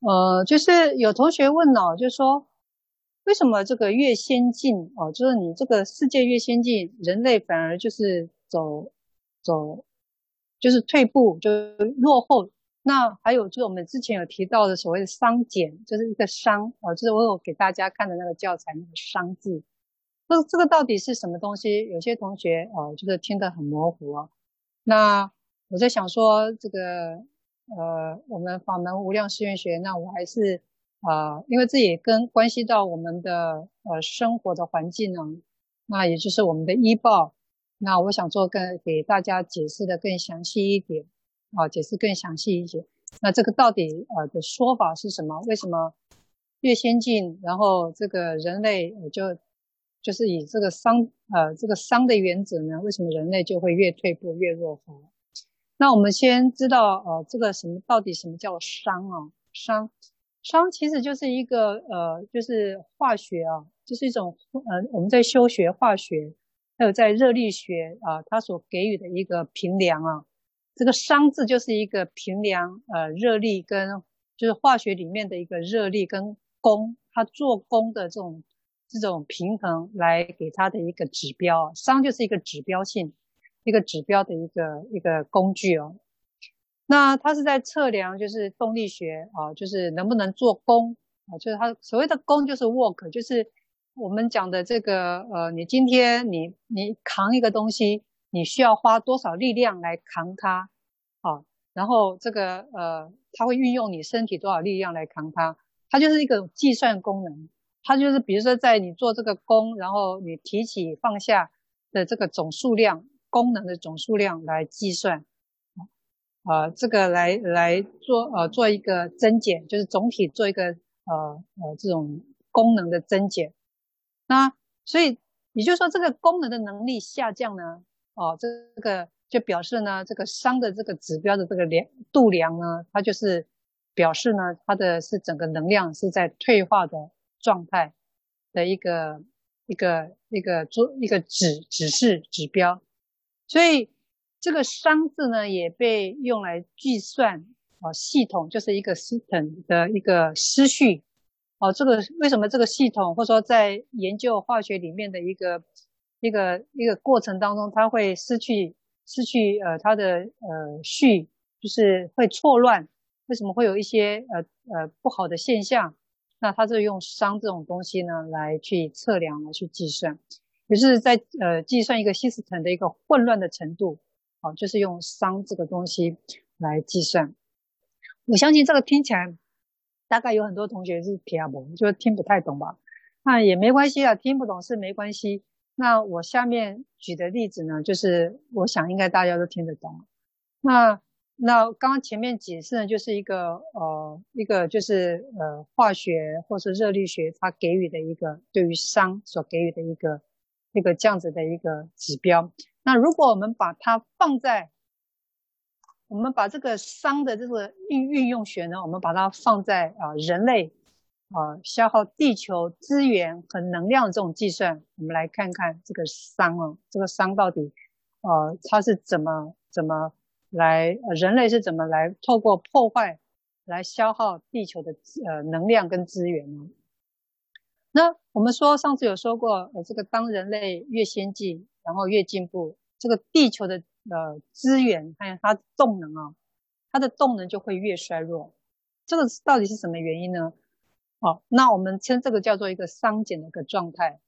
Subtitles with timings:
[0.00, 2.46] 呃，就是有同学问哦，就说，
[3.24, 8.92] 为什么这个越先进哦，就是你这个世界越先进，人类反而就是走
[9.42, 9.84] 走，
[10.58, 11.50] 就是退步，就
[11.98, 12.50] 落后。
[12.82, 19.62] 那还有就是我们之前有提到的所谓的熵减，就是一个熵哦，就是我有给大家看的那个教材那个熵字。
[20.26, 21.86] 这这个到底是什么东西？
[21.90, 24.30] 有些同学哦，就是听得很模糊哦。
[24.84, 25.30] 那
[25.68, 27.22] 我在想说，这个
[27.76, 30.62] 呃，我们法门无量誓愿学，那我还是
[31.02, 35.22] 啊、因为这也跟关系到我们的呃生活的环境呢，
[35.86, 37.34] 那也就是我们的医报。
[37.78, 41.06] 那我想做更给大家解释的更详细一点
[41.54, 42.84] 啊，解释更详细一点。
[43.22, 45.40] 那这个到底呃的说法是什么？
[45.46, 45.94] 为什么
[46.60, 49.38] 越先进，然后这个人类呃就
[50.02, 52.78] 就是以这个熵呃这个熵的原则呢？
[52.82, 55.09] 为什么人类就会越退步越落后？
[55.80, 59.32] 那我们先知道呃这个什么到底什么叫熵啊？
[59.54, 59.88] 熵
[60.44, 66.34] 熵其实就是一个呃就是化学啊，就是一种呃我们在修学化学。
[66.76, 70.24] 还有在热力学啊，它所给予的一个平量啊，
[70.74, 74.02] 这个熵字就是一个平量呃热力跟
[74.36, 78.42] 就是化学里面的一个热力跟功，它做功的这种
[78.88, 81.72] 这种平衡来给它的一个指标。
[81.74, 83.12] 熵就是一个指标性
[83.64, 85.96] 一个指标的一个一个工具哦。
[86.86, 93.50] 那它是在测量就是动力学啊，就是能不能做功啊，就是它所谓的功就是 work，就是。
[93.94, 100.70] 我们讲的这个，呃，你今天你你扛一个东西，你需要花多少力量来扛它，
[101.20, 101.42] 啊，
[101.74, 105.58] 然后这个，呃，它会运用你身体多少力量来扛它，
[105.90, 107.48] 它就是一个计算功能，
[107.82, 111.50] 它就是比如说在你做这个功，然后你提起放下
[111.90, 115.24] 的这个总数量，功能的总数量来计算，
[116.44, 120.64] 啊，呃，这个来来做，呃，做一个增减，就是总体做一个，
[121.04, 123.54] 呃呃，这种功能的增减。
[124.26, 124.52] 那
[124.84, 125.18] 所以
[125.52, 127.82] 也就是说，这个功能的能力下降呢，
[128.14, 128.48] 哦，这
[128.80, 133.46] 个就表示呢，这个熵的这个指标的这个量度量呢，它就是
[133.94, 137.94] 表示呢，它的是整个能量是在退化的状态
[138.52, 139.22] 的一个
[139.66, 142.82] 一个一个做一个指指示指标。
[143.50, 143.90] 所以
[144.40, 147.44] 这个熵字呢，也被用来计算
[147.80, 151.02] 啊系统，就是一个 system 的一个思绪。
[151.58, 155.64] 哦，这个为什么这个系统，或者说在研究化学里面的一个
[156.20, 161.28] 一个一个过程当中，它会失去失去呃它的呃序，
[161.60, 162.86] 就是会错乱。
[163.26, 165.96] 为什么会有一些呃呃不好的现象？
[166.38, 170.20] 那它是用熵这种东西呢来去测量来去计算，
[170.74, 173.98] 就是在呃计算一个 system 的一个混乱的程度。
[174.40, 176.16] 好，就是用熵这个东西
[176.56, 177.34] 来计算。
[178.24, 179.36] 我相信这个听起来。
[180.08, 182.76] 大概有很多同学是听不懂，就听不太懂吧？
[183.22, 185.44] 那也没关系啊，听不懂是没关系。
[185.76, 190.04] 那我下面举的例子呢，就是我想应该大家都听得懂。
[190.62, 191.00] 那
[191.36, 200.20] 那刚刚前面解释呢，就是一个呃一个就是呃化学或是热力学它给予的一个对于熵所给予的一个
[200.72, 202.52] 一个这样子的一个指标。
[202.82, 204.70] 那如果我们把它放在
[206.08, 210.72] 我们把这个熵的这个运运用学呢，我们把它放在啊、人类
[211.30, 217.72] 啊、消耗地球资源和能量这种计算，我们来看看这个熵啊，这个熵到底
[218.22, 220.12] 呃它是怎么怎么
[220.50, 223.20] 来，人类是怎么来透过破坏
[223.64, 226.68] 来消耗地球的呃能量跟资源呢？
[227.92, 233.82] 那我们说上次有说过，呃这个当人类越先进，然后越进步，这个地球的。
[234.10, 236.34] 呃，资源还有它动能啊，
[236.90, 238.54] 它的动能就会越衰弱。
[239.04, 240.54] 这个到底是什么原因呢？
[241.20, 244.18] 好，那我们称这个叫做一个熵减的一个状态。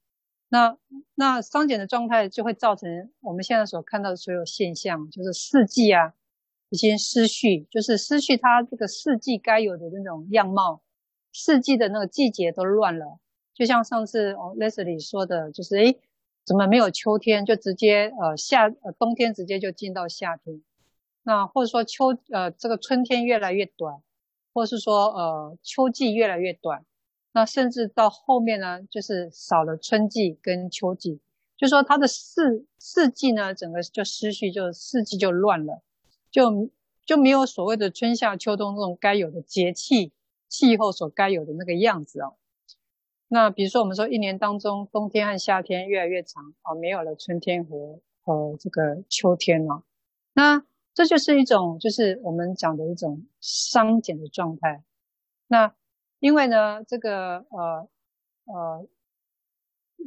[0.47, 0.77] 那
[1.15, 6.13] 那熵减的状态就会造成我们现在所看到的所有现象，就是四季啊
[6.69, 10.83] 已经失序，就是失去它这个四季该有的那种样貌，
[11.33, 13.17] 四季的那个季节都乱了。
[13.53, 15.99] 就像上次哦 Leslie 说的，就是诶。
[16.45, 17.45] 怎么没有秋天？
[17.45, 20.61] 就直接呃夏呃冬天直接就进到夏天，
[21.23, 24.01] 那或者说秋呃这个春天越来越短，
[24.53, 26.83] 或是说呃秋季越来越短，
[27.31, 31.21] 那甚至到后面呢就是少了春季跟秋季，
[31.55, 35.81] 就说它的四四季呢整个就失序，就四季就乱了，
[36.29, 36.69] 就
[37.05, 40.11] 就没有所谓的春夏秋冬这种该有的节气
[40.49, 42.35] 气候所该有的那个样子哦。
[43.33, 49.81] 那比如说，我们说一年当中，冬天和夏天越来越长啊，没有了春天和和这个秋天了。
[50.33, 50.63] 那
[50.93, 54.83] 这就是一种，就是我们讲的一种熵减的状态。
[55.47, 55.73] 那
[56.19, 57.89] 因为呢，这个呃
[58.45, 58.87] 呃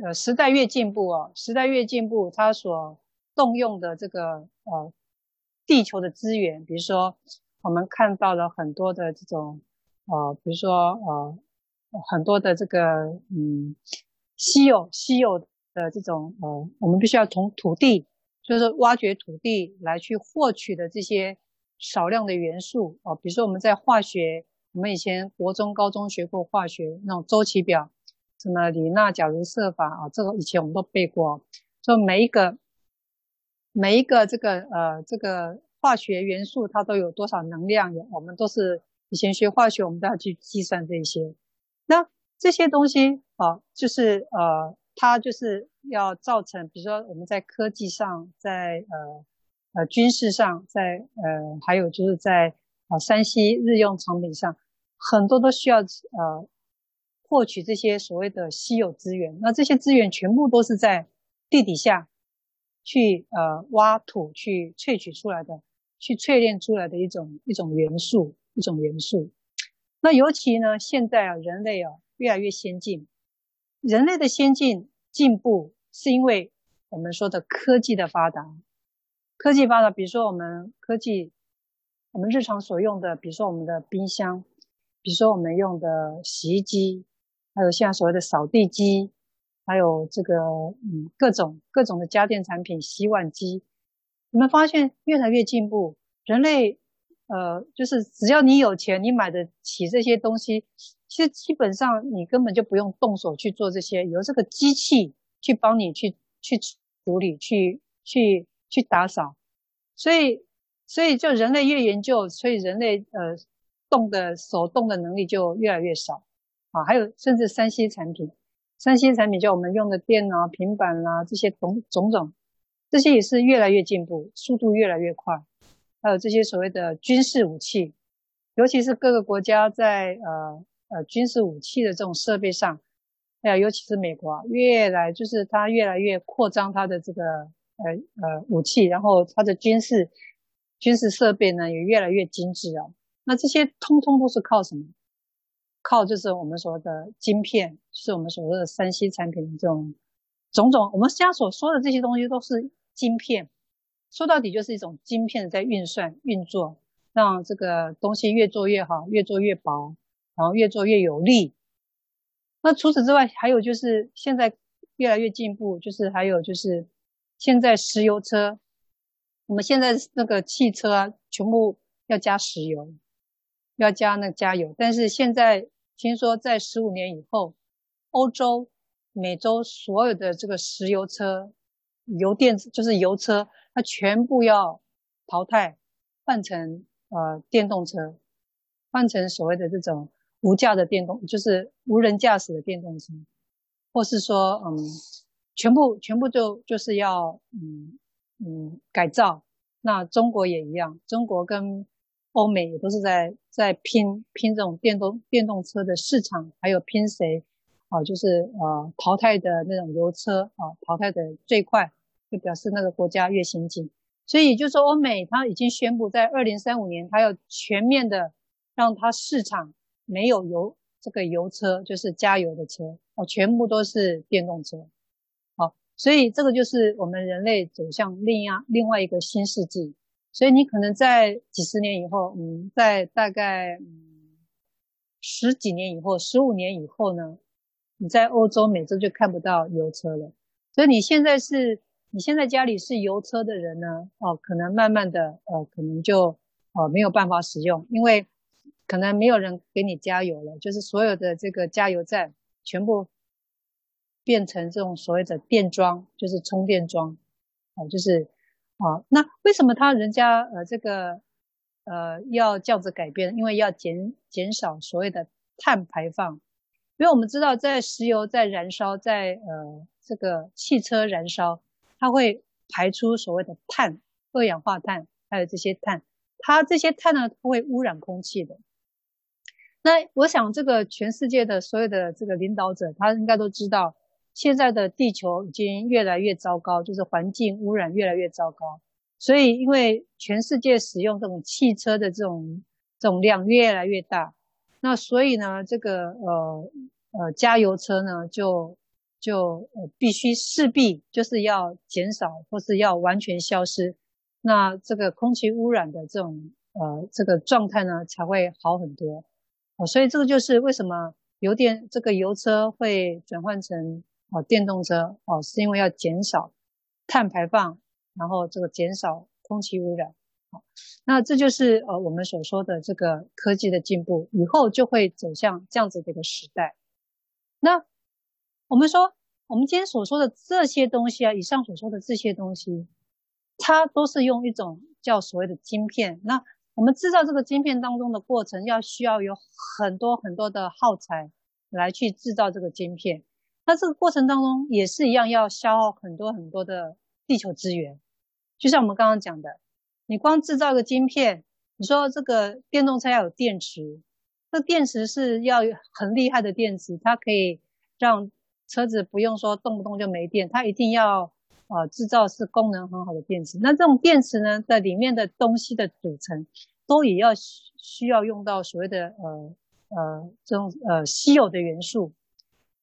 [0.05, 2.97] 呃时代越进步哦，时代越进步，它所
[3.35, 4.93] 动用的这个呃
[5.67, 7.17] 地球的资源，比如说
[7.63, 9.61] 我们看到了很多的这种
[10.05, 11.39] 呃，比如说呃
[12.11, 13.77] 很多的这个嗯
[14.37, 15.39] 稀有稀有
[15.75, 18.07] 的这种呃，我们必须要从土地。
[18.49, 21.37] 就是挖掘土地来去获取的这些
[21.81, 27.91] 少量的元素啊，比如说我们在化学，我们以前国中、高中学过化学那种周期表，
[28.41, 31.45] 什么李娜假如设法啊，这个以前我们都背过。
[31.85, 32.57] 说每一个
[33.73, 41.35] 每一个这个呃这个化学元素它都有多少能量，我们都是以前学化学，我们都要去计算这些。
[42.39, 44.77] 这些东西啊，就是呃。
[44.99, 49.27] 它就是要造成，比如说我们在科技上，在呃
[49.75, 52.55] 呃军事上，在呃还有就是在
[52.89, 54.57] 啊山西日用产品上，
[54.97, 56.49] 很多都需要呃
[57.29, 59.39] 获取这些所谓的稀有资源。
[59.43, 61.07] 那这些资源全部都是在
[61.51, 62.09] 地底下
[62.83, 65.61] 去呃挖土去萃取出来的，
[65.99, 69.31] 去淬炼出来的一种一种元素，一种元素。
[70.01, 73.07] 那尤其呢，现在啊人类啊越来越先进。
[73.81, 76.53] 人类的先进进步，是因为
[76.89, 78.57] 我们说的科技的发达。
[79.37, 81.31] 科技发达，比如说我们科技，
[82.11, 84.45] 我们日常所用的，比如说我们的冰箱，
[85.03, 87.05] 比如说我们用的洗衣机，
[87.55, 89.13] 还有现在所谓的扫地机，
[89.67, 90.35] 还有这个
[90.83, 93.63] 嗯各种各种的家电产品，洗碗机，
[94.31, 95.97] 我们发现越来越进步。
[96.25, 96.81] 人类
[97.29, 100.65] 呃，就是只要你有钱，你买得起这些东西。
[101.17, 109.35] 其实基本上你根本就不用动手去做这些，由这个机器去帮你去去处理、去去去打扫。
[109.95, 110.45] 所以，
[110.87, 113.35] 所以就人类越研究，所以人类呃
[113.89, 116.23] 动的手动的能力就越来越少
[116.73, 116.85] 啊。
[116.85, 118.31] 还有甚至三 C 产品
[118.77, 122.35] 三 C 产品就我们用的电脑、平板啦、啊、这些种种种，
[122.91, 125.43] 这些也是越来越进步，速度越来越快。
[126.03, 127.95] 还有这些所谓的军事武器，
[128.55, 130.63] 尤其是各个国家在呃。
[130.89, 132.81] 呃，军事武器的这种设备上，
[133.43, 137.93] 还有尤其是美国啊，越来就是它越来越扩张它的这个呃
[138.23, 140.11] 呃武器，然后它的军事
[140.79, 142.87] 军事设备呢也越来越精致啊。
[143.25, 144.85] 那这些通通都是靠什么？
[145.83, 149.95] 靠就是我们所谓的晶片，是我们所谓的三 C 产品的这种
[150.51, 150.91] 种种。
[150.93, 153.49] 我们现在所说的这些东西都是晶片，
[154.11, 156.77] 说到底就是一种晶片在运算运作，
[157.13, 159.97] 让这个东西越做越好，越做越薄。
[160.37, 161.55] 然后越做越有利。
[162.61, 164.53] 那除此之外，还有就是现在
[164.97, 166.87] 越来越进步，就是还有就是
[167.39, 168.59] 现在石油车，
[169.47, 172.93] 我们现在那个汽车啊，全部要加石油，
[173.77, 174.75] 要加那加油。
[174.77, 177.55] 但是现在听说在十五年以后，
[178.11, 178.69] 欧洲、
[179.13, 181.53] 美洲所有的这个石油车、
[182.05, 184.83] 油电就是油车，它全部要
[185.27, 185.79] 淘汰，
[186.25, 188.19] 换成呃电动车，
[188.91, 190.11] 换成所谓的这种。
[190.47, 193.13] 无驾的电动就是无人驾驶的电动车，
[193.93, 194.79] 或是说，嗯，
[195.57, 197.99] 全部全部就就是要，嗯
[198.39, 199.43] 嗯改造。
[199.81, 201.85] 那中国也一样，中国跟
[202.31, 207.43] 欧美也都是在在拼拼这种电动电动车的市场，还有拼谁
[207.89, 211.91] 啊，就是呃淘汰的那种油车啊，淘汰的最快，
[212.31, 213.91] 就表示那个国家越先进。
[214.27, 218.33] 所以就说欧美它已经宣布，在二零三五年，它要全面的
[218.77, 219.75] 让它市场。
[220.07, 224.89] 没有油，这个油车就是加油的车哦，全部都是电动车，
[225.57, 229.95] 好，所以这个就是我们人类走向另一另外一个新世纪。
[230.33, 234.39] 所以你可能在几十年以后，嗯，在大概嗯
[235.21, 237.39] 十几年以后，十五年以后呢，
[237.97, 240.33] 你在欧洲、美洲就看不到油车了。
[240.73, 246.39] 所以你现在是，你现在家里是油车的人呢，哦，可能慢慢的，呃，可能就
[246.73, 248.27] 呃没有办法使用，因为。
[248.87, 253.09] 可能没有人给你加油了，就是所有的这个加油站全部
[254.25, 257.17] 变成这种所谓的电桩，就是充电桩，
[257.75, 258.29] 啊，就是
[258.79, 261.21] 啊，那为什么他人家呃这个
[261.85, 263.37] 呃要这样子改变？
[263.37, 265.27] 因为要减减少所谓的
[265.57, 266.35] 碳排放，
[266.97, 271.61] 因为我们知道在石油在燃烧，在呃这个汽车燃烧，
[271.99, 274.01] 它会排出所谓的碳，
[274.33, 276.03] 二氧化碳，还有这些碳，
[276.39, 278.59] 它这些碳呢它会污染空气的。
[279.87, 283.95] 那我想，这个全世界的所有的这个领导者，他应该都知道，
[284.35, 288.81] 现在的地球已经越来越糟糕，就是环境污染越来越糟糕。
[289.21, 292.65] 所以，因为全世界使用这种汽车的这种
[292.99, 294.35] 这种量越来越大，
[294.81, 296.73] 那所以呢，这个呃
[297.13, 298.77] 呃加油车呢，就
[299.21, 303.95] 就呃必须势必就是要减少或是要完全消失，
[304.41, 309.25] 那这个空气污染的这种呃这个状态呢才会好很多。
[309.77, 316.53] 哦，所以这个就是为什么油电这个油车会转换成哦电动车哦，是因为要减少
[317.07, 317.79] 碳排放，
[318.15, 320.15] 然后这个减少空气污染。
[320.51, 320.63] 好，
[321.05, 326.77] 那这就是呃我们所说的这个科技的进步，以后就会走向这样子的一个时代。
[327.61, 327.85] 那
[328.69, 329.13] 我们说，
[329.47, 332.87] 我们今天所说的这些东西啊，以上所说的这些东西，
[333.59, 336.21] 它都是用一种叫所谓的晶片。
[336.25, 336.43] 那
[336.77, 339.35] 我们制造这个晶片当中的过程，要需要有
[339.79, 341.31] 很多很多的耗材
[341.71, 343.25] 来去制造这个晶片。
[343.65, 347.99] 那这个过程当中也是一样，要消耗很多很多的地球资源，
[348.59, 349.59] 就像我们刚刚讲的。
[350.05, 351.45] 你光制造一个晶片，
[351.77, 354.03] 你说这个电动车要有电池，
[354.53, 355.61] 这电池是要
[355.93, 357.59] 很厉害的电池，它可以
[357.99, 358.31] 让
[358.69, 361.33] 车子不用说动不动就没电，它一定要
[361.69, 363.59] 呃制造是功能很好的电池。
[363.61, 366.47] 那这种电池呢，在里面的东西的组成，
[366.87, 369.57] 都也要需要用到所谓的呃
[369.89, 372.13] 呃这种呃稀有的元素，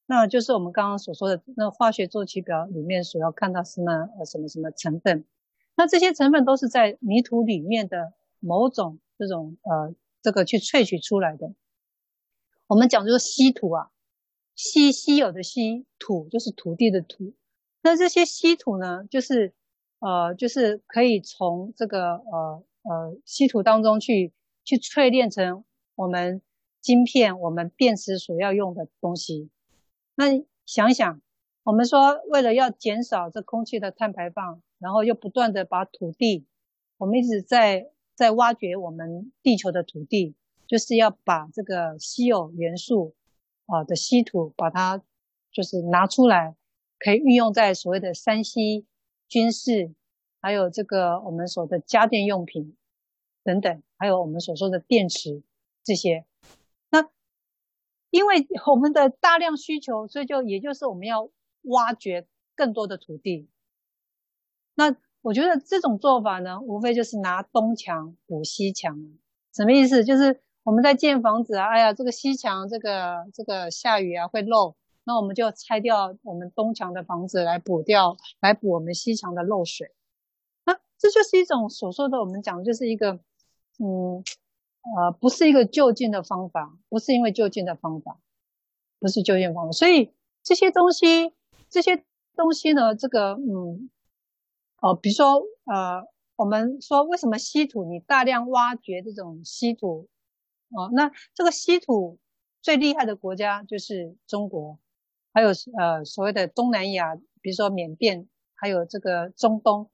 [0.06, 5.24] 那就是我们刚刚所说的那化学周期表里面所要看到什么呃什么什么成分。
[5.76, 11.52] 那这些成分都是在泥土里面的某种这种呃这个去萃取出来的。
[12.66, 13.90] 我们讲就是稀土啊，
[14.54, 17.34] 稀稀有的稀土就是土地的土。
[17.84, 19.54] 那这些稀土呢，就是
[20.00, 24.32] 呃就是可以从这个呃呃稀土当中去
[24.64, 25.64] 去淬炼成
[25.94, 26.42] 我们
[26.80, 29.50] 晶片、我们电池所要用的东西。
[30.16, 31.20] 那想想，
[31.62, 34.60] 我们说为了要减少这空气的碳排放。
[34.80, 36.44] 然后又不断的把土地，
[36.98, 40.34] 我们一直在在挖掘我们地球的土地，
[40.66, 43.14] 就是要把这个稀有元素
[43.64, 45.00] 啊的稀土，把它
[45.50, 46.54] 就是拿出来，
[46.98, 48.84] 可以运用在所谓的 3C
[49.28, 49.92] 军事，
[50.40, 52.76] 还有这个我们所的家电用品
[53.42, 55.42] 等等，还有我们所说的电池
[55.82, 56.24] 这些。
[56.90, 57.08] 那
[58.10, 61.30] 因为我们的大量需求，所以就也就是我们要
[61.62, 63.48] 挖掘更多的土地。
[64.74, 69.18] 那我觉得这种做法呢，无非就是拿东墙补西墙，
[69.52, 70.04] 什么意思？
[70.04, 79.94] 就是我们在建房子啊，哎呀，这个西墙这个这个下雨啊会漏，那我们就拆掉我们东墙的房子来补掉，来补我们西墙的漏水。
[80.64, 83.20] 那这就是一种所说的我们讲的就是一个，
[83.78, 84.24] 嗯，
[84.96, 88.18] 呃，不是一个就近的方法，不是因为就近的方法，
[88.98, 89.72] 不是就近方法。
[89.72, 91.32] 所以这些东西，
[91.70, 93.90] 这些东西呢，这个，嗯。
[94.80, 96.06] 哦，比如说，呃，
[96.36, 100.10] 我们说为什么稀土你大量挖掘这种稀土，
[100.68, 102.18] 哦，那这个稀土
[102.60, 104.78] 最厉害的国家就是中国，
[105.34, 109.90] 还有呃所谓的东南亚，比如说缅甸，还有这个中东，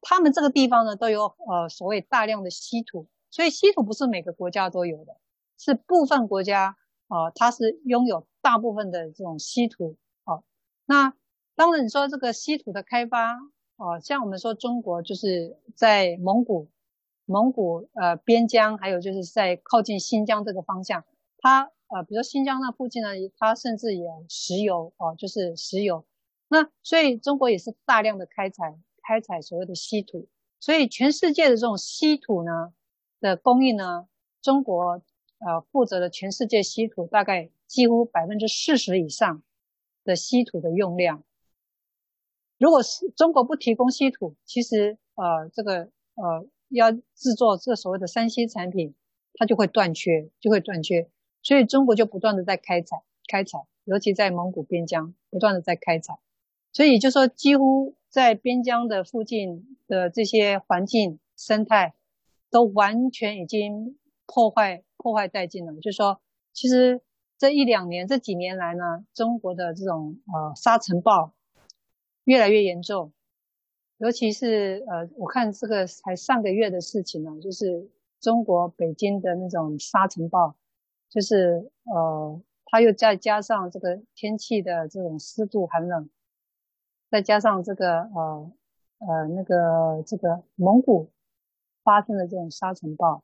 [0.00, 5.16] 他们这个地方呢都有呃所谓大量的稀土，所以稀土不是每个国家都有的，
[5.56, 10.42] 是部分国家啊，它是拥有大部分的这种稀土，哦，
[10.84, 11.14] 那
[11.54, 13.38] 当然你说这个稀土的开发。
[13.76, 16.68] 哦，像我们说中国就是在蒙古，
[17.24, 21.04] 蒙古呃边疆，还有就是在靠近新疆这个方向，
[21.38, 26.04] 它呃，比如说新疆那附近呢，它甚至有石油哦，就是石油。
[26.48, 30.28] 那所以中国也是大量的开采开采所谓的稀土，
[30.60, 32.72] 所以全世界的这种稀土呢
[33.20, 34.08] 的供应呢，
[34.42, 35.02] 中国
[35.38, 39.42] 呃负责了全世界稀土大概几乎百分之四十以上
[40.04, 41.22] 的稀土的用量。
[42.58, 48.94] 如果是中国不提供稀土，其实呃这个呃要制作这所谓的三 C 产品，
[49.34, 51.10] 它就会断缺，就会断缺。
[51.44, 56.18] 所以中国就不断的在开采开采，尤其在蒙古边疆不断的在开采。
[56.72, 61.94] 所以就说几乎在边疆的附近的这些环境生态
[62.50, 63.96] 都完全已经
[64.26, 65.72] 破坏破坏殆尽了。
[65.80, 66.20] 就说
[66.52, 67.00] 其实
[67.38, 71.32] 这一两年这几年来呢，中国的这种呃沙尘暴。
[72.26, 73.12] 越来越严重，
[73.98, 80.56] 尤其是呃，我看这个才上个月的事情呢，就是中国北京的那种沙尘暴，
[81.14, 86.10] 就是呃，它又再加上这个天气的这种湿度寒冷，
[87.08, 88.52] 再加上这个呃
[88.98, 91.12] 呃那个这个蒙古
[91.84, 93.22] 发生的这种沙尘暴，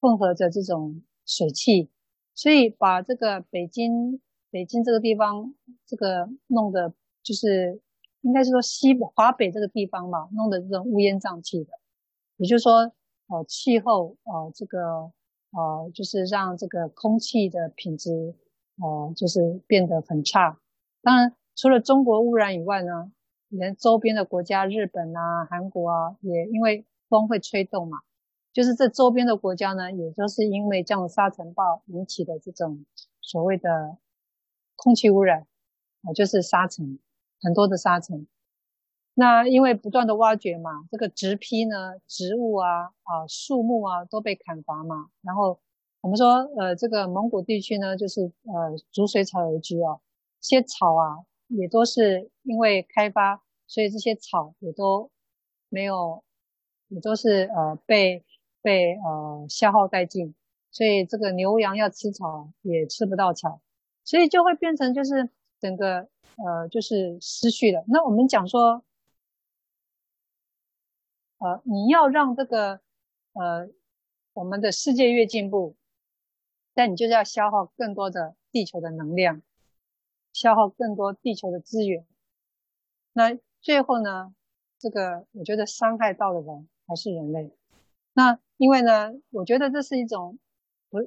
[0.00, 1.90] 混合着这种水汽，
[2.34, 7.82] 所以把这个北京北京这个地方这个弄得就是。
[8.22, 11.70] 应该是说西华北这个地方嘛，弄得这种乌烟瘴气的，
[12.38, 12.90] 也就是说，
[13.28, 15.12] 呃，气候，呃，这个，
[15.56, 18.34] 呃，就是让这个空气的品质，
[18.76, 20.60] 呃，就是变得很差。
[21.00, 23.10] 当然，除了中国污染以外呢，
[23.48, 28.00] 连周边的国家，日本啊、韩国啊，也因为风会吹动嘛，
[28.52, 32.84] 就是这周边的国家呢，也都是因为这样的沙尘暴引起的这种
[33.22, 33.96] 所谓的
[34.76, 35.46] 空气污染，
[36.02, 36.98] 啊、就是沙尘，
[37.40, 38.26] 很多的沙尘。
[39.18, 45.58] 那因为不断的挖掘嘛，这个植批呢，植物啊啊树木啊都被砍伐嘛，然后
[46.02, 49.96] 我们说呃这个蒙古地区呢，就是呃逐水草而居啊，
[50.42, 55.10] 这些草啊也都是因为开发，所以这些草也都
[55.70, 56.22] 没有，
[56.88, 58.22] 也都是呃被
[58.60, 60.34] 被呃消耗殆尽，
[60.70, 63.62] 所以这个牛羊要吃草也吃不到草，
[64.04, 66.06] 所以就会变成就是整个
[66.36, 67.82] 呃就是失去了。
[67.88, 68.82] 那我们讲说。
[71.38, 72.80] 呃，你要让这个
[73.32, 73.68] 呃
[74.32, 75.76] 我们的世界越进步，
[76.74, 79.42] 但你就是要消耗更多的地球的能量，
[80.32, 82.06] 消耗更多地球的资源。
[83.12, 84.34] 那最后呢，
[84.78, 87.50] 这个我觉得伤害到的人还是人类。
[88.12, 90.38] 那因为呢，我觉得这是一种
[90.88, 91.00] 不，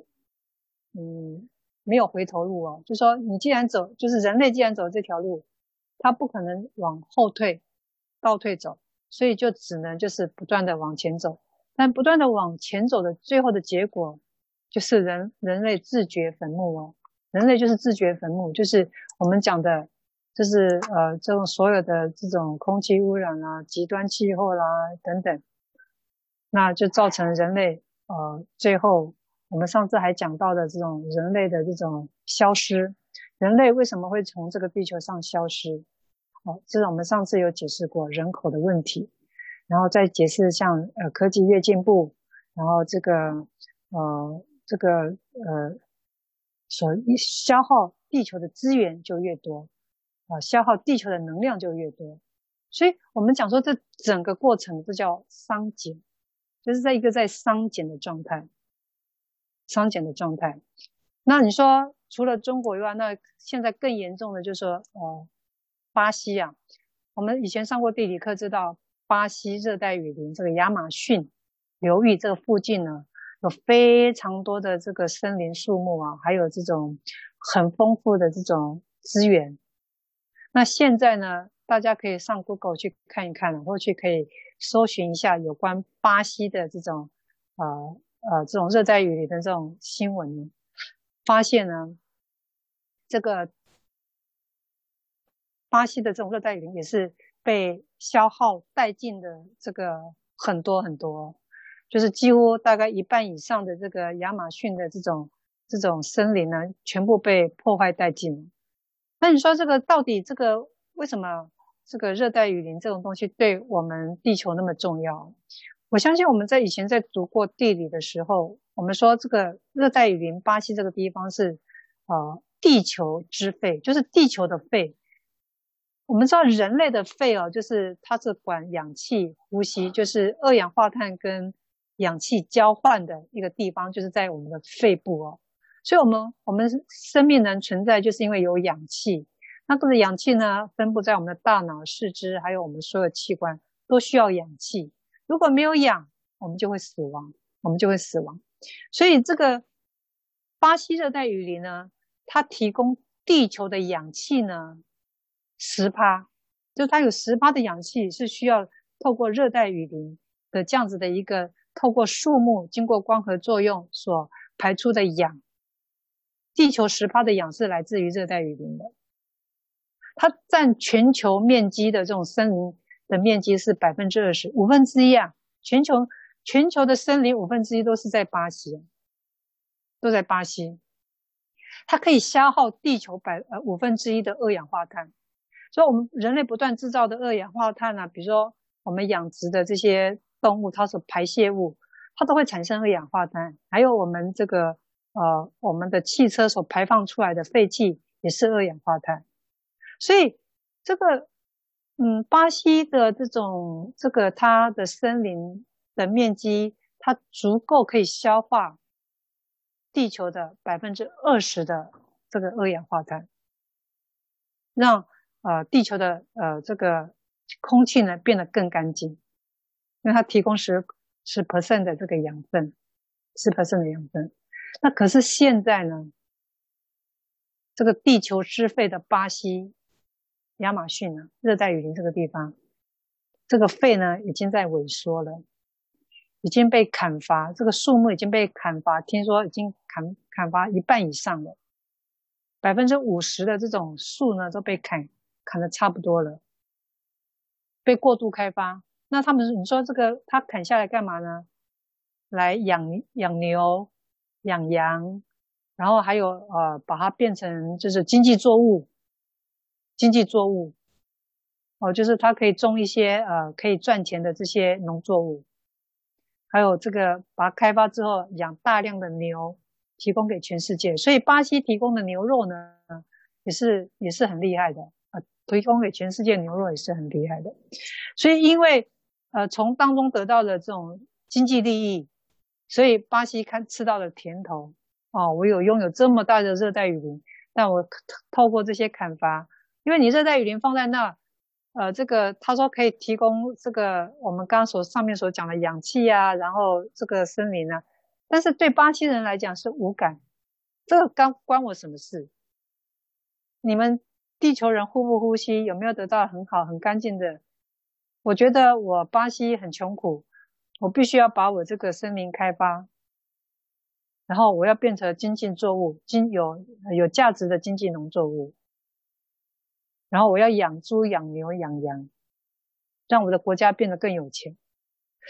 [0.93, 1.49] 嗯，
[1.83, 2.83] 没有回头路哦。
[2.85, 5.43] 就说你既然走，就是人类既然走这条路，
[5.97, 7.61] 他不可能往后退、
[8.21, 8.77] 倒退走。
[9.09, 11.39] 所以就只能就是不断的往前走，
[11.75, 14.19] 但不断的往前走的最后的结果，
[14.69, 16.95] 就是人人类自掘坟墓哦。
[17.31, 18.89] 人类就是自掘坟墓，就是
[19.19, 19.87] 我们讲的，
[20.33, 24.65] 就是呃这种所有的这种空气污染啊、极端气候啦
[25.03, 25.41] 等等，
[26.49, 29.13] 那就造成人类呃最后
[29.49, 32.95] 我们上次还讲到的这种人类的这种消失，
[33.37, 35.83] 人类为什么会从这个地球上消失？
[36.43, 39.11] 哦，这是我们上次有解释过人口的问题，
[39.67, 42.15] 然后再解释像呃科技越进步，
[42.53, 43.45] 然后这个
[43.89, 45.77] 呃这个呃
[46.69, 49.67] 所消耗地球的资源就越多，
[50.27, 52.19] 啊、呃、消耗地球的能量就越多，
[52.69, 56.01] 所以我们讲说这整个过程这叫熵减，
[56.61, 58.47] 就是在一个在熵减的状态，
[59.67, 60.61] 熵减的状态。
[61.23, 65.27] 那你说除了中国以外，那现在更严重的就是说呃。
[65.91, 66.53] 巴西啊，
[67.15, 71.31] 我们以前上过地理课，知道巴西热带雨林这个亚马逊
[71.79, 73.05] 流域这个附近呢，
[73.41, 76.99] 有非常多的这个森林树木啊，还有这种
[77.37, 79.57] 很丰富的这种资源。
[80.51, 84.27] 那现在呢，大家可以上 Google 去看一看，或去可以
[84.59, 87.09] 搜寻一下有关巴西的这种
[87.55, 90.51] 呃呃这种热带雨林的这种新闻，
[91.25, 91.97] 发现呢，
[93.07, 93.49] 这个。
[95.69, 99.99] 巴西的这种热带雨林也是被消耗殆尽的，这个
[100.37, 101.35] 很多很多，
[101.89, 105.29] 就是几乎大概一半以上的这个亚马逊的这种
[105.67, 108.51] 这种森林呢，全部被破坏殆尽。
[109.19, 111.49] 那你说这个到底这个为什么
[111.85, 115.33] 这个热带雨林这种东西对我们地球那么重要？
[115.89, 121.59] 我相信我们在以前在读过地理的时候，我们说这个热带雨林巴西这个地方是
[122.05, 124.95] 呃地球之肺，就是地球的肺。
[126.09, 131.53] 我们知道人类的肺哦，就是它是管氧气呼吸，就是二氧化碳跟
[131.97, 135.39] 氧气交换的一个地方，就是在我们的肺部哦。
[135.83, 139.27] 所以，我们我们生命能存在，就是因为有氧气。
[139.67, 144.91] 那这个氧气呢，分布在我们的大脑、四肢，还有我们所有器官都需要氧气。
[145.27, 148.41] 如果没有氧，我们就会死亡，我们就会死亡。
[148.91, 149.61] 所以，这个
[150.57, 151.91] 巴西热带雨林呢，
[152.25, 154.79] 它提供地球的氧气呢。
[155.59, 156.27] 十趴，
[156.73, 158.67] 就它有十趴的氧气是需要
[158.97, 160.17] 透过热带雨林
[160.49, 165.41] 的这样子的一个透过树木经过光合作用所排出的氧。
[166.55, 168.85] 地球十趴的氧是来自于热带雨林的，
[170.15, 175.35] 它占全球面积的这种森林的面积是百分之二十，五分之一啊！
[175.61, 176.07] 全球
[176.43, 178.85] 全球的森林五分之一都是在巴西，
[179.99, 180.79] 都在巴西，
[181.85, 185.11] 它可以消耗地球百呃五分之一的二氧化碳。
[185.71, 191.77] 所以，我们人类不断制造的二氧化碳呢、啊，比如说我们养殖的这些动物，它所排泄物，
[192.15, 193.55] 它都会产生二氧化碳。
[193.69, 194.77] 还有我们这个
[195.13, 199.25] 呃，我们的汽车所排放出来的废气也是二氧化碳。
[199.99, 200.39] 所以，
[200.83, 201.27] 这个
[201.97, 208.79] 嗯，巴西的这种这个它的森林的面积，它足够可以消化
[209.93, 211.91] 地球的百分之二十的
[212.27, 213.27] 这个二氧化碳，
[214.73, 215.05] 让。
[215.41, 217.13] 呃，地球的呃这个
[217.61, 219.11] 空气呢变得更干净，
[220.01, 220.85] 因为它提供十
[221.23, 222.73] 十 percent 的这个养分，
[223.35, 224.31] 十 percent 的养分。
[224.81, 226.11] 那可是现在呢，
[227.73, 229.73] 这个地球之肺的巴西、
[230.57, 232.53] 亚马逊呢，热带雨林这个地方，
[233.47, 235.41] 这个肺呢已经在萎缩了，
[236.41, 241.57] 已经被砍伐，这个树木已经被砍伐，听说已经砍砍伐一半以上了，
[242.59, 245.07] 百分之五十的这种树呢都被砍
[245.49, 246.39] 砍得差不多了，
[247.83, 248.83] 被过度开发。
[249.07, 251.47] 那他们，你说这个他砍下来干嘛呢？
[252.29, 253.89] 来养养牛、
[254.43, 255.23] 养羊，
[255.75, 258.87] 然后还有呃，把它变成就是经济作物，
[259.97, 260.75] 经济作物，
[261.79, 265.43] 哦，就是它可以种一些呃可以赚钱的这些农作物，
[266.47, 269.57] 还有这个把它开发之后养大量的牛，
[269.97, 270.95] 提供给全世界。
[270.95, 272.75] 所以巴西提供的牛肉呢，
[273.43, 274.91] 也是也是很厉害的，
[275.57, 277.53] 提供给全世界牛肉也是很厉害的。
[278.15, 278.89] 所以因为
[279.31, 282.07] 呃从当中得到的这种经济利益。
[282.71, 284.75] 所以巴西看吃到了甜头
[285.09, 287.89] 哦，我有拥有这么大的热带雨林，但我
[288.29, 289.47] 透过这些砍伐，
[289.81, 291.17] 因为你热带雨林放在那，
[291.73, 297.83] 呃，这个他说可以提供这个我们刚刚所上面所讲的氧气啊，然后这个森林啊，
[298.27, 300.19] 但是对巴西人来讲是无感，
[300.85, 302.29] 这个关关我什么事？
[303.61, 303.99] 你们
[304.39, 307.41] 地球人呼不呼吸，有没有得到很好很干净的？
[308.21, 310.25] 我觉得我巴西很穷苦。
[310.79, 312.87] 我必须要把我这个森林开发，
[314.25, 318.53] 然后我要变成经济作物，经有有价值的经济农作物，
[320.07, 322.09] 然后我要养猪、养牛、养羊，
[323.09, 324.55] 让我的国家变得更有钱。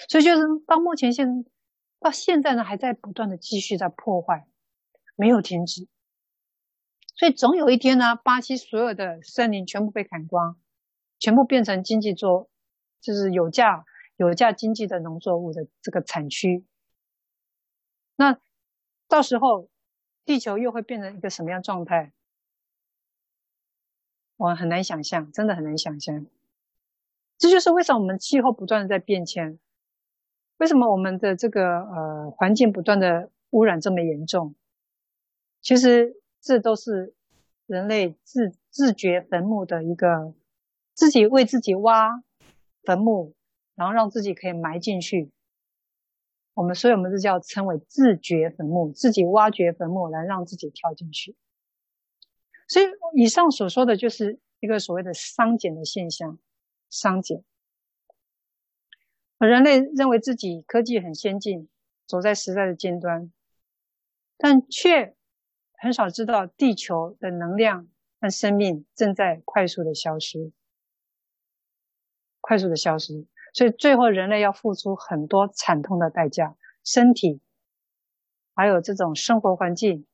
[0.08, 1.44] 所以就是到目前现
[2.00, 4.46] 到现在呢，还在不断的继续在破坏，
[5.16, 5.88] 没有停止。
[7.20, 10.58] 所以总有一天呢，巴西所有的森林全部被砍光，
[11.20, 12.50] 全部变成经济作，
[13.00, 13.86] 就是有价。
[14.16, 16.66] 有价经济的农作物的这个产区，
[18.18, 18.38] 那
[19.08, 19.70] 到时候
[20.26, 22.12] 地球又会变成一个什么样状态？
[24.36, 26.28] 我很难想象，真的很难想象。
[27.38, 29.58] 这就是为什么我们气候不断的在变迁，
[30.58, 34.54] 为什么我们的这个呃环境不断的污染这么严重？
[35.62, 37.14] 其实这都是
[37.66, 40.34] 人类自自掘坟墓的一个，
[40.94, 42.24] 自己为自己挖
[42.84, 43.36] 坟墓。
[43.76, 45.32] 然后让自己可以埋进去，
[46.54, 51.38] 我们所以我们这叫称为自掘坟墓，自己挖掘坟墓来让自己跳进去。
[52.68, 56.38] 所以以上所说的就是一个所谓的熵减的现象，
[56.92, 57.42] 熵减。
[59.38, 61.70] 人类认为自己科技很先进，
[62.06, 63.32] 走在时代的尖端，
[64.36, 65.16] 但却
[65.82, 67.88] 很少知道地球的能量
[68.20, 70.52] 和生命正在快速的消失，
[72.42, 73.26] 快速的消失。
[73.54, 77.42] 所以最后，人类要付出很多惨痛的代价，身体，
[78.54, 80.06] 还有这种生活环境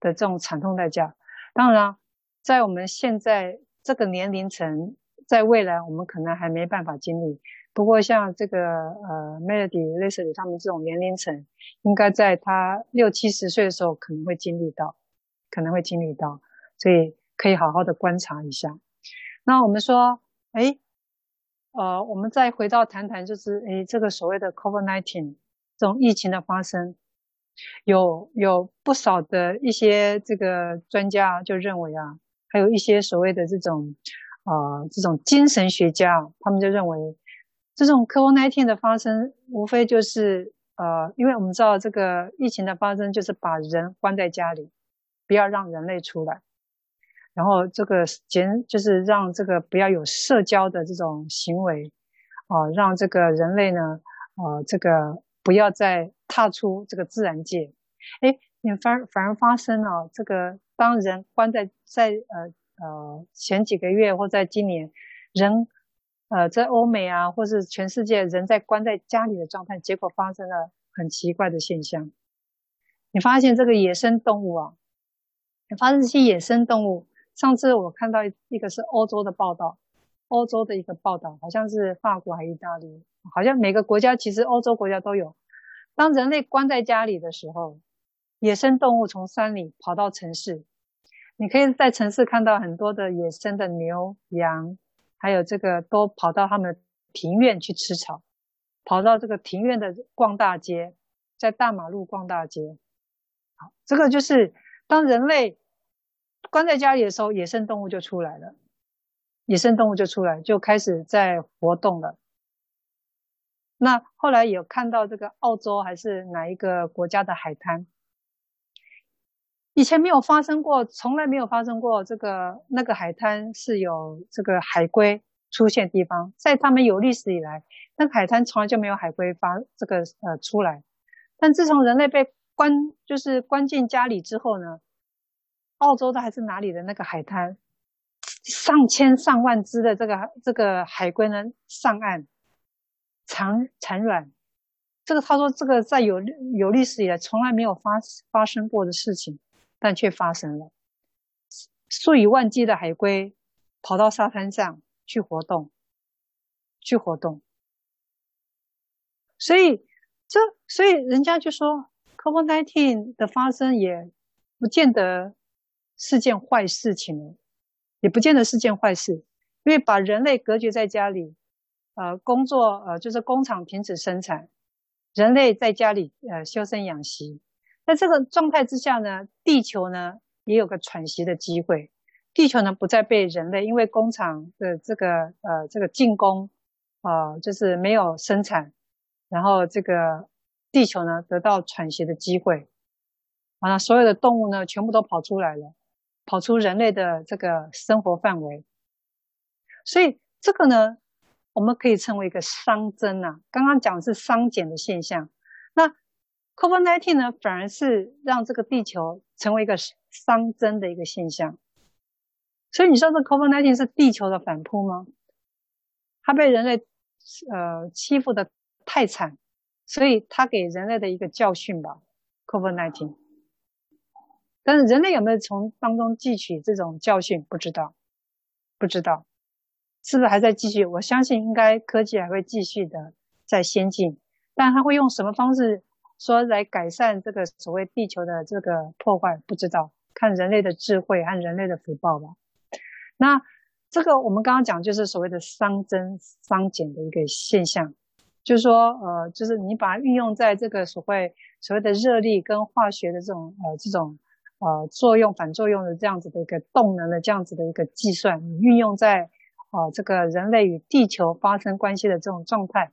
[0.00, 1.14] 的这种惨痛代价。
[1.54, 1.96] 当然，
[2.42, 7.40] 在我们现在这个年龄层，在未来我们可能还没办法经历。
[7.76, 11.44] 不过，像这个呃，Melody、Leslie 他们这种年龄层，
[11.82, 14.96] 应该在他六七十岁的时候可能会经历到，
[15.50, 16.40] 可能会经历到，
[16.78, 18.78] 所以可以好好的观察一下。
[19.44, 20.20] 那我们说，
[20.52, 20.78] 哎。
[21.78, 25.34] 呃，我们再回到谈谈，就是诶，这个所谓的 COVID-19
[25.76, 26.94] 这种疫情的发生，
[27.84, 33.94] 有有不少的一些这个专家就认为啊，还有一些所谓的这种
[34.44, 37.14] 呃这种精神学家，他们就认为，
[37.76, 44.70] 这种 COVID-19 的发生，无非就是呃，因为我们知道这个疫情的发生，就是把人关在家里，
[45.28, 46.40] 不要让人类出来。
[47.34, 51.92] 然后这个减就是让这个不要有社交的这种行为，
[52.46, 54.00] 啊、让这个人类呢，
[54.36, 57.74] 呃，这个不要再踏出这个自然界。
[58.22, 64.90] 哎，你反反而发生了这个，当人关在在呃呃前几个月或在今年，
[65.34, 65.68] 人
[66.28, 72.10] 呃在欧美啊，或是全世界人在关在家里的状态，结果发生了很奇怪的现象。
[73.12, 74.74] 你发现这个野生动物啊，
[75.70, 77.06] 你发现这些野生动物。
[77.34, 79.78] 上次我看到一个是欧洲的报道，
[80.28, 85.36] 欧洲的一个报道，好像是法国还是意大利，好像每个国家其实欧洲国家都有。
[85.94, 87.78] 当人类关在家里的时候，
[88.38, 90.64] 野生动物从山里跑到城市，
[91.36, 94.78] 你可以在城市看到很多的野生的牛、羊，
[95.18, 96.80] 还有这个都跑到他们
[97.12, 98.22] 庭院去吃草，
[98.84, 100.94] 跑到这个庭院的逛大街，
[101.36, 102.76] 在大马路逛大街。
[103.56, 104.54] 好，这个就是
[104.86, 105.58] 当人类。
[106.48, 108.54] 关在家里的时候，野生动物就出来了。
[109.46, 112.16] 野生动物就出来，就开始在活动了。
[113.78, 117.86] 那后来有看到这个澳洲还是哪一个国家的海滩，
[119.76, 127.62] 以前没有发生过，从来没有发生过这个那个海滩是有这个海龟出现地方，在他们有历史以来，
[127.94, 130.82] 那个海滩从来就没有海龟发这个呃出来。
[131.36, 132.72] 但自从人类被关
[133.04, 134.80] 就是关进家里之后呢，
[135.76, 137.58] 澳洲的还是哪里的那个海滩，
[138.44, 142.26] 上千上万只的这个这个海龟呢上岸
[143.26, 144.32] 产产卵。
[145.04, 146.22] 这个他说这个在有
[146.56, 149.38] 有历史以来从来没有发发生过的事情，
[149.86, 150.72] 但却发生了，
[151.88, 153.36] 数以万计的海龟
[153.80, 155.70] 跑到沙滩上去活动，
[156.80, 157.40] 去活动。
[159.38, 159.86] 所以
[160.26, 164.10] 这所以人家就说，COVID-19 的发生也
[164.58, 165.36] 不见得
[165.96, 167.38] 是件坏事情，
[168.00, 169.24] 也不见得是件坏事，
[169.62, 171.36] 因为把人类隔绝在家里，
[171.94, 174.48] 呃，工作呃就是工厂停止生产。
[175.14, 177.40] 人类在家里呃修身养息，
[177.86, 181.90] 在这个状态之下呢，地球呢也有个喘息的机会。
[182.34, 186.50] 地球呢不再被人类因为工厂的这个呃这个进攻，
[187.00, 188.72] 啊、就是没有生产，
[189.28, 190.28] 然后这个
[190.72, 192.68] 地球呢得到喘息的机会，
[193.60, 195.72] 完了所有的动物呢全部都跑出来了，
[196.26, 198.64] 跑出人类的这个生活范围。
[199.84, 200.98] 所以这个呢。
[201.56, 205.30] 我们可以称为一个熵增啊，刚刚讲的是熵减的现象，
[206.56, 211.58] COVID-19 呢，反而是让这个地球成为一个熵增的一个现象。
[212.72, 215.06] 所以你说这 COVID-19 是地球的反扑吗？
[216.22, 216.84] 它被人类
[217.50, 218.50] 呃欺负得
[218.84, 219.36] 太惨，
[219.84, 222.00] 所以它给人类的一个教训吧
[222.46, 223.16] ，COVID-19。
[224.62, 227.44] 但是人类有没有从当中汲取这种教训？
[227.48, 227.94] 不知道，
[228.78, 229.24] 不知道。
[230.02, 230.84] 是不是还在继续？
[230.84, 233.12] 我相信应该科技还会继续的
[233.44, 234.18] 在先进，
[234.54, 235.82] 但它会用什么方式
[236.18, 239.40] 说来改善这个所谓地球的这个破坏？
[239.46, 242.28] 不知道，看人类的智慧和人类的福报吧。
[243.16, 243.42] 那
[243.90, 247.94] 这个我们刚刚讲就是所谓的熵增熵减的一个现象，
[248.44, 254.18] 就是说呃，就是你把它运用在这个所谓所谓的热力跟化学的这种呃这种
[254.58, 259.30] 呃作用反作用的这样子的一个动能的这样子的一个计算，你运用在。
[259.70, 262.92] 哦，这个人类与地球发生关系的这种状态，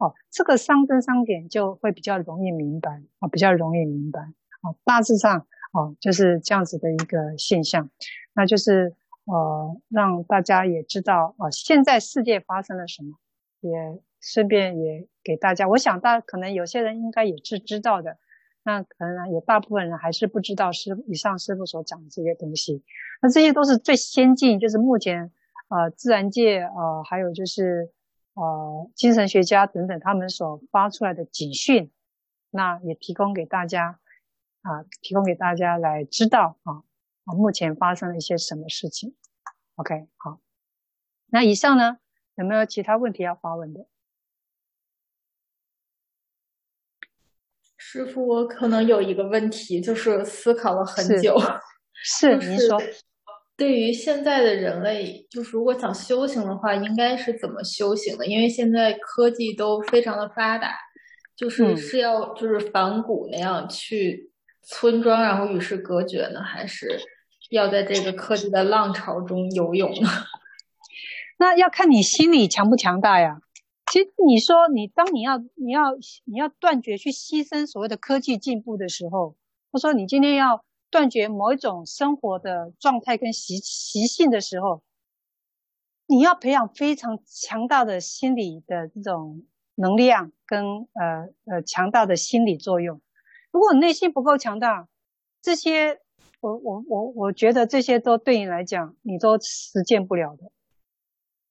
[0.00, 7.90] 哦，这个商跟商点就会比较容易明白，啊，比较容易明白，啊，大致上，哦，就是这样子的一个现象，
[8.32, 13.18] 那就是呃，让大家也知道，啊，现在世界发生了什么，
[13.60, 18.16] 也顺便也给大家，我想大可能有些人应该也是知道的，
[18.64, 22.82] 那可能有大部分人还是不知道师以上师傅所讲的这些东西，
[23.20, 25.30] 那这些都是最先进，就是目前。
[25.72, 27.92] 呃，自然界啊、呃，还有就是
[28.34, 31.90] 呃，精神学家等等，他们所发出来的警讯，
[32.50, 33.98] 那也提供给大家
[34.62, 36.84] 啊、呃，提供给大家来知道啊
[37.24, 39.14] 啊，目前发生了一些什么事情。
[39.74, 40.40] OK，好，
[41.26, 41.98] 那以上呢，
[42.36, 43.86] 有没有其他问题要发问的？
[47.76, 51.36] 师傅，我可能有一个问题，就是思考了很久。
[51.94, 52.80] 是， 是您说。
[53.60, 58.26] 对于现在的人类，就是如果想修行的话，应该是怎么修行的？
[58.26, 60.74] 因为现在科技都非常的发达，
[61.36, 64.30] 就是是要就是反骨那样去
[64.62, 67.02] 村庄，然后与世隔绝呢，还是
[67.50, 70.08] 要在这个科技的浪潮中游泳呢？
[71.38, 73.42] 那要看你心里强不强大呀。
[73.92, 79.36] 其实你说你当你要你要你要断绝去牺牲所谓的科技进步的时候，
[79.70, 80.64] 他说你今天要。
[80.90, 84.82] 断绝某一种生活的状态跟习习性的时候，
[86.06, 89.44] 你要培养非常强大的心理的这种
[89.76, 93.00] 能量跟呃呃强大的心理作用。
[93.52, 94.88] 如果你内心不够强大，
[95.40, 96.00] 这些
[96.40, 100.50] 我我我我觉得这些都对你来讲你都实践不了的。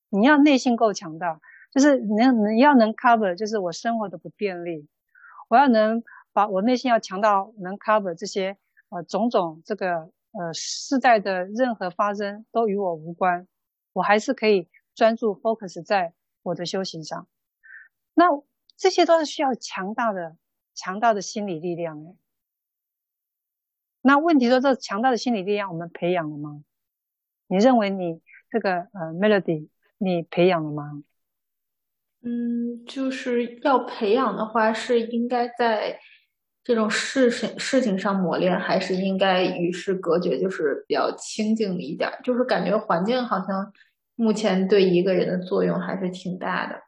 [0.10, 1.39] 你要内心够强大，
[1.71, 4.88] 就是你能你要能 cover，就是我生活的不便利，
[5.47, 8.58] 我要能把我内心要强到能 cover 这些。
[8.89, 13.47] 呃，种种这个呃世代的任何发生都与我无关，
[13.93, 17.28] 我还是可以专注 focus 在我的修行上。
[18.15, 18.25] 那
[18.75, 20.36] 这些都是需要强大的、
[20.73, 22.15] 强大的心理力量诶。
[24.02, 26.63] 那问题说，这强大的心理力量我们培养了吗？
[27.45, 29.67] 你认为你这个呃 Melody
[29.99, 31.04] 你培养了吗？
[32.21, 35.99] 嗯，就是要培养的话，是应该在。
[36.70, 42.08] 这种事情事情上磨练，还是应该与世隔绝，就是比较清静一点。
[42.24, 43.74] 就是感觉环境好像
[44.14, 46.80] 目前对一个人的作用还是挺大的。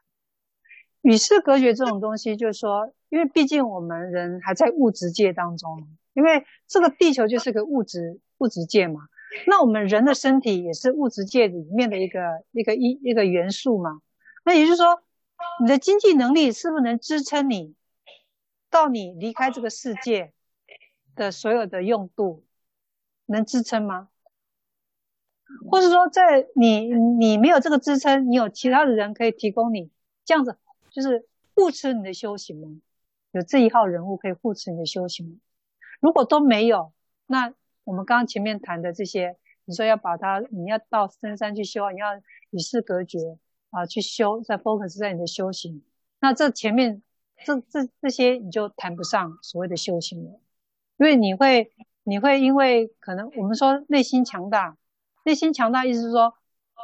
[1.00, 9.00] 与世隔绝这种东西，就是说，因为毕竟我们人还在物质界当中，因为这个地球就是个物质物质界嘛。
[9.48, 12.20] 那我们人的身体也是物质界里面的一个
[12.52, 13.98] 一个一一个元素嘛。
[14.44, 15.02] 那也就是说，
[15.60, 17.74] 你的经济能力是不是能支撑你
[18.72, 20.32] 到你离开这个世界
[21.14, 22.42] 的所有的用度，
[23.26, 24.08] 能支撑吗？
[25.70, 29.90] 或者说，在你你没有这个支撑，你有其他的人可以提供你
[30.24, 30.56] 这样子，
[30.90, 32.80] 就是护持你的修行吗？
[33.32, 35.36] 有这一号人物可以护持你的修行吗？
[36.00, 36.94] 如果都没有，
[37.26, 37.52] 那
[37.84, 42.16] 我们刚刚前面谈的这些，你说要把它，你要到深山去修，你要
[42.50, 43.18] 与世隔绝
[43.68, 45.82] 啊，去修，在 focus 在你的修行，
[46.20, 47.02] 那这前面
[47.44, 50.40] 这这这些你就谈不上所谓的修行了，
[50.98, 51.72] 因为你会
[52.04, 54.76] 你会因为可能我们说内心强大。
[55.24, 56.34] 内心强大，意思是说，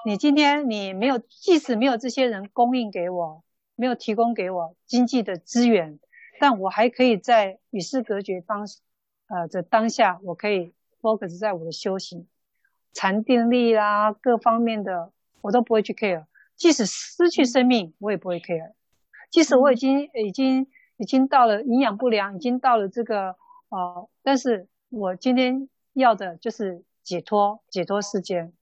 [0.05, 3.43] 你今天你没有，即使没有这些人供应给我，
[3.75, 5.99] 没有提供给我经济的资源，
[6.39, 8.65] 但我还可以在与世隔绝当，
[9.27, 12.29] 呃的当下，我可以 focus 在我的修行，
[12.93, 16.27] 禅定力啦，各方面的我都不会去 care。
[16.55, 18.75] 即使失去生命，我也不会 care。
[19.31, 23.37] 即使我已经已经已经到了营养不良，已经到了这个
[23.69, 26.85] 呃，但是我今天要的就是。
[27.05, 28.53] 解脱，解脱世间。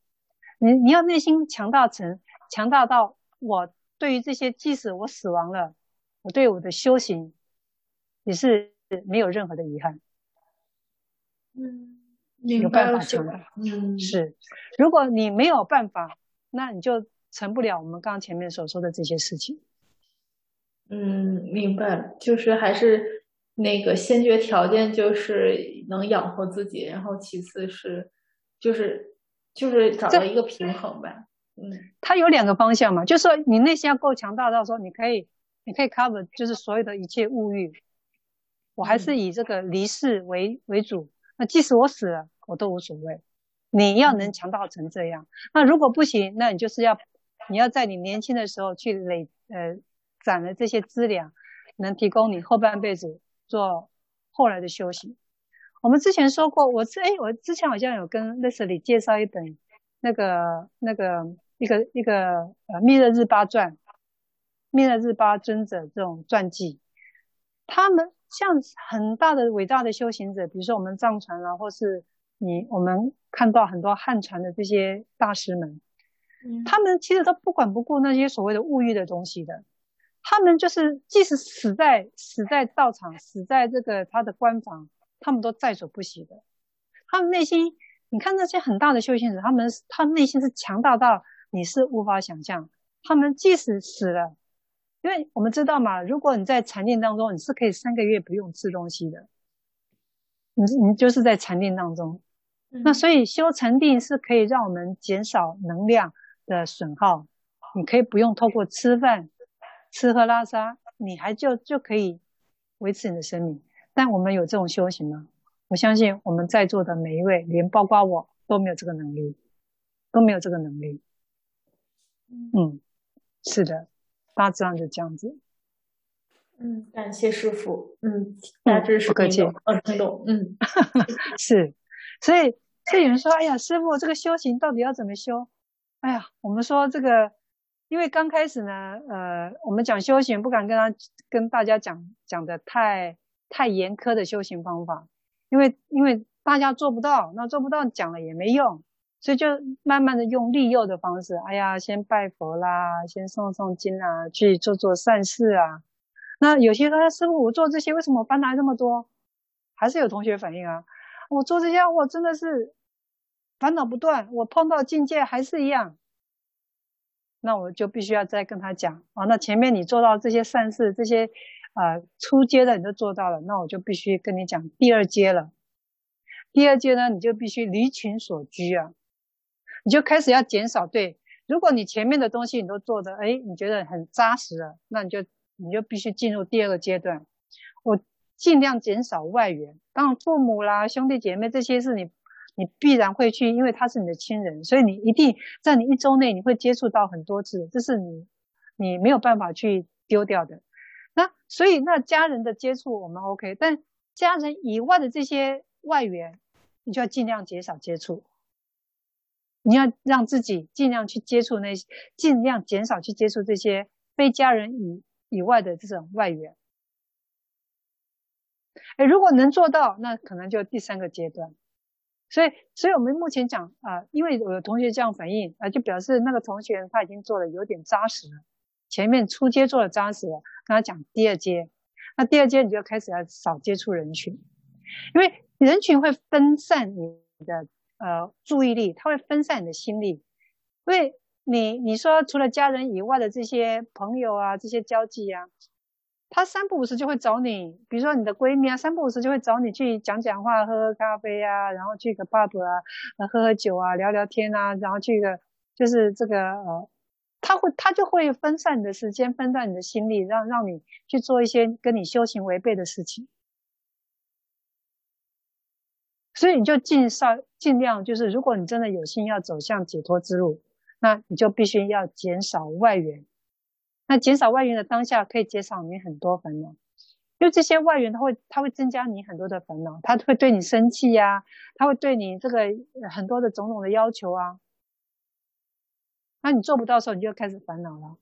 [0.61, 5.75] 你你要内心强大成，强大到我对于这些，即使我死亡了，
[6.23, 7.33] 我对我的修行
[8.23, 8.73] 也是
[9.05, 9.99] 没有任何的遗憾。
[11.55, 11.99] 嗯，
[12.41, 13.49] 有办法强大。
[13.57, 14.37] 嗯，是。
[14.79, 16.17] 如果你没有办法，
[16.51, 19.59] 那你就成不了我们刚刚前面所说的这些事情。
[20.91, 22.15] 嗯，明白。
[22.21, 28.11] 就是还是那个先决条件，就是能养活自己，然后其次是。
[28.59, 29.15] 就是
[29.53, 31.71] 就是找到一个平衡吧，嗯，
[32.01, 35.29] 它有两个方向嘛，就是说你内心要够强大到说你可以，
[35.65, 37.75] 你可以 cover 就是所有的一切物欲，
[38.75, 43.21] 我还是以这个离世为为主，那即使我死了，我都无所谓。
[43.69, 46.97] 你要能强大成这样，那如果不行，那你就是要
[47.51, 49.77] 你要在你年轻的时候去累呃
[50.27, 51.33] 攒了这些资粮，
[51.77, 53.89] 能提供你后半辈子做
[54.33, 55.17] 后来的修行。
[55.83, 59.57] 我们之前说过，我是哎，我之前好像有跟 Leslie 介绍一本
[60.01, 63.79] 那个那个一个一个呃密勒日巴传，
[64.71, 66.81] 密勒日巴尊者这种传记，
[67.69, 68.61] 他们像
[68.91, 72.03] 很大的伟大的修行者，比如说我们藏传啊，或是
[72.39, 75.81] 你我们看到很多汉传的这些大师们，
[76.45, 79.63] 嗯，他们其实都不管不顾那些所谓的物欲的东西的，
[80.29, 84.91] 他们就是即使死在死在道场，死在这个他的官房。
[85.19, 86.43] 他们都在所不惜的，
[87.09, 87.75] 他们内心，
[88.11, 92.69] 你看那些很大的修行者，他们他们内心是强大到你是无法想象。
[93.03, 94.37] 他们即使死了，
[95.01, 99.27] 因为我们知道嘛，如果你在禅定当中，你是可以三个月不用吃东西的，
[100.53, 102.21] 你你就是在禅定当中。
[102.69, 106.13] 那所以修禅定是可以让我们减少能量
[106.45, 107.27] 的损耗，
[107.75, 109.31] 你可以不用透过吃饭、
[109.99, 112.21] 吃喝拉撒，你还就就可以
[112.77, 113.63] 维持你的生命。
[113.95, 115.27] 但我们有这种修行吗？
[115.69, 119.35] 我相信我们在座的每一位，连包括我都没有这个能力，
[120.13, 121.01] 都没有这个能力。
[122.29, 122.79] 嗯，
[123.43, 123.89] 是的，
[124.35, 125.39] 大致上就这样子。
[126.59, 127.97] 嗯，感谢师傅。
[128.03, 129.45] 嗯，大致是不客气。
[129.65, 130.25] 嗯，听懂。
[130.27, 130.59] 嗯
[131.41, 131.73] 是。
[132.21, 132.55] 所以，
[132.85, 135.49] 所以有人说：“哎呀，师傅，这个修行到底要怎么修？”
[136.01, 137.33] 哎呀，我们说这个，
[137.89, 140.97] 因为刚开始呢，呃，我们讲修行，不敢跟他
[141.29, 143.17] 跟大家讲讲的太。
[143.49, 145.07] 太严苛的修行方法，
[145.51, 148.83] 因为因为大家做不到，那做不到讲了也没用，
[149.21, 149.47] 所以就
[149.85, 155.81] 慢慢的用利诱的方式，哎呀，先拜佛啦，先诵诵经啊，去做做善事啊。
[156.41, 159.09] 那有些人说，师父，我做这些为什么烦恼这么多？
[159.77, 160.85] 还是有同学反映啊，
[161.31, 162.75] 我做这些我真的是
[163.61, 165.97] 烦恼不断，我碰到境界还是一样。
[167.47, 171.31] 那我就必须要再跟他讲啊，那前面你做到这些善事，这些。
[171.79, 175.51] 啊，初阶的你都做到了，那我就必须跟你讲第二阶了。
[176.51, 178.93] 第二阶呢，你就必须离群索居啊，
[179.85, 180.87] 你就开始要减少。
[180.87, 185.27] 对，如果你前面的东西你都做的，哎，你觉得很扎实了，那你就
[185.57, 187.27] 你就必须进入第二个阶段。
[187.83, 188.01] 我
[188.37, 192.09] 尽量减少外援，当然父母啦、兄弟姐妹这些是你
[192.57, 198.27] 你必然会去，因为他是你的亲人，所以你一定在你一周内你会接触到很多次，这是你
[198.77, 200.63] 你没有办法去丢掉的。
[201.15, 203.83] 那所以，那家人的接触我们 OK，但
[204.15, 206.39] 家人以外的这些外援，
[206.83, 208.25] 你就要尽量减少接触。
[209.63, 211.87] 你要让自己尽量去接触那些，
[212.17, 216.55] 尽量减少去接触这些非家人以以外的这种外援。
[218.97, 221.55] 哎，如果能做到，那可能就第三个阶段。
[222.29, 228.35] 所以，所以我们目前讲啊、因为有同学这样反应啊、就表示那个同学他已经做的有点扎实了，
[228.89, 231.71] 前面初阶做的扎实了，跟他讲第二阶，
[232.17, 234.35] 那第二阶你就开始要少接触人群，
[235.15, 237.69] 因为人群会分散你的
[237.99, 240.23] 呃注意力，它会分散你的心力，因
[240.87, 241.15] 为
[241.45, 245.45] 你你说除了家人以外的这些朋友啊，这些交际啊。
[246.29, 252.83] 他三不五时就会找你，比如说你的闺蜜啊，三不五时就会找你去讲讲话、喝喝咖啡啊，然后去个 pub 啊，
[253.33, 255.39] 喝喝酒啊，聊聊天啊，然后去个
[255.75, 256.89] 就是这个呃，
[257.41, 263.29] 他会他就会分散你的时间，分散你的心力，让让你去做一些跟你修行违背的事情。
[266.35, 270.61] 所以你就尽少尽量就是，如果你真的有心要走向解脱之路，
[270.99, 273.25] 那你就必须要减少外援。
[274.07, 276.69] 那减少外援的当下，可以减少你很多烦恼，
[277.39, 281.45] 因为这些外援，它会它会增加你很多的烦恼，它会对你生气呀，
[281.75, 282.61] 它会对你这个
[283.11, 284.61] 很多的种种的要求啊，
[286.41, 288.17] 那你做不到的时候，你就开始烦恼了。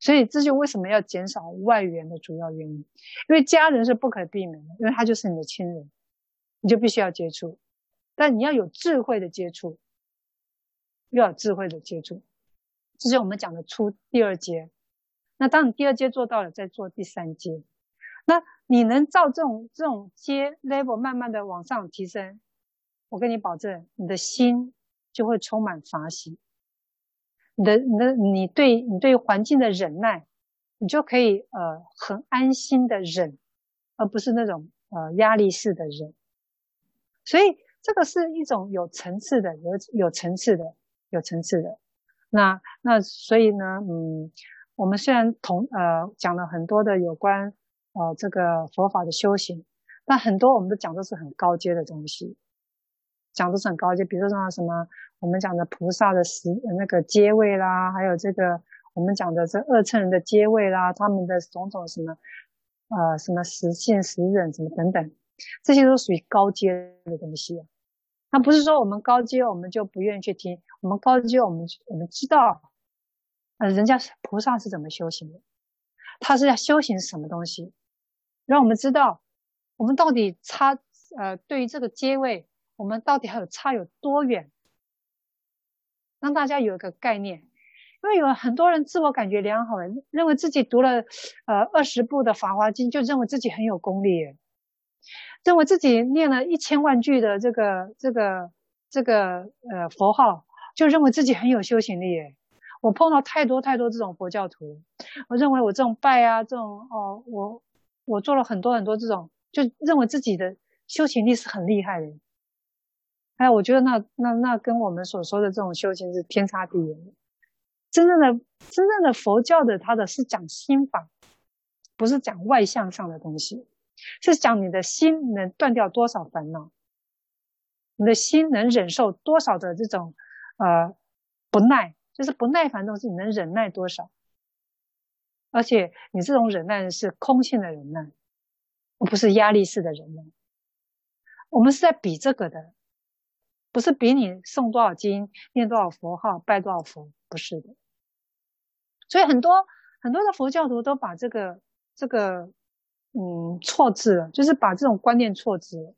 [0.00, 2.84] 所以这就为什么要减少外援的主要原因，
[3.28, 5.90] 因为家人是不可避免的，因为他就是你的亲人，
[6.60, 7.58] 你就必须要接触，
[8.14, 9.78] 但你要有智慧的接触，
[11.08, 12.22] 要有智慧的接触。
[12.98, 14.70] 这是我们讲的初第二阶，
[15.36, 17.62] 那当你第二阶做到了，再做第三阶。
[18.26, 22.40] 那你能照这种这种阶 level 慢慢的往上提升，
[23.10, 24.72] 我跟你保证，你的心
[25.12, 26.38] 就会充满法喜。
[27.56, 30.26] 你的你的你对你对环境的忍耐，
[30.78, 33.36] 你就可以呃很安心的忍，
[33.96, 36.14] 而不是那种呃压力式的忍。
[37.24, 40.74] 所以这个是一种有层次的，有有层次的，
[41.10, 41.78] 有层次的。
[42.34, 44.32] 那那所以呢，嗯，
[44.74, 47.54] 我们虽然同呃讲了很多的有关
[47.92, 49.64] 呃这个佛法的修行，
[50.04, 52.36] 但很多我们都讲的是很高阶的东西，
[53.32, 54.88] 讲的是很高阶，比如说像什么
[55.20, 58.60] 我们讲的菩萨的十那个阶位啦，还有这个
[58.94, 62.18] 我们讲的这二乘人的阶位啦，他们的种种什么
[62.88, 65.12] 呃什么十性十忍什么等等，
[65.62, 67.64] 这些都属于高阶的东西。
[68.34, 70.60] 那不是说我们高阶，我们就不愿意去听。
[70.80, 72.62] 我们高阶，我们我们知道，
[73.58, 75.40] 呃，人家是菩萨是怎么修行的，
[76.18, 77.72] 他是要修行什么东西，
[78.44, 79.22] 让我们知道，
[79.76, 80.76] 我们到底差，
[81.16, 84.50] 呃，对于这个阶位，我们到底还有差有多远，
[86.18, 87.46] 让大家有一个概念。
[88.02, 89.76] 因为有很多人自我感觉良好，
[90.10, 91.04] 认为自己读了
[91.46, 94.36] 呃二十部的《法华经》，就认为自己很有功力。
[95.42, 98.50] 认为自己念了一千万句的这个这个
[98.90, 100.44] 这个呃佛号，
[100.74, 102.34] 就认为自己很有修行力耶。
[102.80, 104.82] 我碰到太多太多这种佛教徒，
[105.28, 107.62] 我认为我这种拜啊，这种哦，我
[108.04, 112.12] 我做了很多很多这种，就认为自己的修行力是很厉害的。
[113.36, 117.12] 哎，我觉得那那那跟我们所说的这种修行是天差地远的。
[117.90, 118.26] 真正的
[118.70, 121.08] 真正的佛教的，它的是讲心法，
[121.96, 123.66] 不是讲外向上的东西。
[124.20, 126.70] 是讲你的心能断掉多少烦恼，
[127.96, 130.14] 你的心能忍受多少的这种
[130.56, 130.96] 呃
[131.50, 134.10] 不耐，就是不耐烦的东西，你能忍耐多少？
[135.50, 138.10] 而且你这种忍耐是空性的忍耐，
[138.98, 140.22] 而不是压力式的忍耐。
[141.48, 142.72] 我们是在比这个的，
[143.70, 147.74] 不是比你诵多少经、念多少佛号、拜多少佛，不是的。
[149.08, 149.66] 所以很多
[150.00, 151.60] 很多的佛教徒都把这个
[151.94, 152.52] 这个。
[153.16, 155.94] 嗯，错置了，就是把这种观念错置了，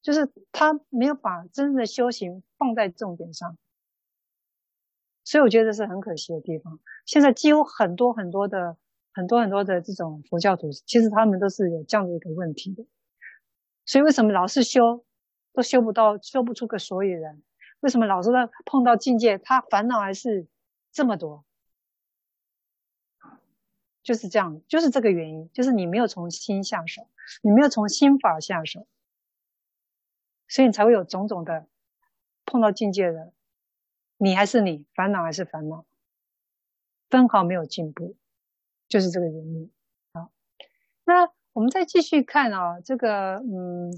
[0.00, 3.58] 就是他没有把真正的修行放在重点上，
[5.22, 6.80] 所以我觉得是很可惜的地方。
[7.04, 8.78] 现在几乎很多很多的
[9.12, 12.86] 很多很多的这种佛教徒，其实他们都是有这样的一个问题的。
[13.84, 15.04] 所以为什么老是修
[15.52, 17.42] 都修不到，修不出个所以然？
[17.80, 20.46] 为什么老是在碰到境界，他烦恼还是
[20.90, 21.43] 这么多？
[24.04, 27.08] 就是这样，就是这个原因，就是你没有从心下手，
[27.42, 28.86] 你没有从心法下手，
[30.46, 31.66] 所以你才会有种种的
[32.44, 33.32] 碰到境界的，
[34.18, 35.84] 你还是你，烦恼还是烦恼，
[37.10, 38.14] 分毫没有进步，
[38.86, 39.72] 就是这个原因。
[40.12, 40.30] 好，
[41.04, 43.90] 那我们再继续看啊，这个嗯。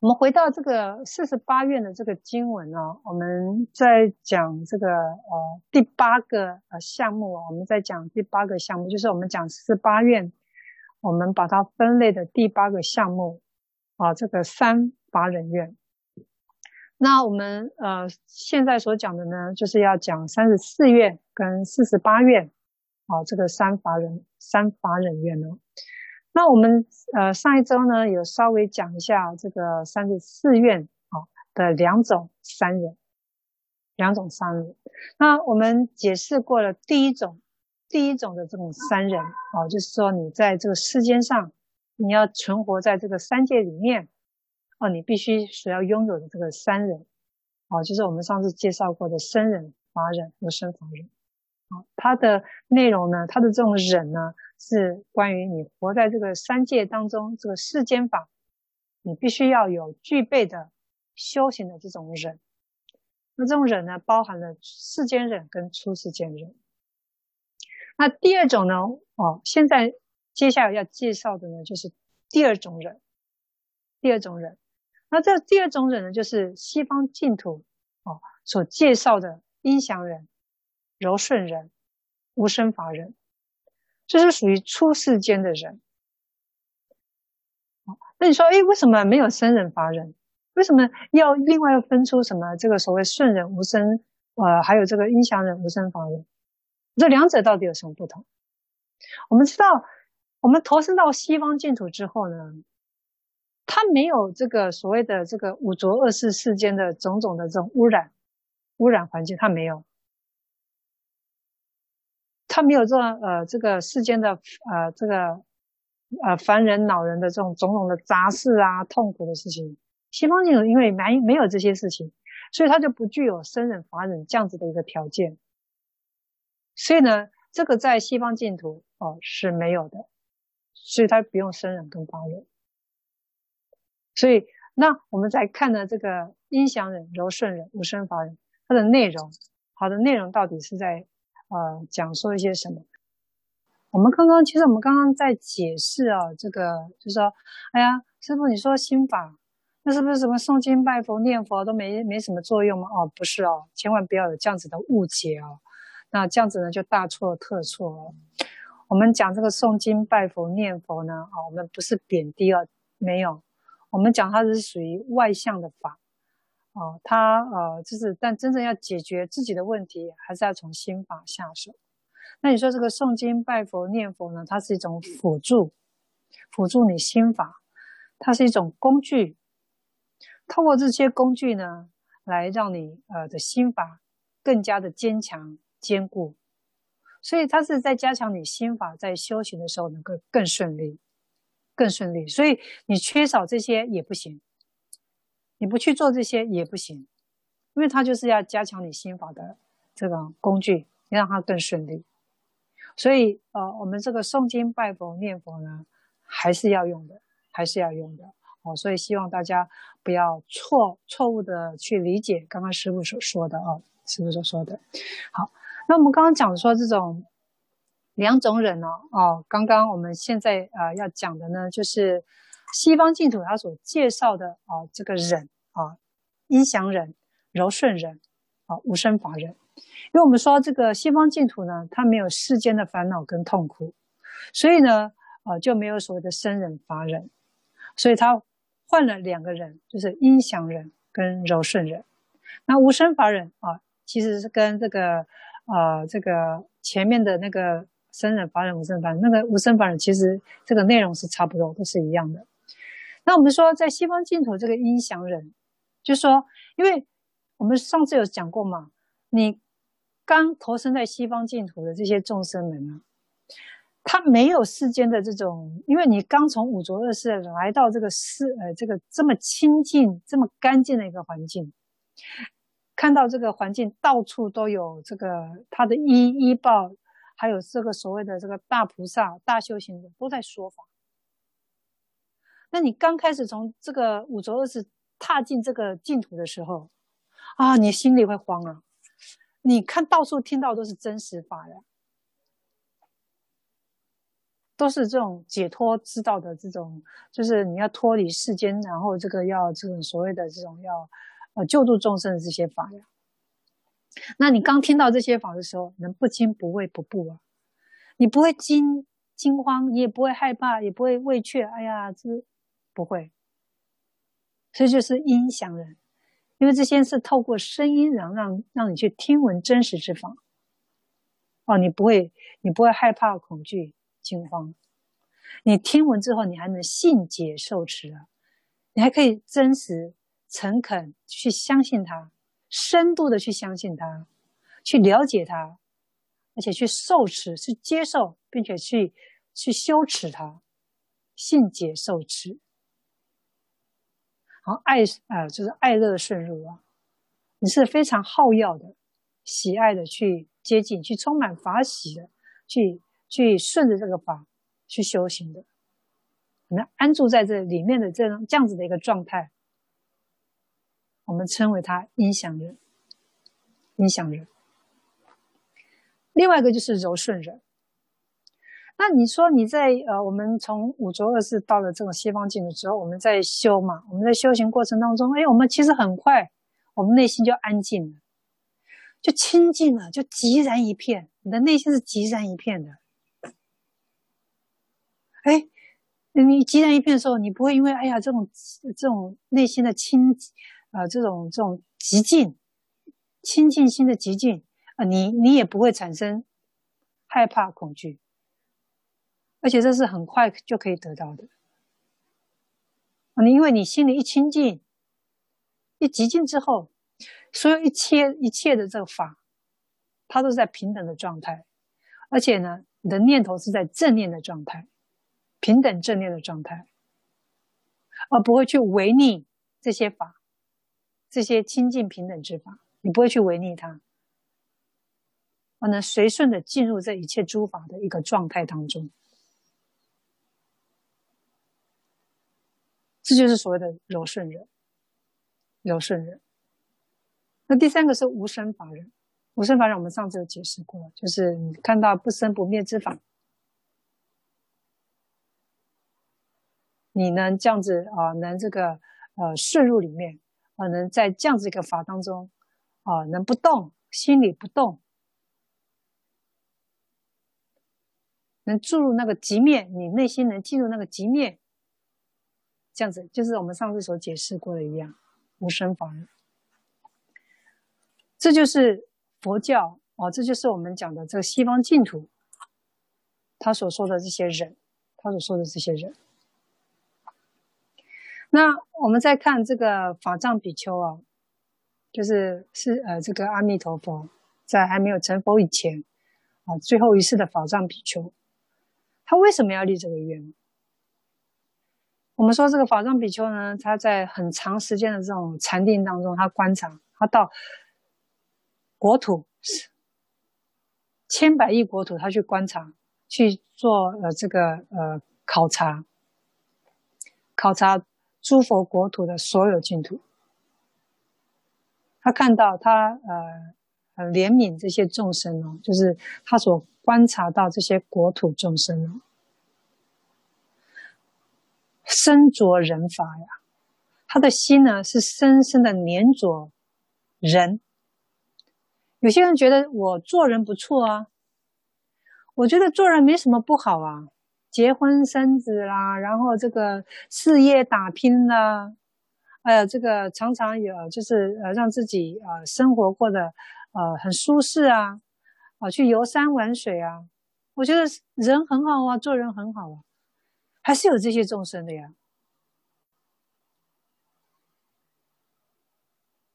[0.00, 10.32] 我们回到这个四十八愿的这个经文呢，我们在讲这个呃第八个呃项目，我们在讲第八个项目，就是我们讲四十八愿，
[11.02, 13.42] 我们把它分类的第八个项目
[13.98, 15.76] 啊，这个三法忍愿。
[16.96, 22.50] 那我们呃现在所讲的呢，就是要讲三十四愿跟四十八愿
[23.06, 25.58] 啊，这个三法忍三法忍愿呢。
[26.32, 32.96] 那我们呃上一周呢有稍微讲一下这个三十四愿啊的两种三忍，
[33.96, 34.74] 两种三忍。
[35.18, 37.40] 那我们解释过了第一种，
[37.88, 41.52] 第一种的这种三忍啊，就是说你在这个世间上，
[41.96, 44.08] 你要存活在这个三界里面，
[44.78, 47.04] 哦，你必须所要拥有的这个三忍，
[47.68, 51.10] 哦，就是我们上次介绍过的身忍、法忍、和生法忍。
[51.70, 58.28] 啊，它的内容呢，它的这种忍呢，是关于你活在这个三界当中，这个世间法，
[59.02, 60.70] 你必须要有具备的
[61.14, 62.38] 修行的这种忍。
[63.34, 66.54] 那这种忍呢，包含了世间忍跟出世间忍。
[67.96, 68.74] 那第二种呢，
[69.16, 69.94] 哦，现在
[70.34, 71.90] 接下来要介绍的呢，就是
[72.28, 73.00] 第二种忍。
[74.00, 74.58] 第二种忍，
[75.08, 77.64] 那这第二种忍呢，就是西方净土
[78.02, 80.28] 哦所介绍的阴祥忍。
[80.98, 81.70] 柔顺忍、
[82.34, 83.14] 无生法忍，
[84.10, 85.80] 这是属于出世间的人。
[88.18, 90.16] 那你说，哎，为什么没有生忍、法忍？
[90.54, 94.02] 为什么要另外要分出什么这个所谓顺忍、无生，
[94.34, 96.26] 呃，还有这个阴祥忍、无生法忍？
[96.96, 98.26] 这两者到底有什么不同？
[99.28, 99.84] 我们知道，
[100.40, 102.36] 我们投身到西方净土之后呢，
[103.64, 108.10] 它没有这个所谓的这个五浊恶世世间的种种的这种污染、
[108.78, 109.84] 污染环境，它没有。
[112.52, 115.40] 他没有这呃这个世间的呃这个
[116.24, 119.76] 呃烦人恼人的这种种种的杂事啊痛苦的事情，
[120.10, 122.10] 西方净土因为没没有这些事情，
[122.50, 125.38] 所以他就不具有生忍法忍这样子的一个条件，
[126.74, 130.08] 所以呢，这个在西方净土哦是没有的，
[130.74, 132.44] 所以他不用生忍跟法忍。
[134.16, 138.36] 所以那我们再看呢这个阴祥忍、柔顺忍、无生法忍，
[138.66, 139.30] 它的内容，
[139.72, 141.06] 好的内容到底是在。
[141.50, 142.82] 呃，讲说一些什么？
[143.90, 147.32] 我们刚刚其实我们刚刚在解释啊，这个就是说，
[147.72, 149.36] 哎呀，师傅你说心法，
[149.82, 152.88] 那是不是什么诵经拜佛念佛都没没什么作用吗？
[152.88, 155.58] 哦，不是哦，千万不要有这样子的误解哦。
[156.12, 158.14] 那这样子呢就大错特错了。
[158.88, 162.60] 我们讲这个诵经拜佛念佛呢，啊、我们不是贬低啊，
[162.98, 163.42] 没有，
[163.90, 165.99] 我们讲它是属于外向的法。
[166.80, 171.72] 哦，他呃，就是，但真正要解决自己的问题，还是要从心法下手。
[172.40, 174.44] 那你说这个诵经、拜佛、念佛呢？
[174.46, 175.74] 它是一种辅助，
[176.50, 177.60] 辅助你心法，
[178.18, 179.36] 它是一种工具。
[180.48, 181.90] 透过这些工具呢，
[182.24, 184.00] 来让你呃的心法
[184.42, 186.34] 更加的坚强、坚固。
[187.20, 190.98] 所以它是在加强你心法，在修行的时候能够更顺利、
[191.74, 192.26] 更顺利。
[192.26, 194.40] 所以你缺少这些也不行。
[195.62, 197.06] 你不去做这些也不行，
[197.74, 199.58] 因为它就是要加强你心法的
[199.94, 202.02] 这个工具，让它更顺利。
[202.96, 205.84] 所以，呃，我们这个诵经、拜佛、念佛呢，
[206.22, 208.24] 还是要用的，还是要用的。
[208.62, 209.68] 哦，所以希望大家
[210.02, 214.80] 不要错错误的去理解刚刚师傅所说的哦，师傅所说的。
[215.30, 215.52] 好，
[215.88, 217.26] 那我们刚刚讲说这种
[218.14, 222.24] 两种忍呢，哦，刚刚我们现在啊、呃、要讲的呢，就是。
[222.72, 225.96] 西方净土它所介绍的啊，这个忍啊，
[226.46, 227.14] 阴祥忍、
[227.52, 228.20] 柔顺忍
[228.66, 229.54] 啊，无生法忍。
[230.12, 233.94] 因为我们说这个西方净土呢，它没有世间的烦恼跟痛苦，
[234.52, 235.12] 所以呢，
[235.44, 237.30] 啊，就没有所谓的生忍法忍，
[237.96, 238.42] 所以它
[238.86, 242.04] 换了两个人，就是阴祥忍跟柔顺忍。
[242.66, 245.26] 那无生法忍啊，其实是跟这个
[245.64, 252.44] 啊，这个前面的那个生忍法忍、无生法忍，那个无生法忍其实这个内容是差不多，都是一样的。
[253.24, 255.54] 那我们说，在西方净土这个阴祥人，
[256.02, 256.44] 就说，
[256.76, 257.06] 因为
[257.58, 258.90] 我们上次有讲过嘛，
[259.28, 259.60] 你
[260.24, 263.02] 刚投身在西方净土的这些众生们呢，
[264.02, 271.72] 他没有世间的这种，因为你刚从五浊恶世来到这个世，呃，这个这么清净、这么干净的一个环境，
[272.96, 276.90] 看到这个环境到处都有这个他的依依报，
[277.36, 280.89] 还有这个所谓的这个大菩萨、大修行者都在说法。
[282.72, 284.86] 那你刚开始从这个五浊恶世
[285.18, 286.88] 踏进这个净土的时候，
[287.56, 288.82] 啊，你心里会慌啊！
[289.62, 291.76] 你看到处听到都是真实法呀，
[294.76, 297.02] 都是这种解脱之道的这种，
[297.32, 301.10] 就是你要脱离世间，然后这个要这种所谓的这种要
[301.54, 303.04] 呃救助众生的这些法呀。
[304.38, 307.40] 那你刚听到这些法的时候，能不惊不畏不怖啊？
[308.16, 309.04] 你不会惊
[309.34, 311.64] 惊慌，你也不会害怕，也不会畏怯。
[311.64, 312.44] 哎呀，这。
[313.00, 313.30] 不会，
[314.70, 315.96] 这就是音响人，
[316.58, 320.36] 因为这些是透过声音，然后让让你去听闻真实之法。
[321.64, 322.30] 哦，你不会，
[322.60, 324.74] 你不会害怕、恐惧、惊慌。
[325.62, 328.28] 你听闻之后，你还能信解受持啊，
[328.92, 330.12] 你还可以真实
[330.46, 332.30] 诚恳去相信他，
[332.68, 334.26] 深度的去相信他，
[334.84, 335.78] 去了解他，
[336.54, 339.14] 而且去受持，去接受，并且去
[339.54, 340.60] 去修持他，
[341.34, 342.58] 信解受持。
[344.62, 346.82] 好，爱啊、呃，就是爱乐顺入啊，
[347.60, 348.94] 你是非常好要的、
[349.42, 352.28] 喜爱的去接近，去充满法喜的，
[352.66, 354.46] 去去顺着这个法
[354.86, 355.64] 去修行的，
[356.68, 359.50] 能安住在这里面的这样这样子的一个状态，
[361.24, 362.76] 我们称为他音响人，
[363.96, 364.46] 音响人。
[366.32, 367.60] 另外一个就是柔顺人。
[369.00, 374.02] 那你说你在呃，我们从五浊恶世到了这种西方净土之后，我们在修嘛？
[374.10, 376.50] 我们在修行过程当中，哎，我们其实很快，
[376.92, 378.18] 我们内心就安静了，
[379.22, 381.30] 就清净了，就寂然一片。
[381.40, 382.90] 你的内心是寂然一片的。
[385.44, 385.66] 哎，
[386.32, 388.50] 你寂然一片的时候，你不会因为哎呀这种
[388.94, 390.36] 这种内心的清，
[390.90, 392.54] 呃，这种这种极静，
[393.40, 394.62] 清净心的极静
[394.96, 396.44] 啊，你你也不会产生
[397.26, 398.18] 害怕恐惧。
[399.60, 401.44] 而且这是很快就可以得到的，
[403.44, 404.80] 你因为你心里一清净，
[405.98, 406.90] 一极静之后，
[407.52, 409.38] 所有一切一切的这个法，
[410.28, 411.66] 它都是在平等的状态，
[412.30, 414.88] 而且呢，你的念头是在正念的状态，
[415.60, 416.86] 平等正念的状态，
[418.30, 419.46] 而不会去违逆
[419.80, 420.40] 这些法，
[421.28, 424.00] 这些清净平等之法，你不会去违逆它，
[425.80, 429.10] 而能随顺的进入这一切诸法的一个状态当中。
[433.30, 434.66] 这就是所谓的柔顺人，
[435.82, 436.40] 柔顺人。
[437.68, 439.12] 那第三个是无生法忍，
[439.54, 443.16] 无生法忍我们上次有解释过，就是你看到不生不灭之法，
[447.12, 449.00] 你能这样子啊、能这个
[449.36, 450.40] 呃顺入里面
[450.74, 452.50] 啊、能在这样子一个法当中
[453.04, 455.00] 啊、能不动，心里不动，
[458.64, 461.60] 能注入那个极灭，你内心能进入那个极灭。
[462.92, 465.14] 这样子就是我们上次所解释过的一样，
[465.58, 466.12] 无生法。
[468.38, 469.06] 这就是
[469.40, 472.28] 佛教哦，这就是我们讲的这个西方净土，
[473.58, 474.76] 他所说的这些人，
[475.16, 476.14] 他所说的这些人。
[478.50, 481.20] 那我们再看这个法藏比丘啊，
[482.10, 484.28] 就是是呃这个阿弥陀佛
[484.64, 486.02] 在还没有成佛以前
[486.64, 488.32] 啊，最后一世的法藏比丘，
[489.24, 490.52] 他为什么要立这个愿？
[492.40, 497.50] 我们说这个法藏比丘呢，他在很长时间的这种禅定当中，他观察，他到
[498.96, 499.44] 国土
[501.28, 502.94] 千百亿国土，他去观察，
[503.28, 506.02] 去做呃这个呃考察，
[507.54, 508.02] 考察
[508.40, 510.22] 诸佛国土的所有净土。
[512.22, 513.20] 他看到他
[514.16, 516.16] 呃怜悯这些众生哦，就是
[516.46, 519.20] 他所观察到这些国土众生哦。
[522.10, 523.46] 身着人法呀，
[524.26, 526.70] 他的心呢是深深的黏着
[527.38, 527.80] 人。
[529.20, 531.26] 有些人觉得我做人不错啊，
[532.54, 534.26] 我觉得做人没什么不好啊，
[534.70, 538.92] 结婚生子啦，然后这个事业打拼啦，
[539.62, 543.52] 哎呀，这个常常有就是呃让自己呃生活过得
[543.92, 545.20] 呃很舒适啊，
[545.78, 547.20] 啊去游山玩水啊，
[547.74, 548.02] 我觉得
[548.34, 550.00] 人很好啊，做人很好啊。
[550.82, 552.14] 还是有这些众生的呀，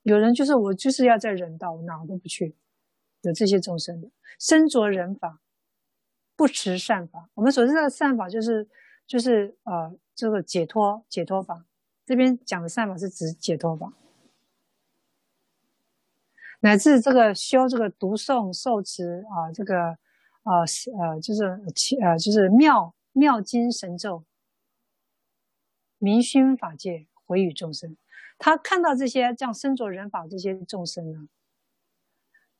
[0.02, 2.56] 有人就是我就是要在人道，我哪都不去。
[3.22, 5.40] 有这些众生的，身着人法，
[6.36, 7.30] 不持善法。
[7.34, 8.68] 我们所知道的善法就是
[9.08, 11.66] 就是呃这个解脱解脱法。
[12.06, 13.94] 这边讲的善法是指解脱法，
[16.60, 19.98] 乃至这个修这个读诵受持啊，这个
[20.44, 20.62] 啊
[21.00, 21.46] 呃就是
[22.02, 22.94] 呃就是妙。
[23.18, 24.26] 妙经神咒，
[25.98, 27.96] 明熏法界，回与众生。
[28.38, 31.30] 他看到这些这样身着人法这些众生呢，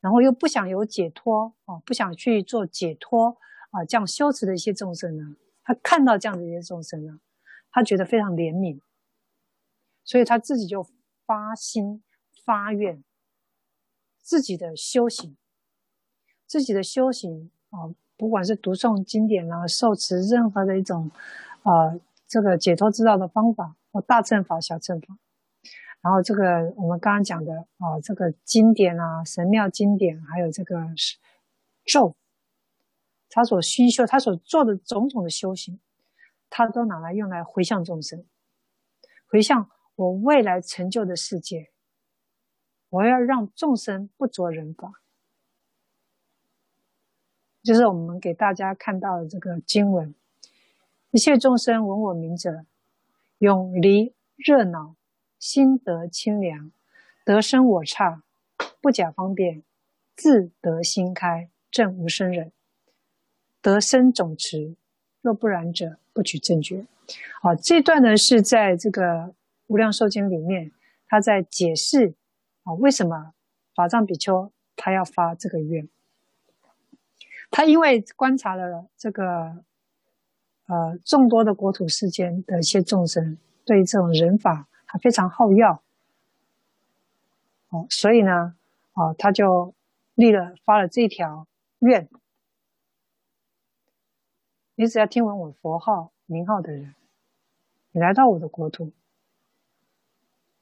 [0.00, 3.36] 然后又不想有解脱啊，不想去做解脱
[3.70, 7.20] 啊，这样修持的一些众生呢，他看到这样的一些众生呢，
[7.70, 8.80] 他觉得非常怜悯，
[10.04, 10.82] 所以他自己就
[11.26, 12.02] 发心
[12.46, 13.04] 发愿，
[14.22, 15.36] 自己的修行，
[16.46, 17.94] 自己的修行啊。
[18.16, 21.10] 不管是读诵经典啊，受持任何的一种，
[21.62, 25.18] 呃，这个解脱之道的方法，或大乘法、小乘法，
[26.00, 30.80] 然后这个我们刚刚讲的啊、这个经典啊，神妙经典，还有这个
[31.84, 32.16] 咒，
[33.28, 35.78] 他所熏修，他所做的种种的修行，
[36.48, 38.24] 他都拿来用来回向众生，
[39.28, 41.70] 回向我未来成就的世界。
[42.88, 44.92] 我要让众生不着人法，
[47.66, 50.14] 就是我们给大家看到的这个经文：
[51.10, 52.64] 一切众生闻我名者，
[53.38, 54.94] 永离热恼，
[55.40, 56.70] 心得清凉，
[57.24, 58.22] 得生我刹，
[58.80, 59.64] 不假方便，
[60.14, 62.52] 自得心开，证无生忍，
[63.60, 64.76] 得生总持。
[65.20, 66.86] 若不然者，不取正觉。
[67.42, 69.02] 好，这段呢是在这个
[69.66, 70.70] 《无量寿经》里面，
[71.08, 72.14] 他在解释
[72.62, 73.32] 啊，为什么
[73.74, 75.88] 法藏比丘他要发这个愿？
[77.50, 79.64] 他因为观察了这个
[80.66, 85.82] 呃众多的国土世间的一些众生，对这种人法他非常好药，
[87.70, 88.54] 哦，所以呢，
[88.92, 89.74] 啊，他就
[90.14, 91.46] 立了发了这条
[91.78, 92.08] 愿。
[94.74, 96.94] 你只要听闻我佛号名号的人，
[97.92, 98.92] 你来到我的国土，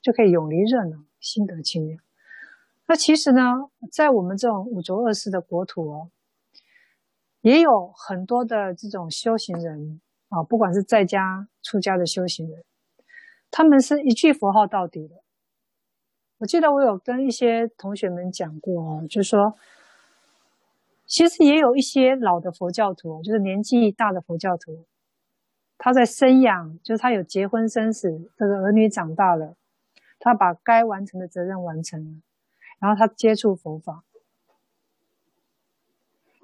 [0.00, 1.98] 就可以永离热恼，心得清凉。
[2.86, 6.10] 那其实呢，在我们这种五浊恶世的国土哦，
[7.44, 12.64] 也有很多的这种修行人啊，不管是在家出家的修行人，
[13.50, 15.16] 他们是一句佛号到底的。
[16.38, 19.54] 我记得我有跟一些同学们讲过哦，就是说。
[21.06, 24.86] 其实也有一些老的佛教徒，就是年纪大的佛教徒，
[25.76, 29.54] 他在生养，就是他有结婚生子，这个儿女长大了，
[30.18, 32.10] 他把该完成的责任完成了，
[32.78, 34.02] 然后他接触佛法，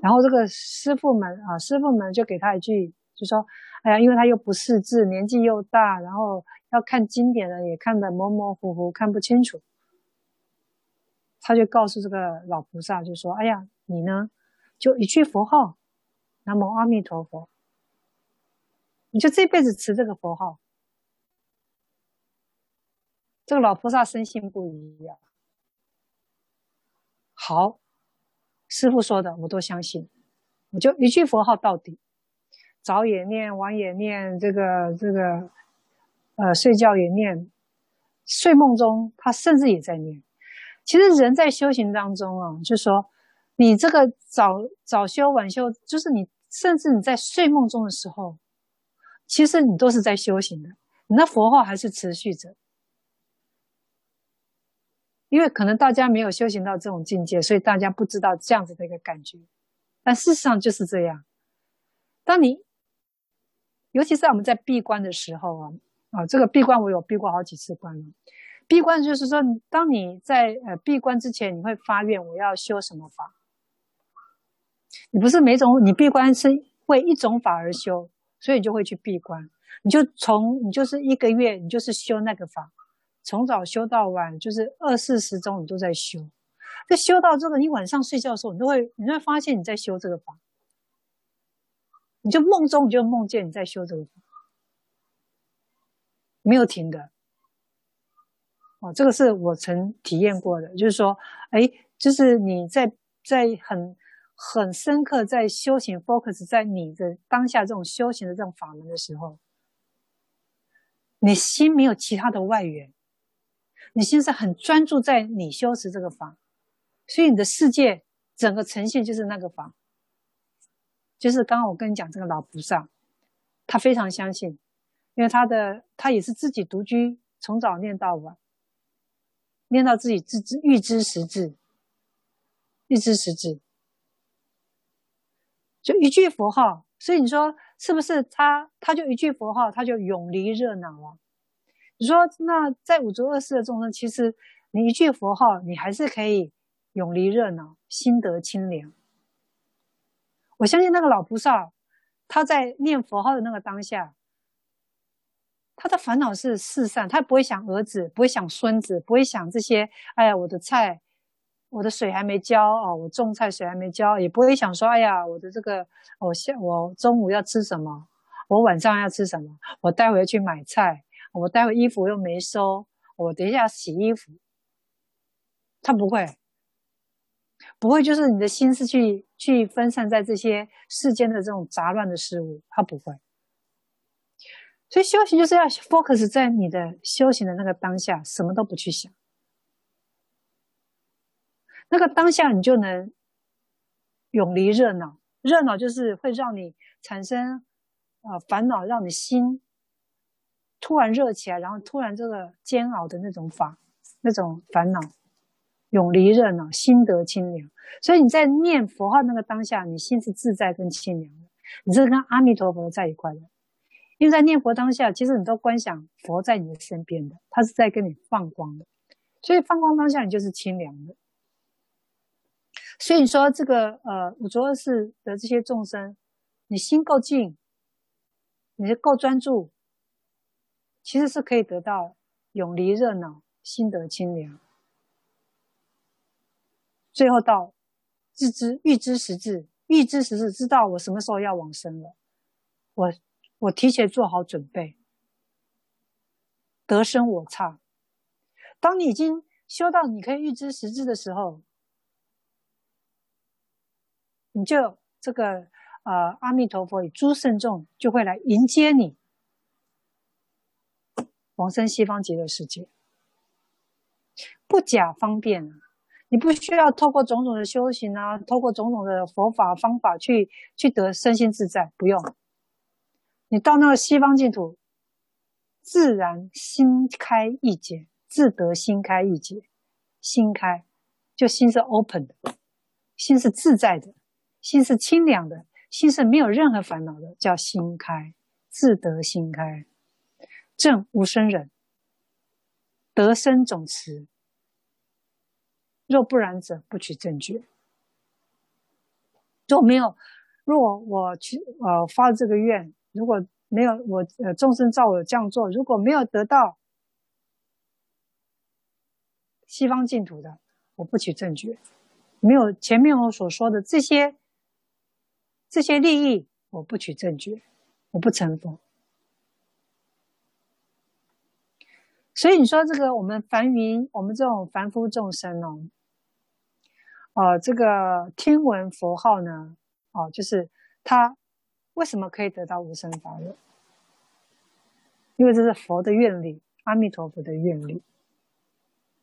[0.02, 3.46] 然后这个师傅们啊，师傅们就给他一句，就说
[3.84, 9.60] ：“哎呀，因为他又不识字，年纪又大，然后要看经典的，也看得模模糊糊，看不清楚。”
[11.42, 14.30] 他就告诉这个老菩萨，就说：“哎呀，你呢？”
[14.78, 15.76] 就一句佛号，
[16.44, 17.50] 南无阿弥陀佛。
[19.10, 20.60] 你就这辈子持这个佛号，
[23.44, 25.16] 这个老菩萨深信不疑呀。
[27.34, 27.79] 好，
[28.70, 30.08] 师傅说的我都相信，
[30.70, 31.98] 我就一句佛号到底，
[32.80, 35.50] 早也念，晚也念，这个这个，
[36.36, 37.50] 呃，睡觉也念，
[38.24, 40.22] 睡梦中他甚至也在念。
[40.86, 43.10] 其实人在修行当中啊，就说。
[43.56, 44.54] 你这个早
[44.84, 48.38] 早修晚修，就是你，甚至你在睡梦中的时候，
[49.26, 50.70] 其实你都是在修行的，
[51.08, 52.56] 你那佛号还是持续着。
[55.30, 59.38] 因为可能大家没有修行到这种境界，所以大家不知道这样子的一个感觉。
[60.02, 61.24] 但事实上就是这样。
[62.24, 62.58] 当你，
[63.92, 65.70] 尤其是在我们在闭关的时候啊，
[66.10, 68.04] 啊，这个闭关我有闭过好几次关了。
[68.66, 73.32] 闭关就是说，当你在呃闭关之前，你会发愿我要修什么法。
[75.12, 76.48] 你不是每种你闭关是
[76.86, 78.10] 为一种法而修，
[78.40, 79.48] 所以你就会去闭关。
[79.82, 82.70] 你就从你就是一个月，你就是修那个法，
[83.22, 86.28] 从早修到晚，就是二四十钟你都在修。
[86.88, 90.38] 这修到这个，你晚上睡觉的时候，你都会你会发现你在修这个法。
[92.22, 94.10] 你就梦中你就梦见你在修这个法，
[96.42, 97.10] 没有停的。
[98.80, 101.16] 哦，这个是我曾体验过的，就是说，
[101.50, 102.92] 哎，就是你在
[103.24, 103.96] 在很。
[104.42, 109.38] 很深刻，在修行 focus 在你的当下这种修行的这种法门的时候，
[111.18, 112.90] 你心没有其他的外援，
[113.92, 116.36] 你现在很专注在你修持这个法，
[117.06, 118.04] 所以你的世界
[118.36, 119.74] 整个呈现就是那个法，
[121.18, 122.88] 就是刚刚我跟你讲这个老菩萨，
[123.66, 124.58] 他非常相信，
[125.14, 128.36] 因为他的他也是自己独居，从早念到晚，
[129.68, 131.54] 念到自己自知欲知实质，
[132.86, 133.60] 欲知实质。
[135.82, 138.70] 就一句佛号，所以你说是不是他？
[138.78, 141.18] 他就一句佛号，他就永离热恼了。
[142.00, 144.34] 你说那在五浊恶世的众生，其实
[144.70, 146.50] 你一句佛号，你还是可以
[146.94, 148.90] 永离热恼，心得清凉。
[150.56, 151.72] 我相信那个老菩萨，
[152.26, 154.14] 他在念佛号的那个当下，
[155.76, 159.90] 他的烦恼是四散，他不会想儿子，不会想孙子，不会想这些。
[160.14, 161.02] 哎呀，我的菜。
[161.68, 165.86] 我的水还没浇哦，我种菜水还没浇，也不会想说，哎呀，我的这个，
[166.18, 168.08] 我下我中午要吃什么？
[168.48, 169.56] 我晚上要吃什么？
[169.82, 174.32] 我待会要去买菜，我待会衣服又没收，我等一下洗衣服。
[175.82, 176.36] 他不会，
[177.78, 183.14] 不会，就是你的心思去去分散在这些世间的这种杂乱的事物，他不会。
[184.88, 189.10] 所以修行就是要 focus 在你的修行的那个当下，什么都不去想。
[191.88, 193.12] 那个当下，你就能
[194.32, 195.20] 永离热闹。
[195.40, 197.64] 热闹就是会让你产生
[198.22, 199.62] 呃烦恼让你心
[200.80, 203.78] 突然热起来，然后突然这个煎熬的那种法，
[204.22, 205.00] 那种烦恼
[205.90, 207.70] 永离热闹，心得清凉。
[208.02, 211.48] 所以你在念佛号那个当下，你心是自在跟清凉的，
[211.84, 213.40] 你是跟阿弥陀佛在一块的。
[214.18, 218.86] 因为在念佛当下，其实你都观想佛在你的身边的，他是在跟你放光的，
[219.40, 221.16] 所以放光当下你就是清凉的。
[222.98, 226.16] 所以你说这个呃五浊恶世的这些众生，
[226.66, 227.56] 你心够静，
[228.76, 229.70] 你是够专注，
[231.02, 232.16] 其实是可以得到
[232.52, 234.58] 永离热闹，心得清凉。
[237.12, 237.74] 最后到
[238.32, 242.14] 自知预知时至，预知时至，知道我什么时候要往生了，
[242.94, 243.12] 我
[243.58, 244.96] 我提前做好准备，
[246.86, 247.80] 得生我刹。
[248.78, 251.62] 当你已经修到你可以预知时至的时候。
[254.52, 255.68] 你就这个
[256.02, 259.16] 呃，阿弥陀佛与诸圣众就会来迎接你，
[261.60, 262.88] 往生西方极乐世界，
[264.66, 265.74] 不假方便啊！
[266.30, 272.18] 你不需要透过种种的修行啊，透过种种的佛法方法去去得身心自在，不用。
[273.48, 274.78] 你到那个西方净土，
[275.82, 279.64] 自然心开意解，自得心开意解，
[280.22, 280.86] 心开
[281.36, 282.34] 就心是 open 的，
[283.16, 284.14] 心是自在的。
[284.62, 288.34] 心是清凉的，心是没有任何烦恼的，叫心开，
[288.70, 289.84] 自得心开，
[290.80, 291.70] 正无生忍，
[293.12, 294.26] 得生总持。
[296.06, 297.68] 若不然者，不取正觉。
[299.68, 300.16] 若没有，
[300.64, 306.78] 若我去呃发这个愿，如果没有我呃众生照我这样做，如果没有得到
[309.66, 310.58] 西方净土的，
[310.94, 311.78] 我不取正觉。
[312.40, 314.34] 没有前面我所说的这些。
[315.68, 317.62] 这些利益，我不取正觉，
[318.12, 318.80] 我不成佛。
[322.34, 325.80] 所以你说这个我们凡云，我们这种凡夫众生哦，
[327.34, 329.76] 呃，这个听闻佛号呢，
[330.12, 330.68] 哦，就是
[331.04, 331.36] 他
[331.94, 333.54] 为什么可以得到无生法忍？
[335.36, 338.02] 因为这是佛的愿力，阿弥陀佛的愿力，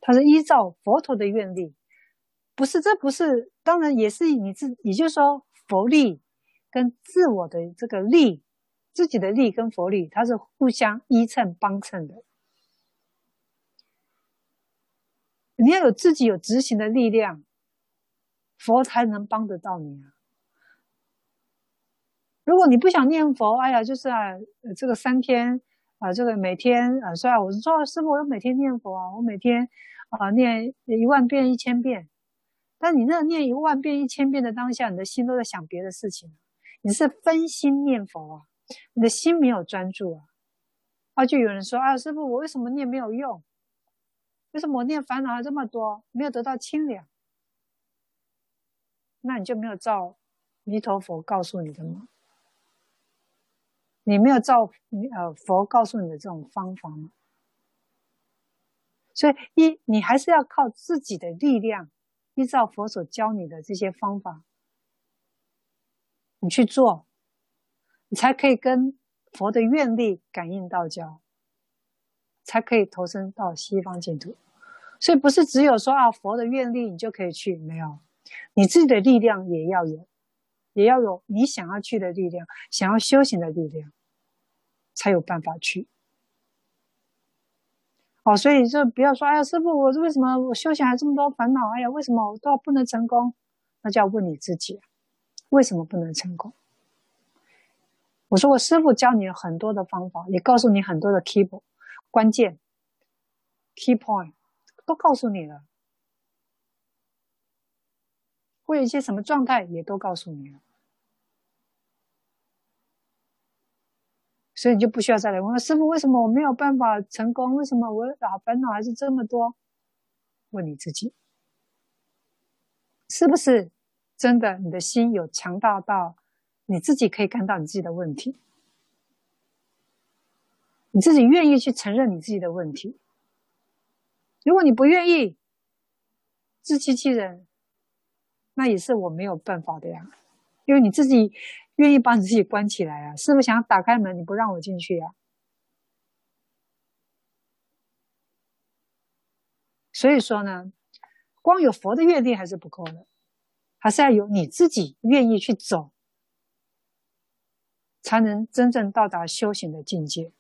[0.02, 1.74] 他是依照佛陀的愿力，
[2.56, 6.22] 不是，这不是，当然也是你自，也就是说佛力。
[6.70, 8.44] 跟自我的这个力，
[8.94, 12.14] 自己的力跟佛力，它是互相依衬帮衬的。
[15.58, 17.44] 你要有自己有执行的力量，
[18.58, 20.14] 佛才能帮得到你啊。
[22.46, 24.36] 如果你不想念佛，哎呀，就是啊，
[24.78, 25.60] 这个三天
[26.00, 29.68] 啊，这个每天啊，虽然我是说师傅，我每天念佛啊，我每天
[30.10, 32.08] 啊念一万遍、一千遍，
[32.78, 36.38] 但你那念一万遍、一千遍的当下，你的心都在想别的事情。
[36.82, 38.42] 你是分心念佛啊，
[38.94, 40.22] 你的心没有专注啊，
[41.16, 43.44] 啊，就有人说啊，师傅，我为什么念没有用？
[44.58, 47.08] 为什么我念烦恼还这么多，没有得到清凉？
[49.22, 50.18] 那你就没有照
[50.64, 52.08] 弥陀佛告诉你的吗？
[54.02, 54.72] 你没有照
[55.16, 57.12] 呃佛告诉你的这种方法吗？
[59.14, 61.92] 所以一，你还是要靠自己的力量，
[62.34, 64.44] 依照佛所教你的这些方法。
[66.40, 67.06] 你去做，
[68.08, 68.98] 你才可以跟
[69.34, 71.22] 佛的愿力感应道交，
[72.44, 74.36] 才可以投身到西方净土。
[75.00, 78.00] 所以不是只有说啊佛的愿力你就可以去，没有，
[78.54, 80.08] 你自己的力量也要有，
[80.74, 83.92] 也要有你想要去的力量，想要修行的力量，
[84.94, 85.88] 才有办法去。
[88.24, 91.70] 哦，所以就不要说，哎呀，师傅，我为什么我修行还这么多烦恼？
[91.76, 93.34] 哎呀，为什么我都不能成功？
[93.82, 94.82] 那就要问你自己。
[95.50, 96.52] 为什么不能成功？
[98.28, 101.50] 我说，我师傅教你很多的方法，也告诉你很多的 key
[102.12, 102.60] 关键
[103.74, 104.34] key point，
[104.88, 105.66] 都告诉你了。
[108.64, 110.60] 会有一些什么状态，也都告诉你了。
[114.56, 117.54] 所以你就不需要再来问师傅，为什么我没有办法成功？
[117.54, 119.56] 为什么我啊烦恼还是这么多？
[120.50, 121.14] 问你自己，
[123.10, 123.70] 是不是？
[124.16, 126.16] 真的，你的心有强大到
[126.66, 128.40] 你自己可以看到你自己的问题，
[130.92, 132.98] 你自己愿意去承认你自己的问题。
[134.48, 135.36] 如果你不愿意，
[136.62, 137.46] 自欺欺人，
[138.54, 140.10] 那也是我没有办法的呀。
[140.64, 141.34] 因为你自己
[141.76, 145.10] 愿意把你自己关起来啊，是不是想打开门，你不让我进去呀？
[149.92, 150.72] 所以说呢，
[151.42, 153.06] 光有佛的愿力还是不够的。
[153.78, 155.92] 还是要有你自己愿意去走，
[158.02, 160.32] 才能真正到达修行的境界。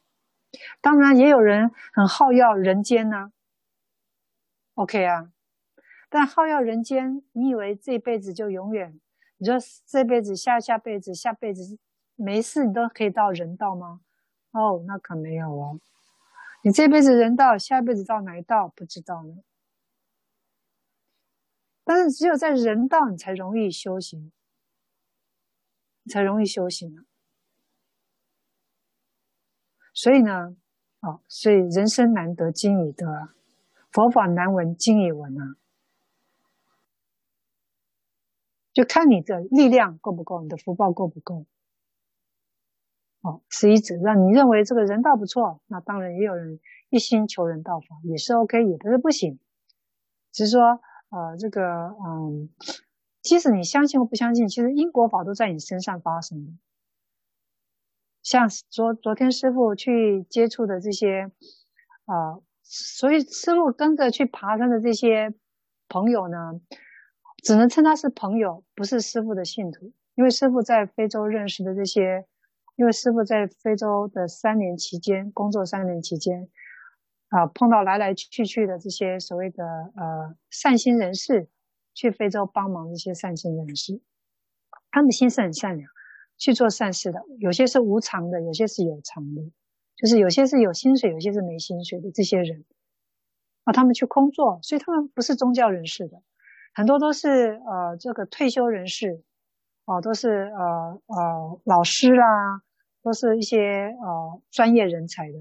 [0.79, 3.33] 当然，也有人很好要人间呢、
[4.77, 5.31] OK 啊，
[6.07, 8.99] 但好要人间，你以为这辈子就永远？
[9.37, 9.55] 你说
[9.87, 11.79] 这辈子、下下辈子、下辈子
[12.15, 14.01] 没事，你都可以到人道吗？
[14.51, 15.79] 哦，那可没有哦。
[16.61, 19.37] 你这辈子人道，下辈子到哪一道不知道呢？
[21.83, 24.31] 但是只有在人道，你才容易修行，
[26.07, 27.01] 才容易修行啊。
[29.91, 30.55] 所以呢，
[30.99, 33.36] 哦，所以人生难得经已得。
[33.91, 35.55] 佛法难闻经也闻啊，
[38.73, 41.45] 就看你的力量够不够，你的福报够不够。
[43.21, 46.59] 哦，是一指让你认为这个人道不错，那当然也有人
[46.89, 49.39] 一心求人道法，也是 OK，也不是不行。
[50.31, 50.79] 只是说，
[51.09, 52.49] 呃，这个，嗯，
[53.23, 56.51] 即使你相信或不相信，其实因果法都在你身上发生的。
[58.21, 61.31] 像昨昨天师傅去接触的这些，
[62.05, 65.33] 啊、所以师父跟着去爬山的这些
[65.87, 66.59] 朋友呢，
[67.41, 69.93] 只能称他是朋友，不是师傅的信徒。
[70.15, 72.25] 因为师傅在非洲认识的这些，
[72.75, 76.49] 因为师傅在非洲的三年期间工作三年期间，
[77.29, 81.47] 啊，碰到来来去去的这些所谓的呃善心人士，
[81.93, 84.01] 去非洲帮忙这些善心人士，
[84.91, 85.87] 他们心是很善良，
[86.37, 89.51] 去做善事的，有些是无偿的，有些是有偿的。
[89.97, 92.65] 就是有些是有薪水，有些是没薪水的这些人，
[93.63, 96.21] 啊，他们去工作，所以他们不是宗教人士的，
[96.75, 99.23] 很多都是呃这个退休人士，
[99.85, 102.61] 哦、啊，都是呃呃老师啦，
[103.01, 105.39] 都是一些呃专业人才的，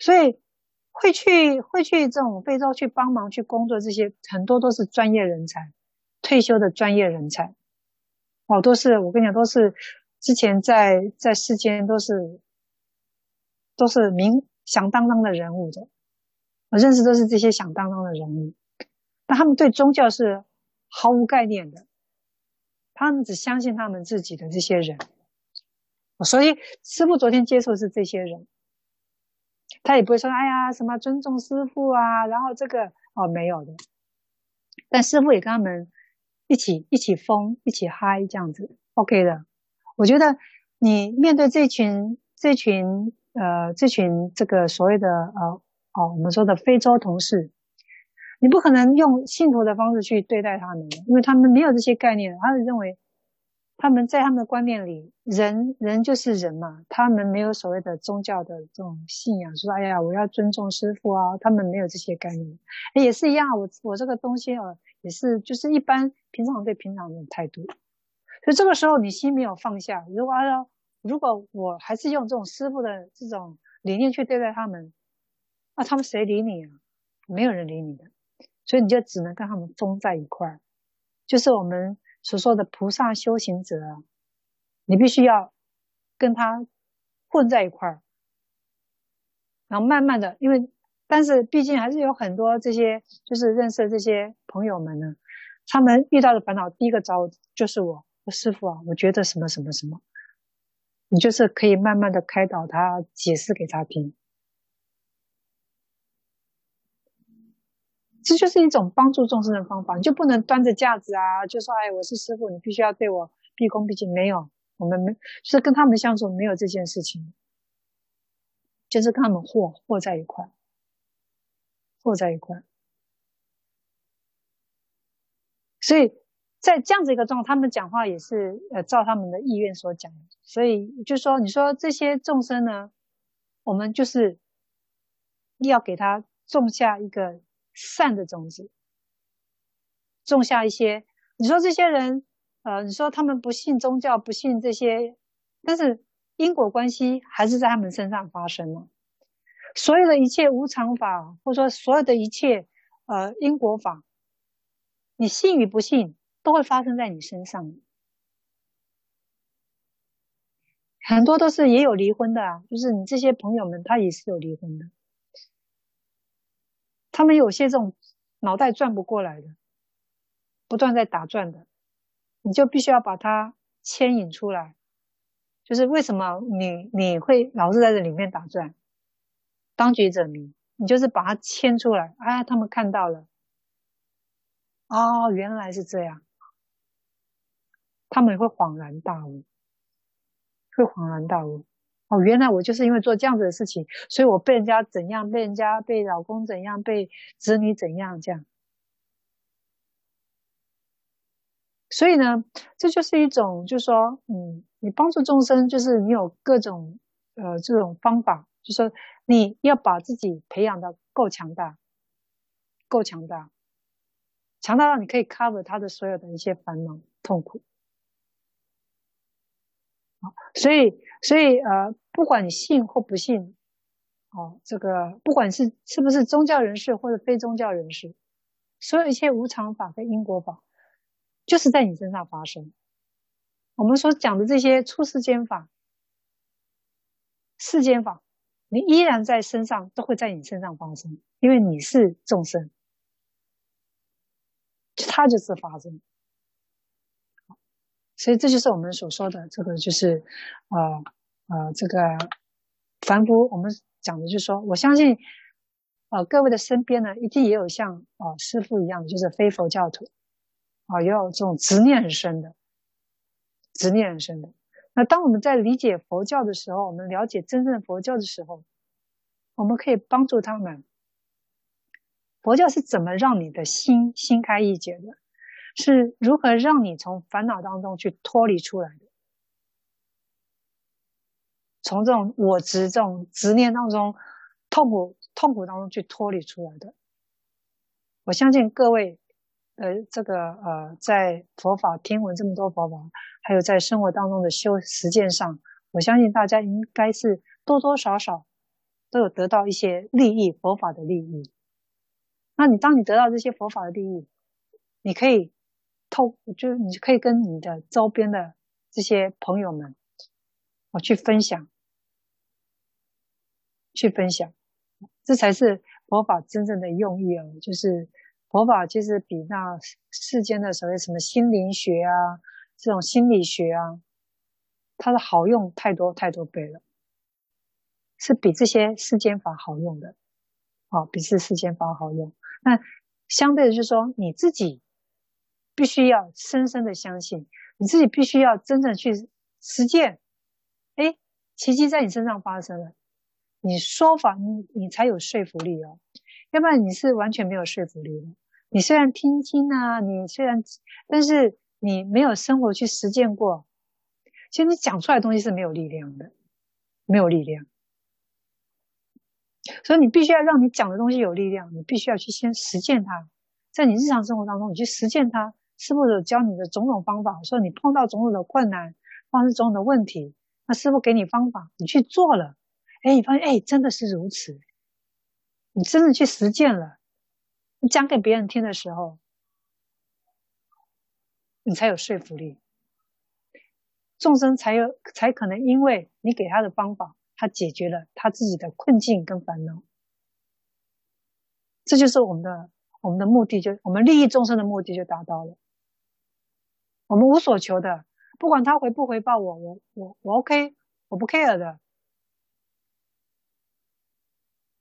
[0.00, 0.40] 所以
[0.90, 5.72] 会去会去这种非洲去帮忙去工作，这些很多都是专业人才，
[6.20, 7.54] 退休的专业人才，
[8.48, 9.72] 哦、都是我跟你讲，都是
[10.18, 12.40] 之前在在世间都是。
[13.80, 15.88] 都是名响当当的人物的，
[16.68, 18.52] 我认识都是这些响当当的人物，
[19.24, 20.44] 但他们对宗教是
[20.86, 21.86] 毫无概念的，
[22.92, 24.98] 他们只相信他们自己的这些人，
[26.22, 28.46] 所以师父昨天接触的是这些人，
[29.82, 33.72] 他也不会说哎呀什么尊重师父啊，然后这个哦没有的，
[34.90, 35.90] 但师父也跟他们
[36.48, 39.46] 一起一起疯一起嗨这样子，OK 的，
[39.96, 40.36] 我觉得
[40.78, 43.14] 你面对这群这群。
[43.32, 45.62] 呃，这群这个所谓的呃
[45.94, 47.50] 哦，我们说的非洲同事，
[48.40, 52.98] 你不可能用信徒的方式去对待他们，因为他们没有这些概念，他们认为
[53.76, 62.58] 他们在他们的观念里，人人就是人嘛，他们没有所谓的宗教的这种信仰，说哎呀，我要尊重师傅啊，他们没有这些概念，
[62.94, 67.62] 也是一样，我我这个东西哦，也是就是一般平常对平常的态度，
[68.44, 70.68] 所以这个时候你心没有放下，如果要。
[71.02, 74.92] 如果我还是用这种师傅的这种理念去对待他们，
[75.76, 76.70] 那他们谁理你啊？
[77.26, 78.04] 没有人理你的，
[78.64, 80.60] 所以你就只能跟他们疯在一块儿，
[81.26, 83.76] 就是我们所说的菩萨修行者，
[84.84, 85.52] 你必须要
[86.18, 86.66] 跟他
[87.28, 88.02] 混在一块儿，
[89.68, 90.70] 然后慢慢的，因为
[91.06, 95.14] 但是毕竟还是有很多这些就是认识的这些朋友们呢，
[95.66, 100.02] 他们遇到的烦恼第一个找我就是我，师傅啊，我觉得什么什么什么。
[101.12, 104.14] 你就是可以慢慢的开导他，解释给他听，
[108.22, 109.96] 这就是一种帮助众生的方法。
[109.96, 114.12] 你就不能端着架子啊，就说哎，我是师傅，你必须要对我毕恭毕敬。
[114.12, 117.34] 没有，我们没，就是跟他们相处没有这件事情，
[118.88, 120.48] 就是跟他们和和在一块，
[122.04, 122.62] 和在一块，
[125.80, 126.19] 所以。
[126.60, 132.90] 在这样子一个状态，他们讲话也是呃照他们的意愿所讲，所以就说你说这些众生呢，
[133.64, 134.38] 我们就是
[135.58, 137.40] 要给他种下一个
[137.72, 138.70] 善的种子，
[140.24, 141.04] 种下一些。
[141.36, 142.26] 你说这些人，
[142.62, 145.16] 呃，你说他们不信宗教，不信这些，
[145.62, 146.04] 但是
[146.36, 148.86] 因果关系还是在他们身上发生了。
[149.74, 152.66] 所有的一切无常法，或者说所有的一切
[153.06, 154.02] 呃因果法，
[155.16, 157.74] 你信与不信，都会发生在你身上，
[161.02, 164.86] 很多都是也有离婚的啊，就是你这些朋友们，他也是有离婚的，
[167.10, 167.94] 他们有些这种
[168.38, 169.48] 脑袋转不过来的，
[170.68, 171.66] 不断在打转的，
[172.42, 174.74] 你就必须要把它牵引出来，
[175.64, 178.74] 就是为什么你你会老是在这里面打转，
[179.74, 183.26] 当局者迷，你就是把它牵出来，啊，他们看到了，
[184.88, 186.22] 哦，原来是这样。
[188.10, 189.44] 他们会恍然大悟，
[190.76, 191.64] 会恍然大悟。
[192.08, 197.08] 哦，原来我就是因为做这样子的事情，所以我被人家怎样，被人家被老公怎样，被
[197.38, 198.44] 子女怎样这样。
[201.88, 202.44] 所以呢，
[202.76, 206.98] 这就是一种，就是说，嗯，你帮助众生，就是你有各种
[207.36, 208.92] 呃这种方法，就说
[209.24, 211.78] 你要把自己培养的够强大，
[212.88, 213.50] 够强大，
[214.60, 217.62] 强大到你可以 cover 他的所有的一些烦恼痛苦。
[220.20, 221.94] 好，所以，所以呃。
[222.12, 223.56] 不管你信或不信，
[224.30, 228.14] 哦，这个不管是是不是宗教人士或者非宗教人士，
[228.80, 230.60] 所有一切无常法跟因果法，
[231.46, 232.72] 就是在你身上发生。
[233.76, 235.68] 我们所讲的这些出世间法、
[237.58, 238.20] 世间法，
[238.68, 242.70] 你依然在身上都会在你身上发生，因为你是众生，
[244.96, 246.02] 它就是发生。
[248.20, 250.22] 所以这就是我们所说的这个，就是
[250.68, 250.78] 啊。
[250.98, 251.04] 呃
[251.52, 251.98] 呃，这个
[253.00, 255.18] 凡夫，我们讲的就是说，我相信，
[256.10, 260.08] 呃，各位的身边呢，一定也有像啊、呃、师傅一样的，就是非佛教徒，
[260.86, 262.54] 啊、也有这种执念很深的，
[263.74, 264.52] 执念很深的。
[264.94, 268.62] 那当我们在理解佛教的时候，我们了解真正佛教的时候，
[269.56, 270.84] 我们可以帮助他们。
[272.42, 275.19] 佛教是怎么让你的心心开意解的？
[275.76, 279.06] 是如何让你从烦恼当中去脱离出来的？
[281.82, 284.14] 从这种我执、这种执念当中，
[284.68, 286.92] 痛苦、痛苦当中去脱离出来的。
[288.24, 289.18] 我相信各位，
[289.76, 292.96] 呃，这个呃，在佛法听闻这么多佛法，
[293.42, 295.58] 还有在生活当中的修实践上，
[295.90, 298.44] 我相信大家应该是多多少少
[299.10, 301.50] 都有得到一些利益，佛法的利益。
[302.56, 304.28] 那你当你得到这些佛法的利益，
[305.00, 305.50] 你可以
[306.10, 308.54] 透，就是你可以跟你的周边的
[308.90, 309.94] 这些朋友们。
[310.92, 311.68] 我去分享，
[313.94, 314.52] 去分享，
[315.22, 317.44] 这才是佛法真正的用意哦。
[317.62, 318.08] 就是
[318.48, 319.78] 佛法其实比那
[320.10, 322.40] 世间的所谓什么心灵学啊，
[322.76, 324.00] 这种心理学啊，
[324.96, 326.82] 它的好用太多太多倍了，
[328.18, 330.16] 是比这些世间法好用的，
[330.88, 332.32] 哦，比这世间法好用。
[332.62, 332.80] 那
[333.28, 334.82] 相对的就是说，你自己
[335.80, 337.46] 必须要深深的相信，
[337.78, 339.14] 你自己必须要真正去
[339.62, 340.20] 实践。
[340.96, 341.16] 哎，
[341.56, 342.92] 奇迹在你身上发生了，
[343.62, 345.98] 你说法你你才有说服力哦，
[346.50, 348.26] 要不然你是完全没有说服力的。
[348.68, 350.62] 你虽然听经啊，你虽然，
[351.08, 353.66] 但是你没有生活去实践过，
[354.50, 356.30] 其实你讲出来的东西是没有力量的，
[357.06, 357.64] 没有力量。
[359.82, 363.30] 所以你必须要让你讲的东西有力量，你必须要去先实践它，
[363.72, 368.94] 在你日常生活当中，你去实践它，师父有教你的种种方法，说你碰到种种的困难，
[369.30, 370.34] 或是种种的问题。
[370.66, 372.54] 那师父给你方法，你去做了，
[373.02, 374.60] 哎，你发现哎，真的是如此，
[375.72, 376.98] 你真的去实践了，
[377.78, 379.18] 你讲给别人听的时候，
[381.62, 382.58] 你才有说服力，
[384.18, 389.82] 众生才有才可能因为你给他的方法，他解决了他自己的困境跟烦恼，
[391.86, 392.68] 这就是我们的
[393.00, 395.56] 我们的目的，就我们利益众生的目的就达到了，
[397.10, 398.04] 我们无所求的。
[398.38, 400.76] 不管他回不回报我，我我我 OK，
[401.08, 401.80] 我不 care 的。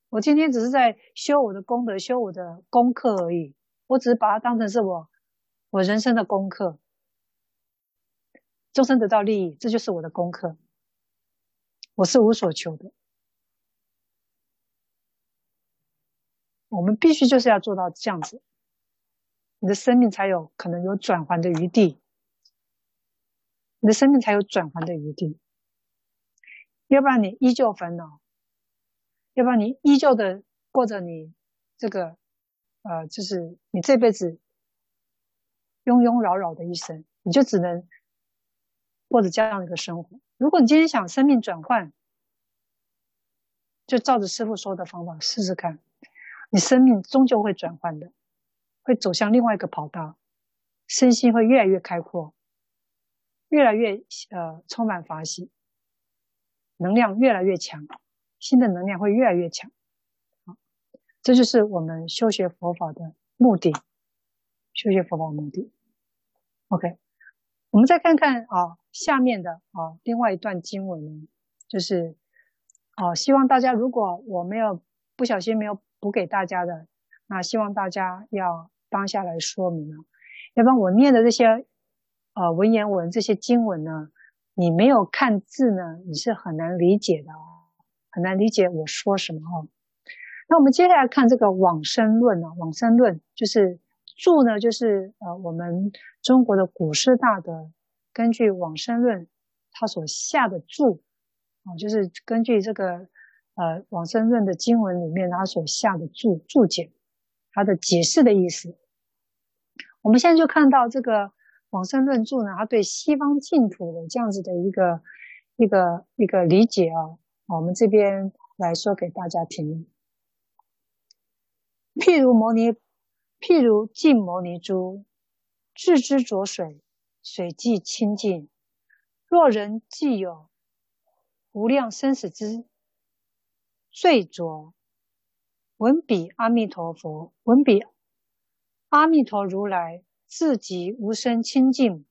[0.09, 3.55] 我今天只是在修我的功德，修我的功课而已。
[3.87, 5.09] 我只是把它当成是我
[5.71, 6.77] 我人生的功课，
[8.73, 10.55] 终身得到利益，这就是我的功课。
[11.95, 12.91] 我是无所求的。
[16.67, 18.39] 我们必须就是要做到这样子，
[19.57, 21.99] 你的生命才有可能有转圜的余地。
[23.79, 25.39] 你的生命才有转换的余地，
[26.87, 28.19] 要不然你依旧烦恼，
[29.33, 31.33] 要不然你依旧的过着你
[31.77, 32.17] 这个，
[32.81, 34.37] 呃，就是你这辈子
[35.85, 37.87] 庸庸扰扰的一生，你就只能
[39.07, 40.19] 过着这样一个生活。
[40.37, 41.93] 如果你今天想生命转换，
[43.87, 45.79] 就照着师傅说的方法试试看，
[46.49, 48.11] 你生命终究会转换的，
[48.83, 50.17] 会走向另外一个跑道，
[50.85, 52.33] 身心会越来越开阔。
[53.49, 53.95] 越来越
[54.29, 55.49] 呃充满法喜，
[56.77, 57.87] 能量越来越强，
[58.39, 59.71] 新的能量会越来越强，
[60.45, 60.55] 好，
[61.23, 63.73] 这就是我们修学佛法的目的，
[64.73, 65.71] 修学佛法的目的。
[66.67, 66.97] OK，
[67.71, 71.27] 我们再看看啊下面的啊另外一段经文呢，
[71.67, 72.15] 就是
[72.93, 74.79] 啊希望大家如果我没有
[75.15, 76.87] 不小心没有补给大家的，
[77.25, 79.97] 那希望大家要当下来说明啊，
[80.53, 81.65] 要不然我念的这些。
[82.33, 84.09] 啊，文言文这些经文呢，
[84.53, 87.69] 你没有看字呢，你是很难理解的哦，
[88.09, 89.67] 很难理解我说什么哦。
[90.47, 93.79] 那我们接下来看这个往生论啊，往生论就是
[94.17, 95.91] 注呢，就是呃我们
[96.21, 97.71] 中国的古师大德
[98.13, 99.27] 根据往生论
[99.71, 101.03] 他所下的注
[101.63, 103.07] 啊，就是根据这个
[103.55, 106.91] 呃往生论的经文里面他所下的注注解，
[107.51, 108.75] 他的解释的意思。
[110.01, 111.31] 我们现在就看到这个
[111.69, 115.01] 往生论注呢，他对西方净土的这样子的一个
[115.55, 117.17] 一个一个理解啊，
[117.47, 119.87] 我们这边来说给大家听。
[121.95, 122.71] 譬如牟尼，
[123.39, 125.05] 譬如净牟尼珠，
[125.73, 126.81] 置之浊水，
[127.21, 128.49] 水即清净。
[129.27, 130.49] 若人既有
[131.51, 132.65] 无量生死之
[133.91, 134.73] 罪浊，
[135.77, 137.83] 闻彼阿弥陀佛，闻彼
[138.87, 142.05] 阿弥陀如来自即无生清净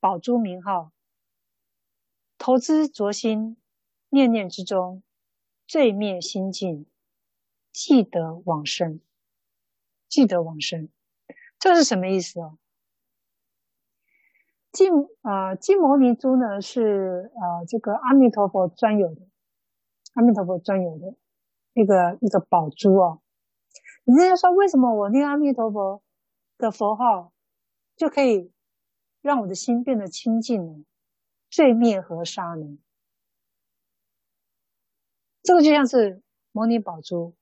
[0.00, 0.90] 宝珠名号，
[2.36, 3.56] 投资浊心，
[4.08, 5.04] 念念之中，
[5.66, 6.86] 罪灭心尽，
[7.70, 9.00] 即得往生。
[10.08, 10.88] 即得往生，
[11.58, 12.56] 这是什么意思哦？
[14.72, 14.90] 净
[15.20, 19.28] 啊，净摩尼珠呢是呃这个阿弥陀佛专有的，
[20.14, 21.14] 阿弥陀佛专有的
[21.74, 23.20] 一个一个宝珠哦。
[24.04, 26.02] 你这样说，为什么我念阿弥陀佛
[26.56, 27.34] 的佛号
[27.98, 28.52] 就可以
[29.20, 30.84] 让我的心变得清净了？
[31.50, 32.78] 罪灭河沙呢？
[35.42, 36.22] 这个就像是
[36.52, 37.34] 摩尼宝珠。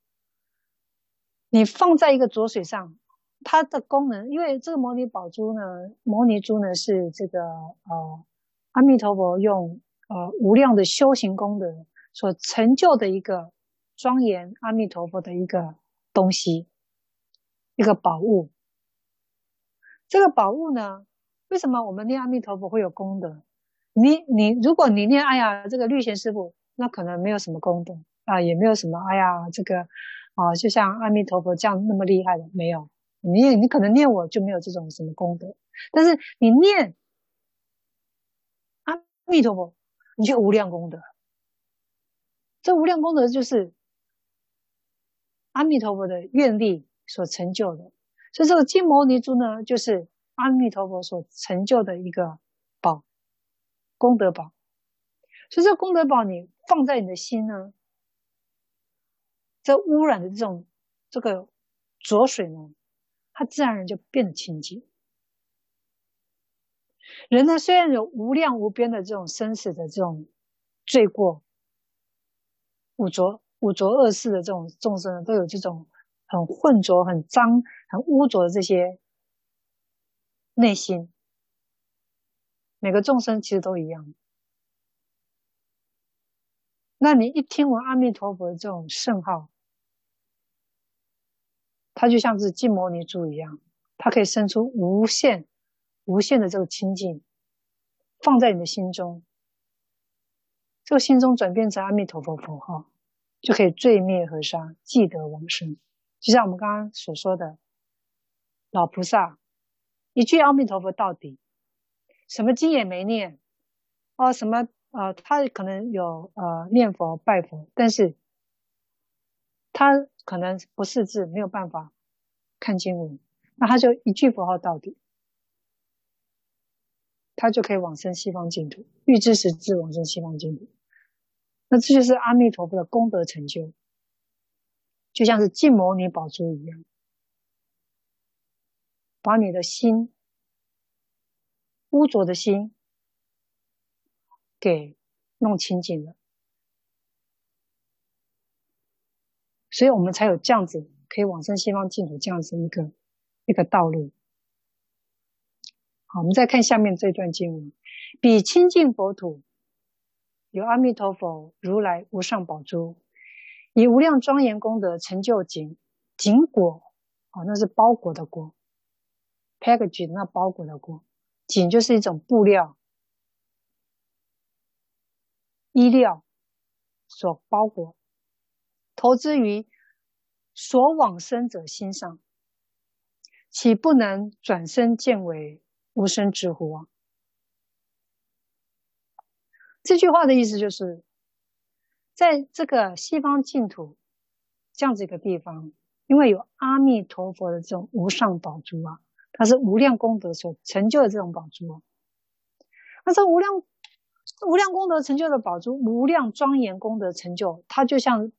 [1.49, 2.97] 你放在一个浊水上，
[3.43, 5.61] 它的功能，因为这个摩尼宝珠呢，
[6.01, 8.25] 摩尼珠呢是这个呃
[8.71, 13.51] 阿弥陀佛用呃无量的修行功德所成就的一个
[13.95, 15.75] 庄严阿弥陀佛的一个
[16.13, 16.67] 东西，
[17.75, 18.49] 一个宝物。
[20.09, 21.05] 这个宝物呢，
[21.49, 23.43] 为什么我们念阿弥陀佛会有功德？
[23.93, 29.87] 你你如果你念哎呀这个绿贤师父，那可能没有什么功德啊，也没有什么哎呀这个。
[30.39, 35.55] 啊，就像阿弥陀佛这样那么厉害的没有，你你可能念我就没有这种什么功德，
[35.91, 36.95] 但是你念
[38.83, 39.73] 阿弥陀佛，
[40.15, 41.01] 你就无量功德。
[42.61, 43.73] 这无量功德就是
[45.53, 47.91] 阿弥陀佛的愿力所成就的，
[48.37, 52.37] 所以这个金摩尼珠呢，就是阿弥陀佛所成就的一个
[52.79, 53.03] 宝，
[53.97, 54.51] 功德宝。
[55.49, 57.73] 所以这个功德宝你放在你的心呢。
[59.63, 60.67] 这污染的这种
[61.09, 61.47] 这个
[61.97, 62.69] 浊水呢，
[63.33, 64.85] 它自然而然就变得清净。
[67.27, 70.27] 人呢，虽然有无量无边的这种生死的这种
[70.85, 71.41] 罪过，
[72.97, 75.87] 五浊五浊恶世的这种众生呢，都有这种
[76.27, 78.99] 很混浊、很脏、很污浊的这些
[80.53, 81.11] 内心。
[82.79, 84.13] 每个众生其实都一样。
[86.99, 89.49] 那你一听闻阿弥陀佛的这种圣号，
[91.93, 93.59] 它就像是净牟尼珠一样，
[93.97, 95.47] 它可以生出无限、
[96.05, 97.23] 无限的这个清净，
[98.19, 99.23] 放在你的心中，
[100.83, 102.89] 这个心中转变成阿弥陀佛佛号，
[103.41, 105.77] 就可以罪灭河沙，即得往生。
[106.19, 107.59] 就像我们刚刚所说的，
[108.71, 109.37] 老菩萨
[110.13, 111.37] 一句阿弥陀佛到底，
[112.27, 113.39] 什么经也没念，
[114.15, 118.15] 哦，什么呃，他可能有呃念佛拜佛，但是
[119.73, 120.07] 他。
[120.27, 121.93] 可能不识字，没有办法
[122.59, 123.17] 看经文，
[123.55, 124.97] 那他就一句佛号到底，
[127.37, 130.67] 他就可以往生西方净土，欲知时至往生西方净土。
[131.69, 133.71] 那这就是阿弥陀佛的功德成就，
[135.13, 136.83] 就像是净牟尼宝珠一样，
[139.21, 140.13] 把你的心
[141.89, 142.73] 污浊的心
[144.59, 144.95] 给
[145.37, 146.15] 弄清净了。
[149.69, 152.91] 所以我们才有这样子可以往生西方净土这样子一个
[153.45, 154.11] 一个道路。
[156.05, 157.71] 好，我们再看下面这段经文：
[158.19, 159.43] 彼清净佛土，
[160.49, 162.95] 有阿弥陀佛如来无上宝珠，
[163.73, 165.77] 以无量庄严功德成就锦
[166.15, 166.81] 锦果。
[167.31, 168.55] 哦，那是包裹的果
[169.67, 171.03] ，package 那包裹的裹，
[171.45, 172.77] 锦就是一种布料、
[175.73, 176.23] 衣料
[177.09, 177.97] 所包裹。
[178.95, 179.67] 投资于
[180.53, 182.17] 所往生者心上，
[183.49, 185.61] 岂不能转生见为
[185.91, 186.87] 无生之乎？
[189.83, 191.03] 这句话的意思就是，
[192.13, 193.97] 在这个西方净土
[194.73, 195.73] 这样子一个地方，
[196.07, 198.99] 因为有阿弥陀佛的这种无上宝珠啊，
[199.37, 201.81] 它是无量功德所成就的这种宝珠啊。
[203.05, 203.63] 那这无量
[204.45, 208.31] 无量功德成就的宝珠，无量庄严功德成就，它就像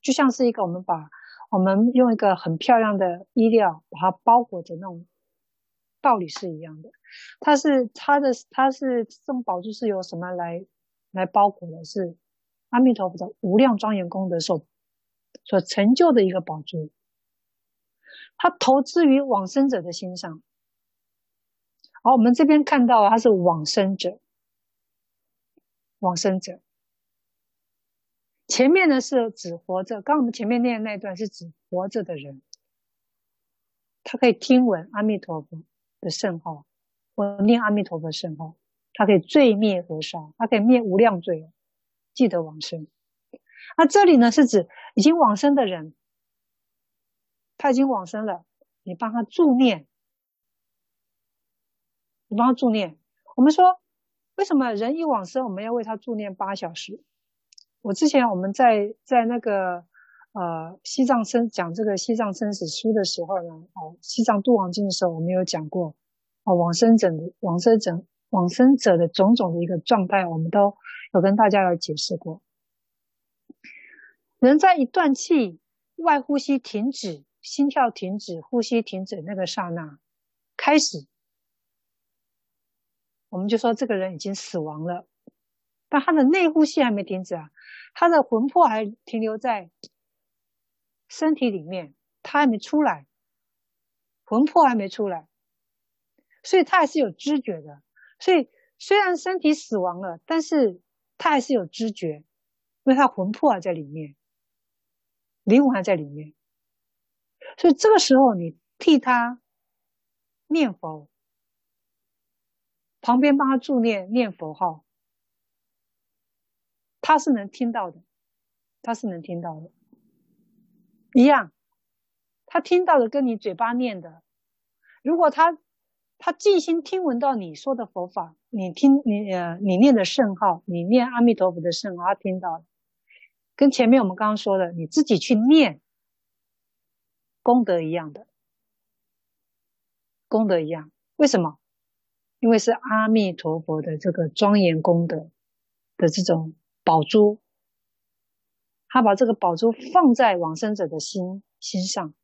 [0.00, 1.10] 就像是一个我们把
[1.50, 5.06] 我们用一个很漂亮的衣料把它包裹着那种
[6.00, 6.90] 道理是一样的。
[7.38, 10.66] 它是它的它是这种宝珠是由什么来
[11.12, 11.84] 来包裹的？
[11.84, 12.16] 是
[12.68, 14.66] 阿弥陀佛的无量庄严功德所
[15.44, 16.90] 所成就的一个宝珠，
[18.36, 20.42] 他投资于往生者的心上。
[22.02, 24.18] 好，我们这边看到他是往生者。
[25.98, 26.60] 往生者，
[28.46, 30.02] 前面呢是指活着。
[30.02, 32.42] 刚我们前面念的那段是指活着的人，
[34.04, 35.64] 他可以听闻阿弥陀佛
[36.02, 36.66] 的圣号，
[37.14, 38.56] 或念阿弥陀佛圣号，
[38.92, 41.50] 他可以罪灭河沙，他可以灭无量罪，
[42.12, 42.86] 记得往生。
[43.78, 45.94] 那这里呢是指已经往生的人，
[47.56, 48.44] 他已经往生了，
[48.82, 49.86] 你帮他助念，
[52.28, 52.98] 你帮他助念。
[53.34, 53.80] 我们说。
[54.36, 57.02] 为什么人一往生，我们要为他助念八小时？
[57.80, 59.86] 我之前我们在在那个
[60.32, 65.96] 呃西藏生讲这个西藏生死书的时候呢，哦，西藏度亡经的时候，我们有讲过
[66.44, 67.08] 哦，往生者
[67.40, 70.76] 往生者往生者的种种的一个状态，我们都
[71.14, 72.42] 有跟大家有解释过。
[74.38, 75.58] 人在一断气、
[75.96, 80.00] 外呼吸停止、心跳停止、呼吸停止那个刹那
[80.56, 81.06] 开始。
[83.28, 85.06] 我们就说这个人已经死亡了，
[85.88, 87.50] 但他的内呼吸还没停止啊，
[87.94, 89.70] 他的魂魄还停留在
[91.08, 91.94] 身体里面，
[92.24, 93.06] 他还没出来，
[94.24, 95.28] 魂魄还没出来，
[96.42, 97.80] 所以他还是有知觉的。
[98.18, 100.80] 所以虽然身体死亡了，但是
[101.16, 102.24] 他还是有知觉，
[102.82, 104.16] 因为他魂魄还在里面，
[105.44, 106.34] 灵魂还在里面。
[107.56, 109.40] 所以这个时候你替他
[110.46, 111.08] 念佛。
[113.02, 114.84] 旁边帮他助念念佛号，
[117.00, 118.02] 他是能听到的，
[118.82, 119.70] 他是能听到的，
[121.12, 121.52] 一样，
[122.46, 124.24] 他听到的跟你嘴巴念的，
[125.04, 125.56] 如果他
[126.18, 132.64] 他静心听闻到你说的佛法，你听你呃你念的圣号，你念阿弥陀佛的圣号，他听到了，
[133.54, 135.80] 跟前面我们刚刚说的，你自己去念，
[137.46, 138.26] 功德一样的，
[140.26, 141.60] 功德一样，为什么？
[142.40, 145.30] 因为是阿弥陀佛的这个庄严功德
[145.96, 147.38] 的这种宝珠，
[148.88, 152.14] 他把这个宝珠放在往生者的心心上，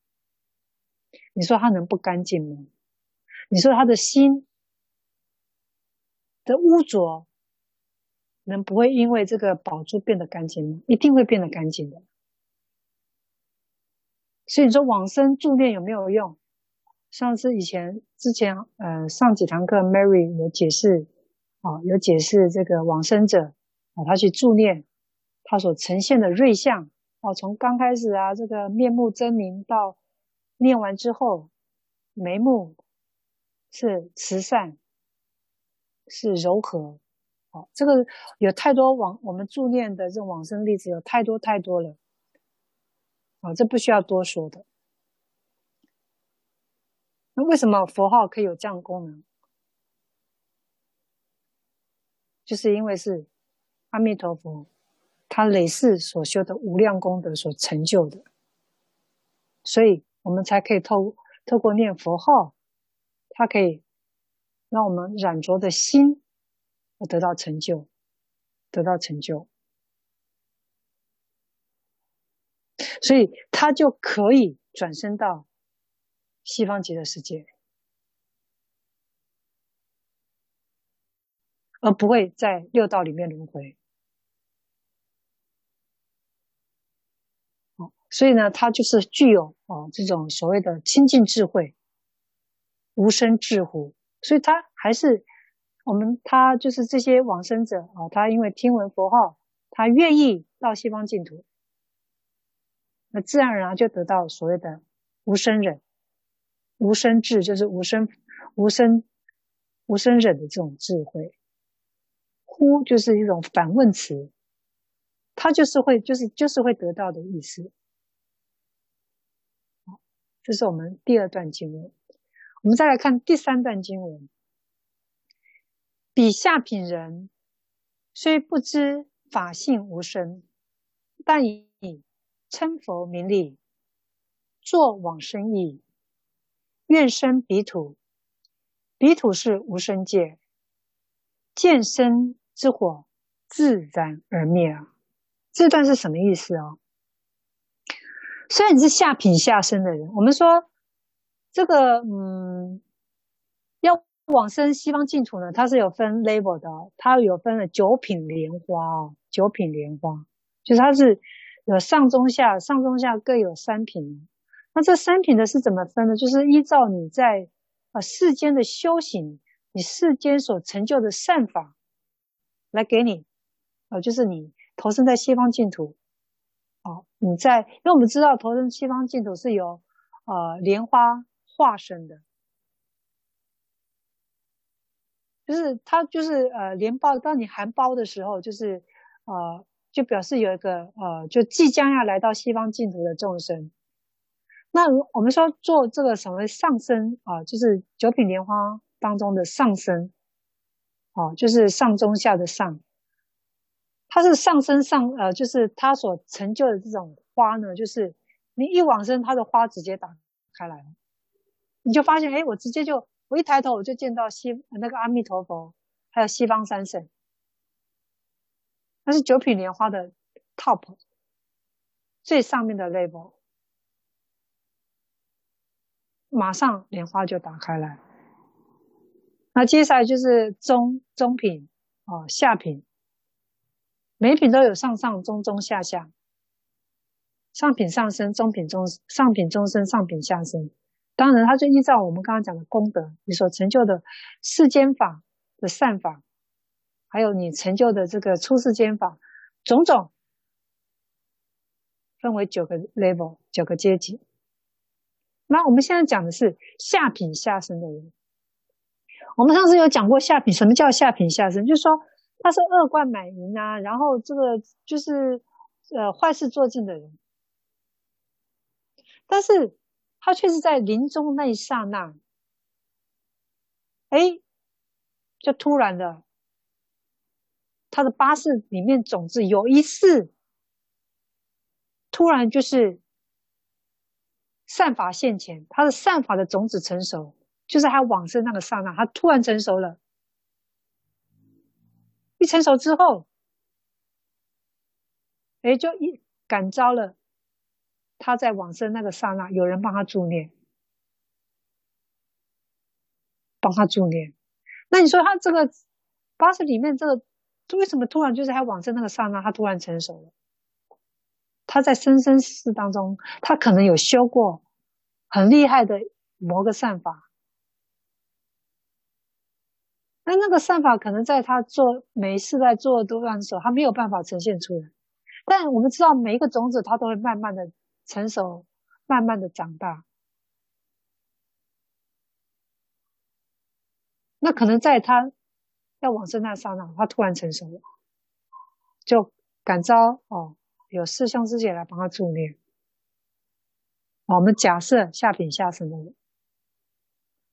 [1.35, 2.66] 你说他能不干净吗？
[3.49, 4.44] 你说他的心
[6.43, 7.28] 的污浊
[8.43, 10.82] 能不会因为这个宝珠变得干净吗？
[10.89, 12.03] 一定会变得干净的。
[14.53, 16.37] 所以你说往生助念有没有用？
[17.11, 21.07] 上次以前之前，呃，上几堂课，Mary 有解释，
[21.62, 23.55] 啊、哦，有解释这个往生者，啊、
[23.95, 24.85] 哦，他去助念，
[25.43, 26.91] 他所呈现的瑞相，
[27.23, 29.97] 哦，从刚开始啊，这个面目狰狞到
[30.59, 31.49] 念完之后，
[32.12, 32.77] 眉目
[33.70, 34.77] 是慈善，
[36.09, 36.99] 是柔和，
[37.53, 38.05] 哦，这个
[38.37, 41.97] 有太多往我们助念的这种往生例子有太多太多了，
[43.43, 44.64] 啊、这不需要多说的。
[47.35, 49.23] 那为什么佛号可以有这样功能？
[52.44, 53.27] 就是因为是
[53.90, 54.66] 阿弥陀佛
[55.28, 58.24] 他累世所修的无量功德所成就的，
[59.64, 61.16] 所以我们才可以透
[61.47, 62.55] 透过念佛号，
[63.31, 63.82] 它可以
[64.69, 66.23] 让我们染浊的心
[67.09, 67.86] 得到成就，
[68.70, 69.48] 得到成就，
[73.03, 75.47] 所以他就可以转生到。
[76.45, 77.47] 西方极乐世界，
[81.81, 83.77] 而不会在六道里面轮回。
[87.77, 91.77] 哦，所以呢，他就是具有哦这种所谓的清净智慧、
[92.95, 93.95] 无生智慧。
[94.20, 95.24] 所以他还是
[95.85, 99.39] 我们，他就是这些往生者啊，他因为听闻佛号，
[99.70, 101.45] 他愿意到西方净土，
[103.13, 104.81] 那自然而然就得到所谓的
[105.23, 105.81] 无生忍。
[106.79, 108.09] 无生智就是无生、
[108.57, 109.05] 无生、
[109.87, 111.39] 无生忍的这种智慧，
[112.45, 114.33] 呼就是一种反问词，
[115.37, 117.71] 它就是会、就是、就是会得到的意思。
[119.85, 120.01] 好，
[120.43, 121.93] 这是我们第二段经文。
[122.63, 124.29] 我们再来看第三段经文：
[126.13, 127.31] 比下品人
[128.13, 130.43] 虽不知法性无生，
[131.25, 131.71] 但以
[132.53, 133.57] 称佛名利，
[134.61, 135.81] 作往生意。
[136.87, 137.97] 愿生彼土，
[138.99, 140.39] 彼土是无生界，
[141.55, 143.07] 见生之火
[143.49, 144.93] 自然而灭啊。
[145.51, 146.79] 这段是什么意思哦？
[148.51, 150.69] 虽然你是下品下生的人，我们说
[151.53, 152.83] 这个嗯，
[153.81, 156.69] 要往生西方净土呢，它是有分 label 的，
[156.99, 160.27] 它有分了九品莲花哦，九品莲花
[160.65, 161.19] 就是它是
[161.65, 164.29] 有上中下，上中下各有三品。
[164.75, 166.17] 那这三品的是怎么分呢？
[166.17, 167.49] 就是依照你在
[167.93, 169.41] 啊世间的修行，
[169.73, 171.77] 你世间所成就的善法
[172.71, 173.25] 来给你，
[173.89, 174.53] 啊，就是你。
[174.75, 175.97] 投生在西方净土，
[176.83, 179.83] 哦，你在，因为我们知道投生西方净土是由
[180.25, 182.23] 啊莲花化身的，
[185.47, 188.83] 就是它就是呃莲苞，当你含苞的时候，就是
[189.27, 193.70] 呃就表示有一个呃就即将要来到西方净土的众生。
[194.70, 200.10] 那我们说做这个所谓上生啊、就是九品莲花当中的上生，
[201.12, 202.81] 哦、就是上中下的上。
[204.09, 208.14] 它是上升上，呃，就是它所成就的这种花呢，就是
[208.55, 210.16] 你一往生，它的花直接打
[210.52, 210.85] 开来了，
[211.82, 215.73] 你就发现，哎，我直接就我一抬头，我就见到西那个阿弥陀佛，
[216.10, 217.09] 还有西方三圣，
[219.05, 220.12] 那是九品莲花的
[220.57, 220.97] top
[222.23, 223.33] 最上面的 level，
[226.29, 227.99] 马上莲花就打开来，
[229.53, 231.69] 那接下来就是中中品
[232.05, 232.85] 哦，下品。
[234.19, 236.09] 每品都有上上中中下下，
[237.53, 240.70] 上品上升，中品中上品中升，上品下升。
[241.16, 244.05] 当然，它就依照我们刚刚讲的功德，你所成就的
[244.41, 245.24] 世间法
[245.59, 246.23] 的善法，
[247.13, 249.19] 还有你成就的这个出世间法，
[249.63, 250.11] 种种
[252.19, 254.23] 分为九个 level，九个阶级。
[255.47, 258.13] 那我们现在讲的是下品下生的人。
[259.37, 261.67] 我们上次有讲过下品，什么叫下品下生？
[261.67, 262.01] 就是说。
[262.45, 265.41] 他是恶贯满盈啊，然后这个就是
[265.95, 267.17] 呃坏事做尽的人，
[269.29, 269.79] 但是
[270.19, 272.17] 他却是在临终那一刹那，
[274.09, 274.41] 哎，
[275.39, 276.25] 就突然的，
[277.93, 280.32] 他的八世里面种子有一世，
[282.10, 283.01] 突然就是
[284.66, 287.36] 善法现前，他的善法的种子成熟，
[287.66, 289.98] 就是他往生那个刹那，他突然成熟了。
[292.39, 293.27] 一成熟之后，
[295.60, 297.14] 哎，就一感召了。
[298.19, 300.51] 他在往生那个刹那，有人帮他助念，
[303.60, 304.32] 帮他助念。
[304.89, 305.70] 那你说他这个
[306.36, 307.23] 八世里面，这个
[307.69, 310.33] 这为什么突然就是他往生那个刹那，他突然成熟了？
[311.67, 314.63] 他在生生世世当中，他可能有修过
[315.29, 315.99] 很厉害的
[316.37, 317.31] 某个善法。
[320.25, 324.91] 那那个善法可能在他做每一次在做多段的时候，他没有办法呈现出来。
[325.47, 327.71] 但我们知道，每一个种子它都会慢慢的
[328.07, 328.65] 成熟，
[329.07, 330.05] 慢慢的长大。
[334.39, 335.33] 那可能在他
[336.03, 337.81] 要往生那刹那，他突然成熟了，
[339.05, 340.57] 就感召哦，
[340.89, 342.59] 有师兄师姐来帮他助念。
[344.27, 346.15] 我们假设下品下生的人，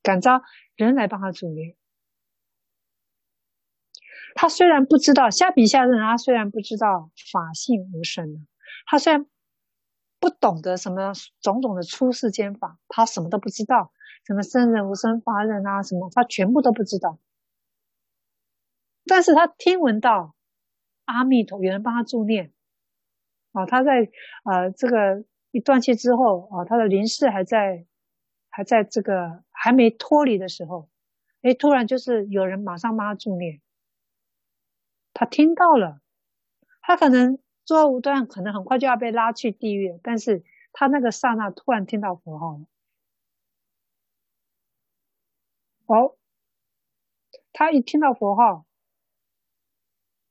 [0.02, 0.42] 感召
[0.76, 1.76] 人来帮他助念。
[4.34, 8.48] 他虽然不知道下品下生，他虽然不知道法性无生，
[8.88, 9.28] 他虽然
[10.20, 13.92] 不懂得什么种种的出世间法，他什么都不知道，
[14.26, 17.20] 什么生人无生法忍啊，什么他全部都不知道。
[19.10, 20.36] 但是他听闻到
[21.06, 22.54] 阿弥陀有人帮他助念，
[23.52, 24.10] 啊，他在
[24.46, 27.88] 呃这个一断气之后啊，他的灵识还在
[28.50, 30.90] 还在这个还没脱离的时候，
[31.42, 33.62] 诶，突然就是有人马上帮他助念。
[35.12, 36.02] 他听到了，
[36.82, 40.00] 他可能作恶无端，可能很快就要被拉去地狱。
[40.04, 42.66] 但是他那个刹那突然听到佛号了，
[45.88, 46.16] 哦，
[47.52, 48.66] 他一听到佛号，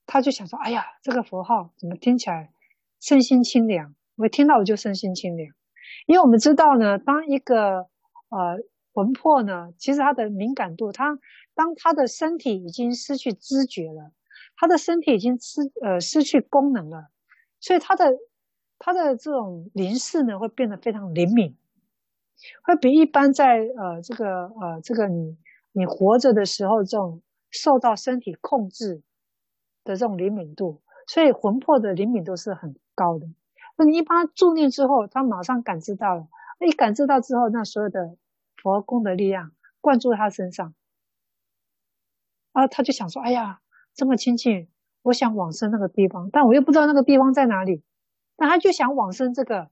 [0.09, 2.51] 他就想说：“哎呀，这个佛号怎么听起来
[2.99, 3.93] 身心清凉？
[4.15, 5.53] 我听到我就身心清凉。
[6.07, 7.87] 因为我们知道呢，当一个
[8.29, 8.57] 呃
[8.91, 11.19] 魂魄呢，其实他的敏感度，他
[11.53, 14.11] 当他的身体已经失去知觉了。”
[14.57, 17.07] 他的身体已经失呃失去功能了，
[17.61, 18.11] 所以他的
[18.77, 21.55] 他的这种灵视呢会变得非常灵敏，
[22.63, 25.37] 会比一般在呃这个呃这个你
[25.71, 27.21] 你活着的时候这种
[27.51, 29.01] 受到身体控制
[29.83, 33.27] 的这种灵敏度，所以魂魄的灵敏度是很高的。
[33.77, 36.27] 那你一般助念之后，他马上感知到了，
[36.59, 38.17] 一感知到之后，那所有的
[38.57, 39.51] 佛功德力量
[39.81, 40.73] 灌注他身上，
[42.51, 43.61] 啊，他就想说，哎呀。
[43.95, 44.69] 这么亲近，
[45.01, 47.83] 我想往生那个地方，但我又不知道那个地方在哪里。
[48.37, 49.69] 那他就想往生这个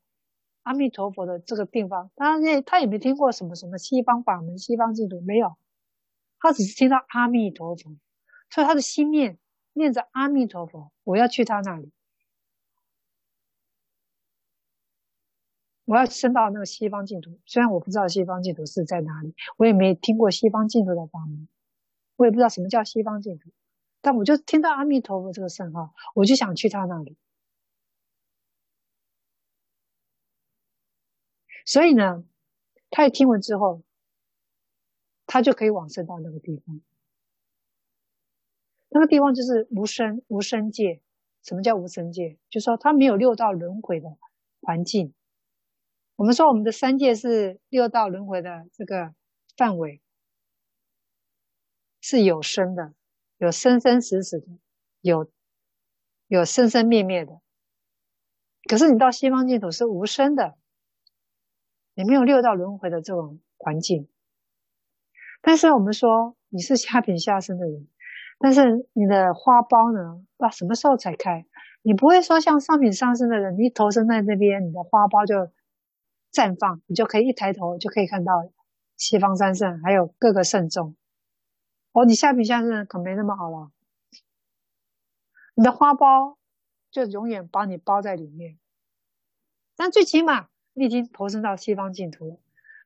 [0.63, 5.55] 阿弥陀佛的这个地方，他也他也没听过什么什么西方法门、西方净土，没有，
[6.41, 7.95] 他只是听到阿弥陀佛，
[8.49, 9.37] 所以他的心念
[9.77, 11.91] 念着阿弥陀佛，我要去他那里，
[15.85, 17.39] 我要升到那个西方净土。
[17.45, 21.47] 虽然我不知道西方净土是在哪里，我也没听过西方净土的法门，
[22.15, 23.51] 我也不知道什么叫西方净土，
[24.01, 27.15] 但我就听到阿弥陀佛这个圣号，我就想去他那里。
[31.65, 32.23] 所以呢，
[32.89, 33.83] 他一听闻之后，
[35.25, 36.81] 他就可以往生到那个地方。
[38.97, 41.03] 那个地方就是无生无生界。
[41.43, 42.39] 什么叫无生界？
[42.49, 44.17] 就是说他没有六道轮回的
[44.59, 45.13] 环境。
[46.15, 49.13] 我们说我们的三界是六道轮回的这个
[49.55, 50.01] 范围，
[52.01, 52.95] 是有生的，
[53.37, 54.47] 有生生死死的，
[55.01, 55.29] 有
[56.25, 57.39] 有生生灭灭的。
[58.67, 60.57] 可是你到西方净土是无生的。
[61.93, 64.07] 也没有六道轮回的这种环境，
[65.41, 67.87] 但是我们说你是下品下生的人，
[68.39, 71.45] 但是你的花苞呢，到什么时候才开？
[71.81, 75.51] 你不会说像上品上生的人，你投生在那边，你的花苞就
[76.31, 78.49] 绽放，你就可以一抬头就可以看到
[78.95, 80.95] 西方三圣，还有各个圣众。
[81.93, 83.71] 哦，你下品下生可没那么好了，
[85.55, 86.35] 你的花苞
[86.91, 88.57] 就永远把你包在里面，
[89.75, 90.47] 但最起码。
[90.79, 92.37] 你已经投生到西方净土了，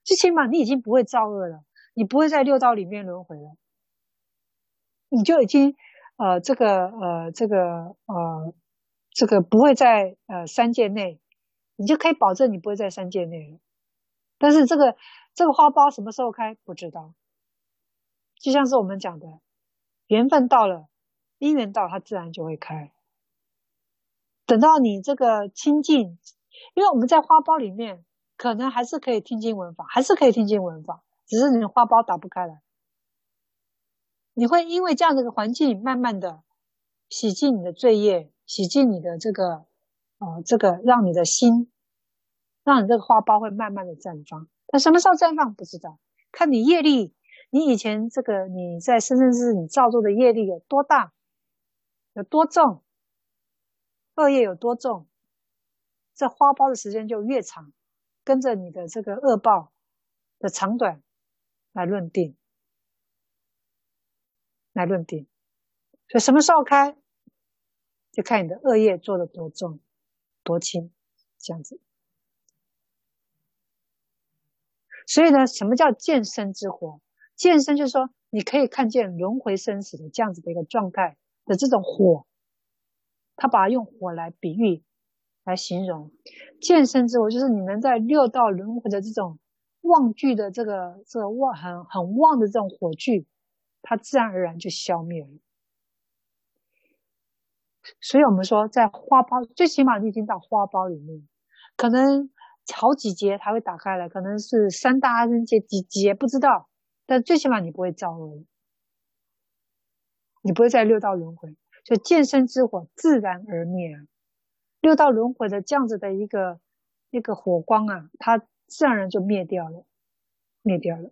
[0.06, 3.58] 最起码你已经不会造恶了，你不会在六道里面轮回了，
[5.12, 5.76] 你就已经
[6.16, 8.54] 呃这个呃这个呃
[9.12, 11.20] 这个不会在呃三界内，
[11.76, 13.60] 你就可以保证你不会在三界内了。
[14.38, 14.96] 但是这个
[15.36, 17.14] 这个花苞什么时候开不知道，
[18.40, 19.28] 就像是我们讲的，
[20.08, 20.88] 缘分到了，
[21.38, 22.92] 因缘到，它自然就会开。
[24.46, 26.18] 等到你这个清净。
[26.76, 28.06] 因为我们在花苞里面，
[28.38, 32.62] 可能还是可以听经闻法，还是可以听经闻法，只是你花苞打不开来。
[34.42, 36.42] 你会因为这样的一个环境，慢慢的
[37.10, 39.68] 洗净你的罪业，洗净你的这个，
[40.18, 41.72] 呃，这个让你的心，
[42.64, 44.50] 让你这个花苞会慢慢的绽放。
[44.66, 46.00] 但什么时候绽放不知道，
[46.32, 47.14] 看你业力，
[47.52, 51.14] 你以前这个你在生生世世你造作的业力有多大，
[52.14, 52.82] 有多重，
[54.16, 55.06] 恶业有多重。
[56.16, 57.72] 这花苞的时间就越长，
[58.24, 59.72] 跟着你的这个恶报
[60.40, 61.04] 的长短
[61.74, 62.36] 来论定，
[64.82, 65.28] 来论定。
[66.08, 66.96] 所以什么时候开，
[68.12, 69.80] 就看你的恶业做的多重、
[70.44, 70.92] 多轻，
[71.38, 71.80] 这样子。
[75.08, 77.02] 所以呢，什么叫见生之火？
[77.36, 82.26] 见生就是说，你可以看见轮回生死的这样子的一个状态的这种火，
[83.36, 84.84] 他把它用火来比喻。
[85.44, 86.12] 来形容
[86.62, 89.40] 见生之火，就是你能在六道轮回的这种
[89.82, 93.26] 旺聚的这个这个旺很很旺的这种火炬，
[93.82, 95.30] 它自然而然就消灭了。
[98.00, 101.28] 所以我们说，在花苞最起码你已经到花苞里面，
[101.76, 102.30] 可能
[102.74, 106.70] 好几节它会打开来，可能是三大阿僧只几节不知道，
[107.06, 108.46] 但最起码你不会造恶，
[110.44, 113.98] 你不会在六道轮回，就见身之火自然而灭。
[114.80, 116.60] 六道轮回的这样子的一个
[117.10, 118.38] 一个火光啊，它
[118.68, 119.86] 自然而然就灭掉了，
[120.62, 121.12] 灭掉了。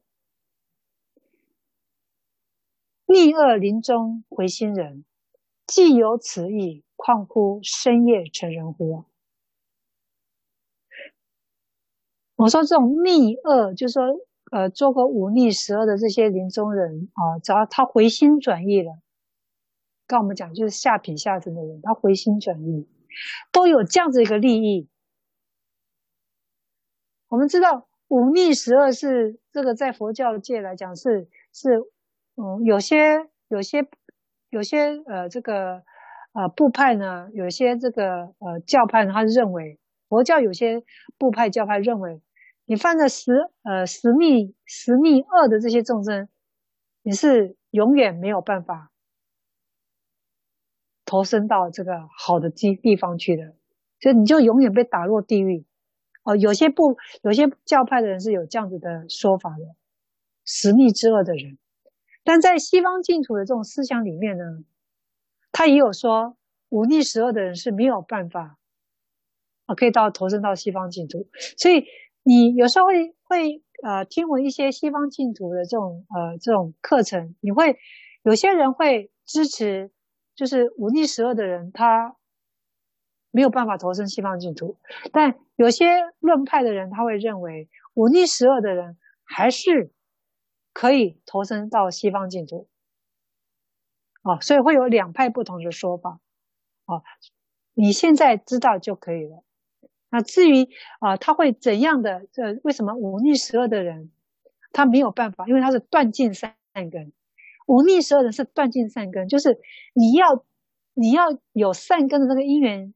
[3.11, 5.03] 逆恶临终回心人，
[5.65, 9.06] 既有此意，况乎深夜成人乎？
[12.36, 14.03] 我说这种逆恶，就是说，
[14.52, 18.99] 呃，做过五逆十恶的这些临终人啊，只要他回心转意了，
[20.06, 22.88] 跟我们讲，就是下品下生的人，他回心转意。
[23.52, 24.88] 都有这样子一个利益。
[27.27, 31.81] 我们知道五逆十恶是这个在佛教界来讲是是
[32.41, 33.85] 嗯，有些有些
[34.49, 35.83] 有些呃这个
[36.31, 40.81] 呃部派呢，有些这个呃教派，他认为佛教有些
[41.17, 42.21] 部派教派认为，
[42.63, 43.33] 你犯了十
[43.63, 46.29] 呃十逆十逆恶的这些众生，
[47.03, 48.89] 你是永远没有办法。
[51.03, 53.53] 投身到这个好的地地方去的，
[53.99, 55.65] 所以你就永远被打落地狱。
[56.23, 59.75] 哦，有些不，有些教派的人是有这样子的说法的，
[60.45, 61.57] 十逆之恶的人。
[62.23, 64.43] 但在西方净土的这种思想里面呢，
[65.51, 66.37] 他也有说
[66.69, 68.57] 五逆十恶的人是没有办法
[69.65, 71.27] 啊，可以到投身到西方净土。
[71.57, 71.85] 所以
[72.23, 77.77] 你有时候会会呃听闻一些西方净土的这种呃这种课程，你会
[78.23, 79.91] 有些人会支持。
[80.35, 82.15] 就是忤逆十恶的人，他
[83.29, 84.79] 没有办法投身西方净土。
[85.11, 85.85] 但有些
[86.19, 89.91] 论派的人，他会认为忤逆十恶的人还是
[90.80, 92.69] 可以投身到西方净土。
[94.23, 96.22] 哦，所以会有两派不同的说法。
[96.85, 97.03] 哦，
[97.73, 99.43] 你现在知道就可以了。
[100.10, 100.69] 那至于
[101.01, 102.26] 啊，他会怎样的？
[102.31, 104.10] 这为什么忤逆十恶的人，
[104.72, 107.11] 他没有办法，因为他是断尽善根。
[107.65, 109.60] 忤逆十恶人是断尽善根，就是
[109.93, 110.45] 你要
[110.93, 112.93] 你要有善根的这个因缘，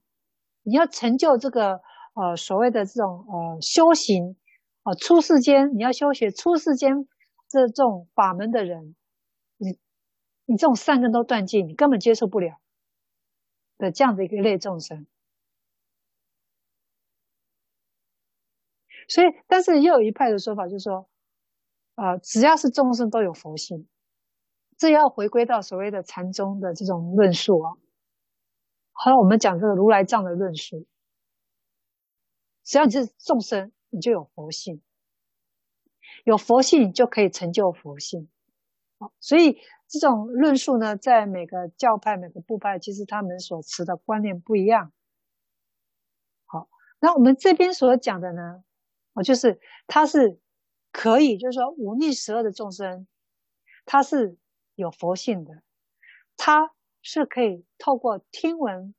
[0.62, 1.82] 你要成就这个
[2.14, 4.38] 呃所谓的这种呃修行
[4.84, 7.10] 啊、呃，出世间你要修学出世间
[7.54, 8.96] 这种法门的人，
[9.58, 9.78] 你
[10.46, 12.60] 你这种善根都断尽，你根本接受不了
[13.78, 15.06] 的这样的一个类众生。
[19.08, 21.08] 所以，但是又有一派的说法，就是说，
[21.94, 23.88] 啊、只要是众生都有佛性。
[24.76, 27.78] 这要回归到所谓的禅宗的这种论述啊，
[28.94, 30.88] 后来我们讲这个如来藏的论述，
[32.64, 34.82] 只要你是众生，你就有佛性，
[36.24, 38.30] 有佛性就可以成就佛性，
[39.00, 44.92] 好，所以这种论述呢，在每个教派、每个部派，其实他们所持的观念不一样。
[46.46, 46.70] 好，
[47.00, 48.64] 那我们这边所讲的呢，
[49.14, 50.40] 哦，就是他是
[50.92, 53.08] 可以，就是说忤逆十恶的众生，
[53.86, 54.38] 他是。
[54.76, 55.62] 有佛性的，
[56.36, 56.72] 他
[57.04, 58.96] 是可以透过听闻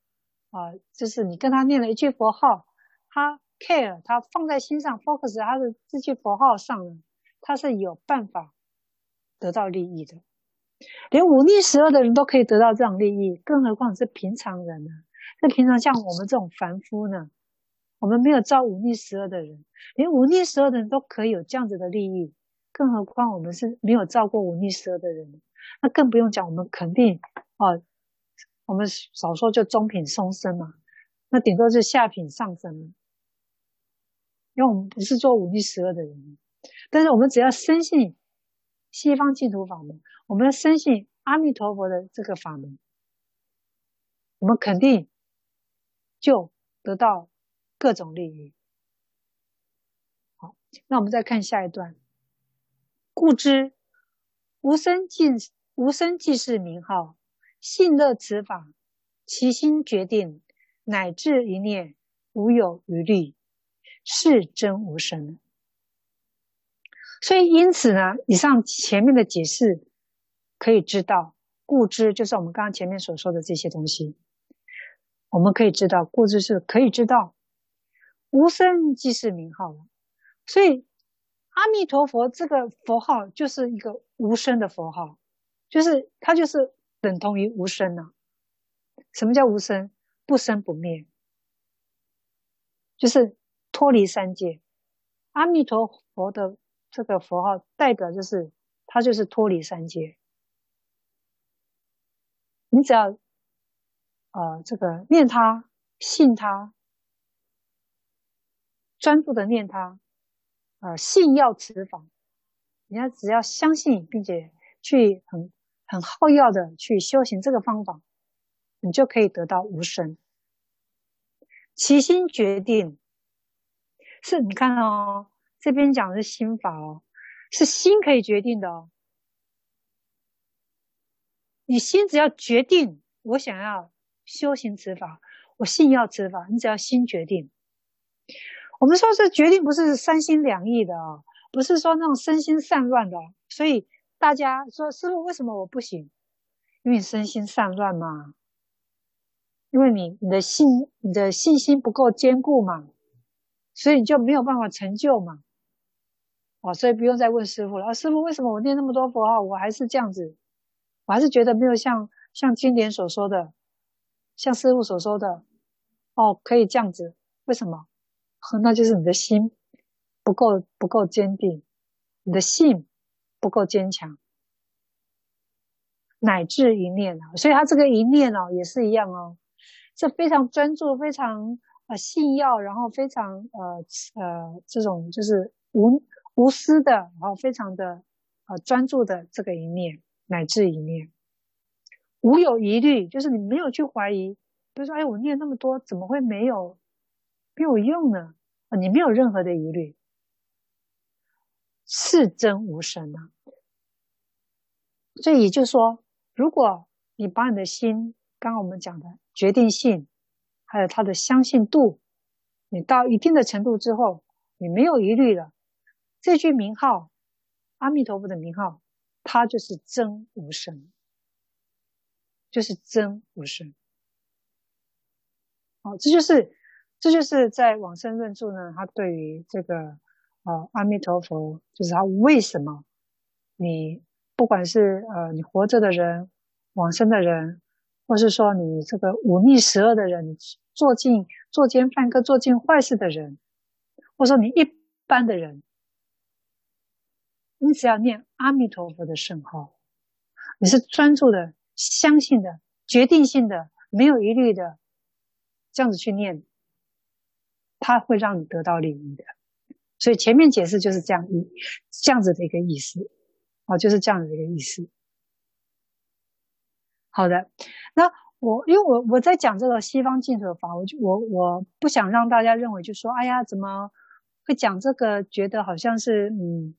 [0.51, 2.65] 啊、就是你跟他念了一句佛号，
[3.09, 6.97] 他 care，他放在心上，focus 他的这句佛号上了，
[7.47, 8.55] 他是有办法
[9.39, 10.17] 得到利益的。
[11.11, 14.91] 连忤逆十恶的人都可以得到这样利益，更何况是平常人呢？
[15.43, 17.31] 那平常像我们这种凡夫呢，
[17.99, 19.63] 我们没有造忤逆十恶的人，
[19.95, 22.33] 连忤逆十恶的人都可以有这样子的利益，
[22.73, 25.43] 更何况我们是没有造过忤逆十恶的人。
[25.83, 27.21] 那更不用讲，我们肯定
[27.59, 27.83] 哦，
[28.65, 30.75] 我们少说就中品松生嘛，
[31.29, 32.87] 那顶多是下品上生了，
[34.55, 36.39] 因为我们不是做忤逆十恶的人，
[36.91, 38.17] 但是我们只要深信
[38.91, 42.79] 西方净土法门，我们深信阿弥陀佛的这个法门，
[44.39, 45.09] 我们肯定
[46.21, 47.29] 就得到
[47.79, 48.53] 各种利益。
[50.37, 50.57] 好，
[50.89, 51.97] 那我们再看下一段，
[53.13, 53.73] 故知。
[54.61, 55.25] 无生即
[55.75, 57.19] 无生即是名号，
[57.61, 58.67] 信乐此法，
[59.27, 60.41] 其心决定，
[60.85, 61.95] 乃至一念
[62.33, 63.35] 无有余虑，
[64.05, 65.39] 是真无生。
[67.25, 69.83] 所以，因此呢，以上前面的解释
[70.59, 71.35] 可以知道，
[71.65, 74.15] 故知就是我们刚刚前面所说的这些东西，
[75.31, 77.35] 我们可以知道，故知是可以知道，
[78.29, 79.87] 无生即是名号了，
[80.45, 80.87] 所以。
[81.57, 85.21] 阿弥陀佛，这个佛号就是一个无生的佛号，
[85.69, 88.11] 就是它就是等同于无生呢。
[89.13, 89.93] 什么叫无生？
[90.27, 91.07] 不生不灭，
[92.97, 93.37] 就是
[93.71, 94.61] 脱离三界。
[95.31, 96.57] 阿弥陀佛的
[96.95, 98.53] 这个佛号代表就是
[98.87, 100.17] 它就是脱离三界。
[102.69, 103.19] 你只要
[104.31, 105.69] 呃这个念它、
[105.99, 106.73] 信它、
[109.01, 109.99] 专注的念它。
[110.81, 112.05] 呃，信要此法，
[112.89, 114.53] 你要只要相信，并且
[114.83, 115.51] 去很
[115.87, 118.03] 很好要的去修行这个方法，
[118.81, 120.19] 你就可以得到无生。
[121.75, 122.99] 起心决定，
[124.23, 125.31] 是你看哦，
[125.65, 127.03] 这边讲的是心法哦，
[127.51, 128.91] 是心可以决定的哦。
[131.65, 133.91] 你心只要决定，我想要
[134.27, 135.23] 修行此法，
[135.57, 137.51] 我信要此法，你只要心决定。
[138.79, 143.17] 我们说这决定不是三心两意的哦，不是说那种身心散乱的。
[143.49, 143.89] 所以
[144.19, 146.11] 大家说，师傅为什么我不行？
[146.83, 148.35] 因为你身心散乱嘛，
[149.71, 150.69] 因为你你的信
[150.99, 152.87] 你的信心不够坚固嘛，
[153.73, 155.43] 所以你就没有办法成就嘛。
[156.65, 157.85] 哦，所以不用再问师傅了。
[157.85, 160.35] 啊，师傅为什么我念那么多佛号，我还是这样子，
[161.05, 163.53] 我还是觉得没有像像经典所说的，
[164.35, 165.43] 像师傅所说的，
[166.15, 167.15] 哦，可以这样子，
[167.45, 167.87] 为什么？
[168.63, 169.53] 那就是你的心
[170.23, 171.63] 不够不够坚定，
[172.23, 172.87] 你的信
[173.41, 174.17] 不够坚强，
[176.19, 179.37] 乃至一念啊，所以他这个一念哦，也是一样哦，
[179.95, 181.59] 是非常专注、非常
[181.89, 183.85] 呃信要，然后非常呃
[184.15, 186.03] 呃这种就是无
[186.35, 188.03] 无私的，然后非常的
[188.47, 191.13] 呃专注的这个一面，乃至一面，
[192.21, 194.37] 无有疑虑，就是你没有去怀疑，
[194.73, 196.79] 比如说哎，我念那么多，怎么会没有？
[197.57, 198.35] 没有用呢，
[198.81, 199.95] 你没有任何的疑虑，
[201.87, 203.31] 是真无神啊。
[205.23, 206.03] 所以也就是说，
[206.35, 210.09] 如果你把你的心刚刚我们讲的决定性，
[210.65, 212.01] 还有他的相信度，
[212.69, 214.25] 你到一定的程度之后，
[214.57, 215.53] 你没有疑虑了，
[216.25, 217.11] 这句名号，
[217.77, 218.81] 阿弥陀佛的名号，
[219.25, 220.91] 它就是真无生，
[222.51, 223.75] 就是真无生。
[225.83, 226.51] 好，这就是，
[226.99, 229.99] 这就是在往生论著呢，他对于这个，
[230.45, 232.87] 呃，阿弥陀佛，就是他为什么，
[233.57, 234.03] 你
[234.35, 236.31] 不管是呃你活着的人，
[236.73, 237.61] 往生的人，
[238.07, 240.39] 或是说你这个忤逆十恶的人，
[240.73, 243.39] 做尽作奸犯科、做尽坏事的人，
[244.17, 244.75] 或者说你一
[245.07, 245.63] 般的人，
[247.67, 249.75] 你只要念阿弥陀佛的圣号，
[250.59, 254.79] 你是专注的、相信的、决定性的、没有疑虑的。
[255.73, 256.45] 这样子去念，
[257.81, 259.25] 它会让你得到利益的。
[259.99, 261.51] 所以前面解释就是这样一
[261.91, 263.01] 这样子的一个意思，
[263.67, 264.89] 哦，就是这样子的一个意思。
[267.11, 267.51] 好的，
[267.95, 273.91] 那我因为我我在讲这个西方净土法，我就我我不想让大家认为就说，哎呀，怎么
[274.47, 275.25] 会讲这个？
[275.25, 276.77] 觉得好像是嗯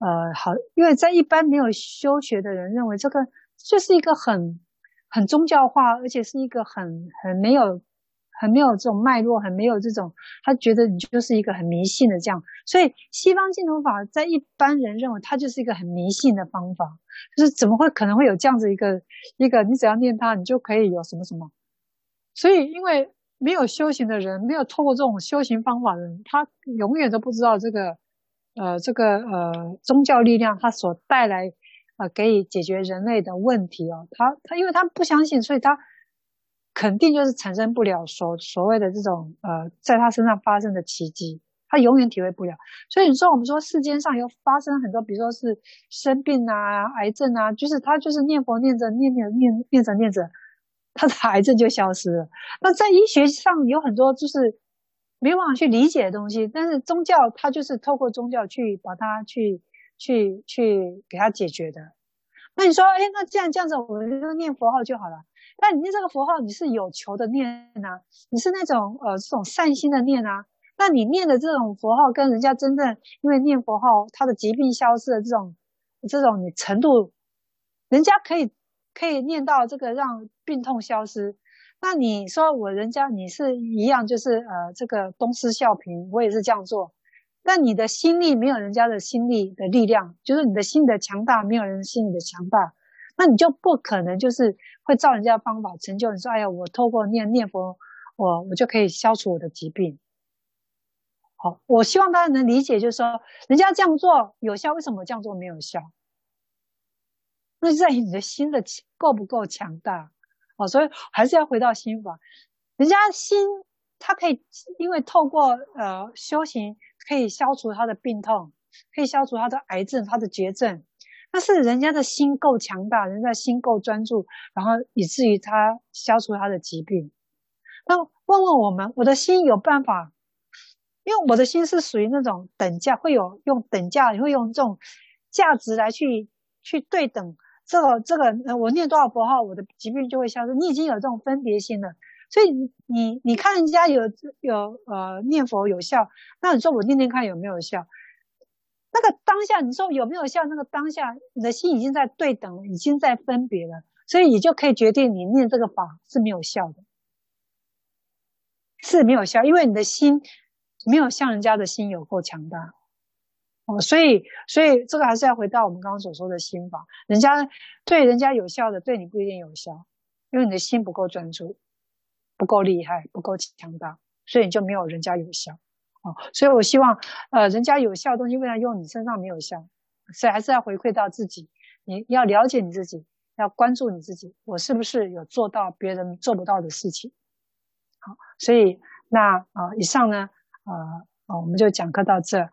[0.00, 3.20] 呃好，因为在一般没有修学的人认为这个
[3.56, 4.58] 就是一个很
[5.08, 7.80] 很宗教化，而且是一个很很没有。
[8.42, 16.96] 很没有这种脉络，很没有这种，他觉得你就是一个很迷信的这样，所以西方净土法在一般人认为它就是一个很迷信的方法，
[17.36, 19.02] 就是怎么会可能会有这样子一个
[19.36, 21.50] 一个，你只要念它，你就可以有什么什么。
[22.34, 26.48] 所以因为没有修行的人，没有透过这种修行方法的人，他
[26.78, 27.98] 永远都不知道这个
[28.54, 31.52] 呃这个呃宗教力量它所带来
[31.96, 35.78] 呃可以解决人类的问题哦，他他因为他不相信，所以他。
[36.72, 42.54] 肯定就是产生不了所所谓的这种呃，在他身上发生的奇迹，他永远体会不了。
[42.88, 45.58] 所以你说我们说世间上有发生很多，比如说是
[45.90, 50.30] 生病啊、癌症啊，就是他就是念佛念着念念念念着念着，
[50.94, 52.28] 他的 癌症就消失了。
[52.62, 54.56] 那在医学上有很多就是
[55.20, 59.62] 没办法去理解的东西，但是宗教它就是透过宗教去把它去
[59.98, 61.92] 去去给它解决的。
[62.56, 65.24] 那你说，哎，那既然这样子，我就念佛号就好了。
[65.58, 70.46] 那你念这个佛号，你是有求的念啊，你是那种呃这种善心的念啊。
[70.78, 75.54] 那你念的这种佛号，跟人家真正因为念佛号，他的疾病消失的这种
[76.08, 77.12] 这种程度，
[77.90, 78.50] 人家可以
[78.94, 81.36] 可以念到这个让病痛消失。
[81.82, 86.92] 那你说我人家你是一样，就是呃这个东施效颦，我也是这样做。
[87.42, 92.74] 但你的心力没有人家的心力的力量，就是你的心的强大没有人心里的强大。
[93.16, 96.12] 那你就不可能就是会照人家的方法成就。
[96.12, 97.78] 你说，哎呀，我透过念念佛，
[98.16, 99.98] 我我就可以消除我的疾病。
[101.36, 105.80] 好，我希望大家能理解，就是说，人家这样做有效，为什么这样做没有效？
[107.58, 108.62] 那是在于你的心的
[108.98, 110.10] 够不够强大。
[110.60, 112.18] 哦，所以还是要回到心法。
[112.76, 113.48] 人家心，
[113.98, 114.44] 他可以
[114.78, 116.76] 因为透过呃修行，
[117.08, 118.52] 可以消除他的病痛，
[118.94, 120.84] 可以消除他的癌症，他的绝症。
[121.32, 127.12] 那是人家的心够强大，人家的心够专注，然后以至于他消除他的疾病。
[127.86, 130.12] 那问问我们，我的心有办法？
[131.02, 134.78] 因为我的心是属于那种等价，会有用等价，会用这种
[135.30, 136.28] 价值来去
[136.62, 137.36] 去对等
[137.70, 138.56] 这个这个。
[138.56, 140.54] 我念多少佛号，我的疾病就会消失。
[140.54, 141.94] 你已经有这种分别心了，
[142.28, 142.50] 所以
[142.86, 144.02] 你你看人家有
[144.40, 146.10] 有呃念佛有效，
[146.42, 147.86] 那你说我念念看有没有效？
[148.92, 150.42] 那个当下，你说有没有效？
[150.46, 156.82] 那个当下，你的心已经在对等了，已经在分别了，所以你就可以决定你念这个法是没有效的，
[158.78, 160.20] 是没有效，因为你的心
[160.84, 162.74] 没有像人家的心有够强大
[163.78, 167.48] 所以，所以这个还是要回到我们刚刚所说的心法，人家
[167.84, 169.86] 对人家有效的，对你不一定有效，
[170.30, 171.58] 因为你的心不够专注，
[172.36, 175.58] 不够厉害，不够强大，所以你就没有人家有效。
[176.02, 176.98] 哦，所以我希望，
[177.30, 179.68] 呃，人家有效的东西为啥用你身上没有效？
[180.14, 181.50] 所以还是要回馈到自己，
[181.84, 183.04] 你要了解你自己，
[183.36, 187.12] 要关注你自己，我是不是有做到别人做不到的事情？
[187.98, 190.30] 好，所以那啊，呃，以上呢，
[190.64, 192.50] 呃，我们就讲课到这。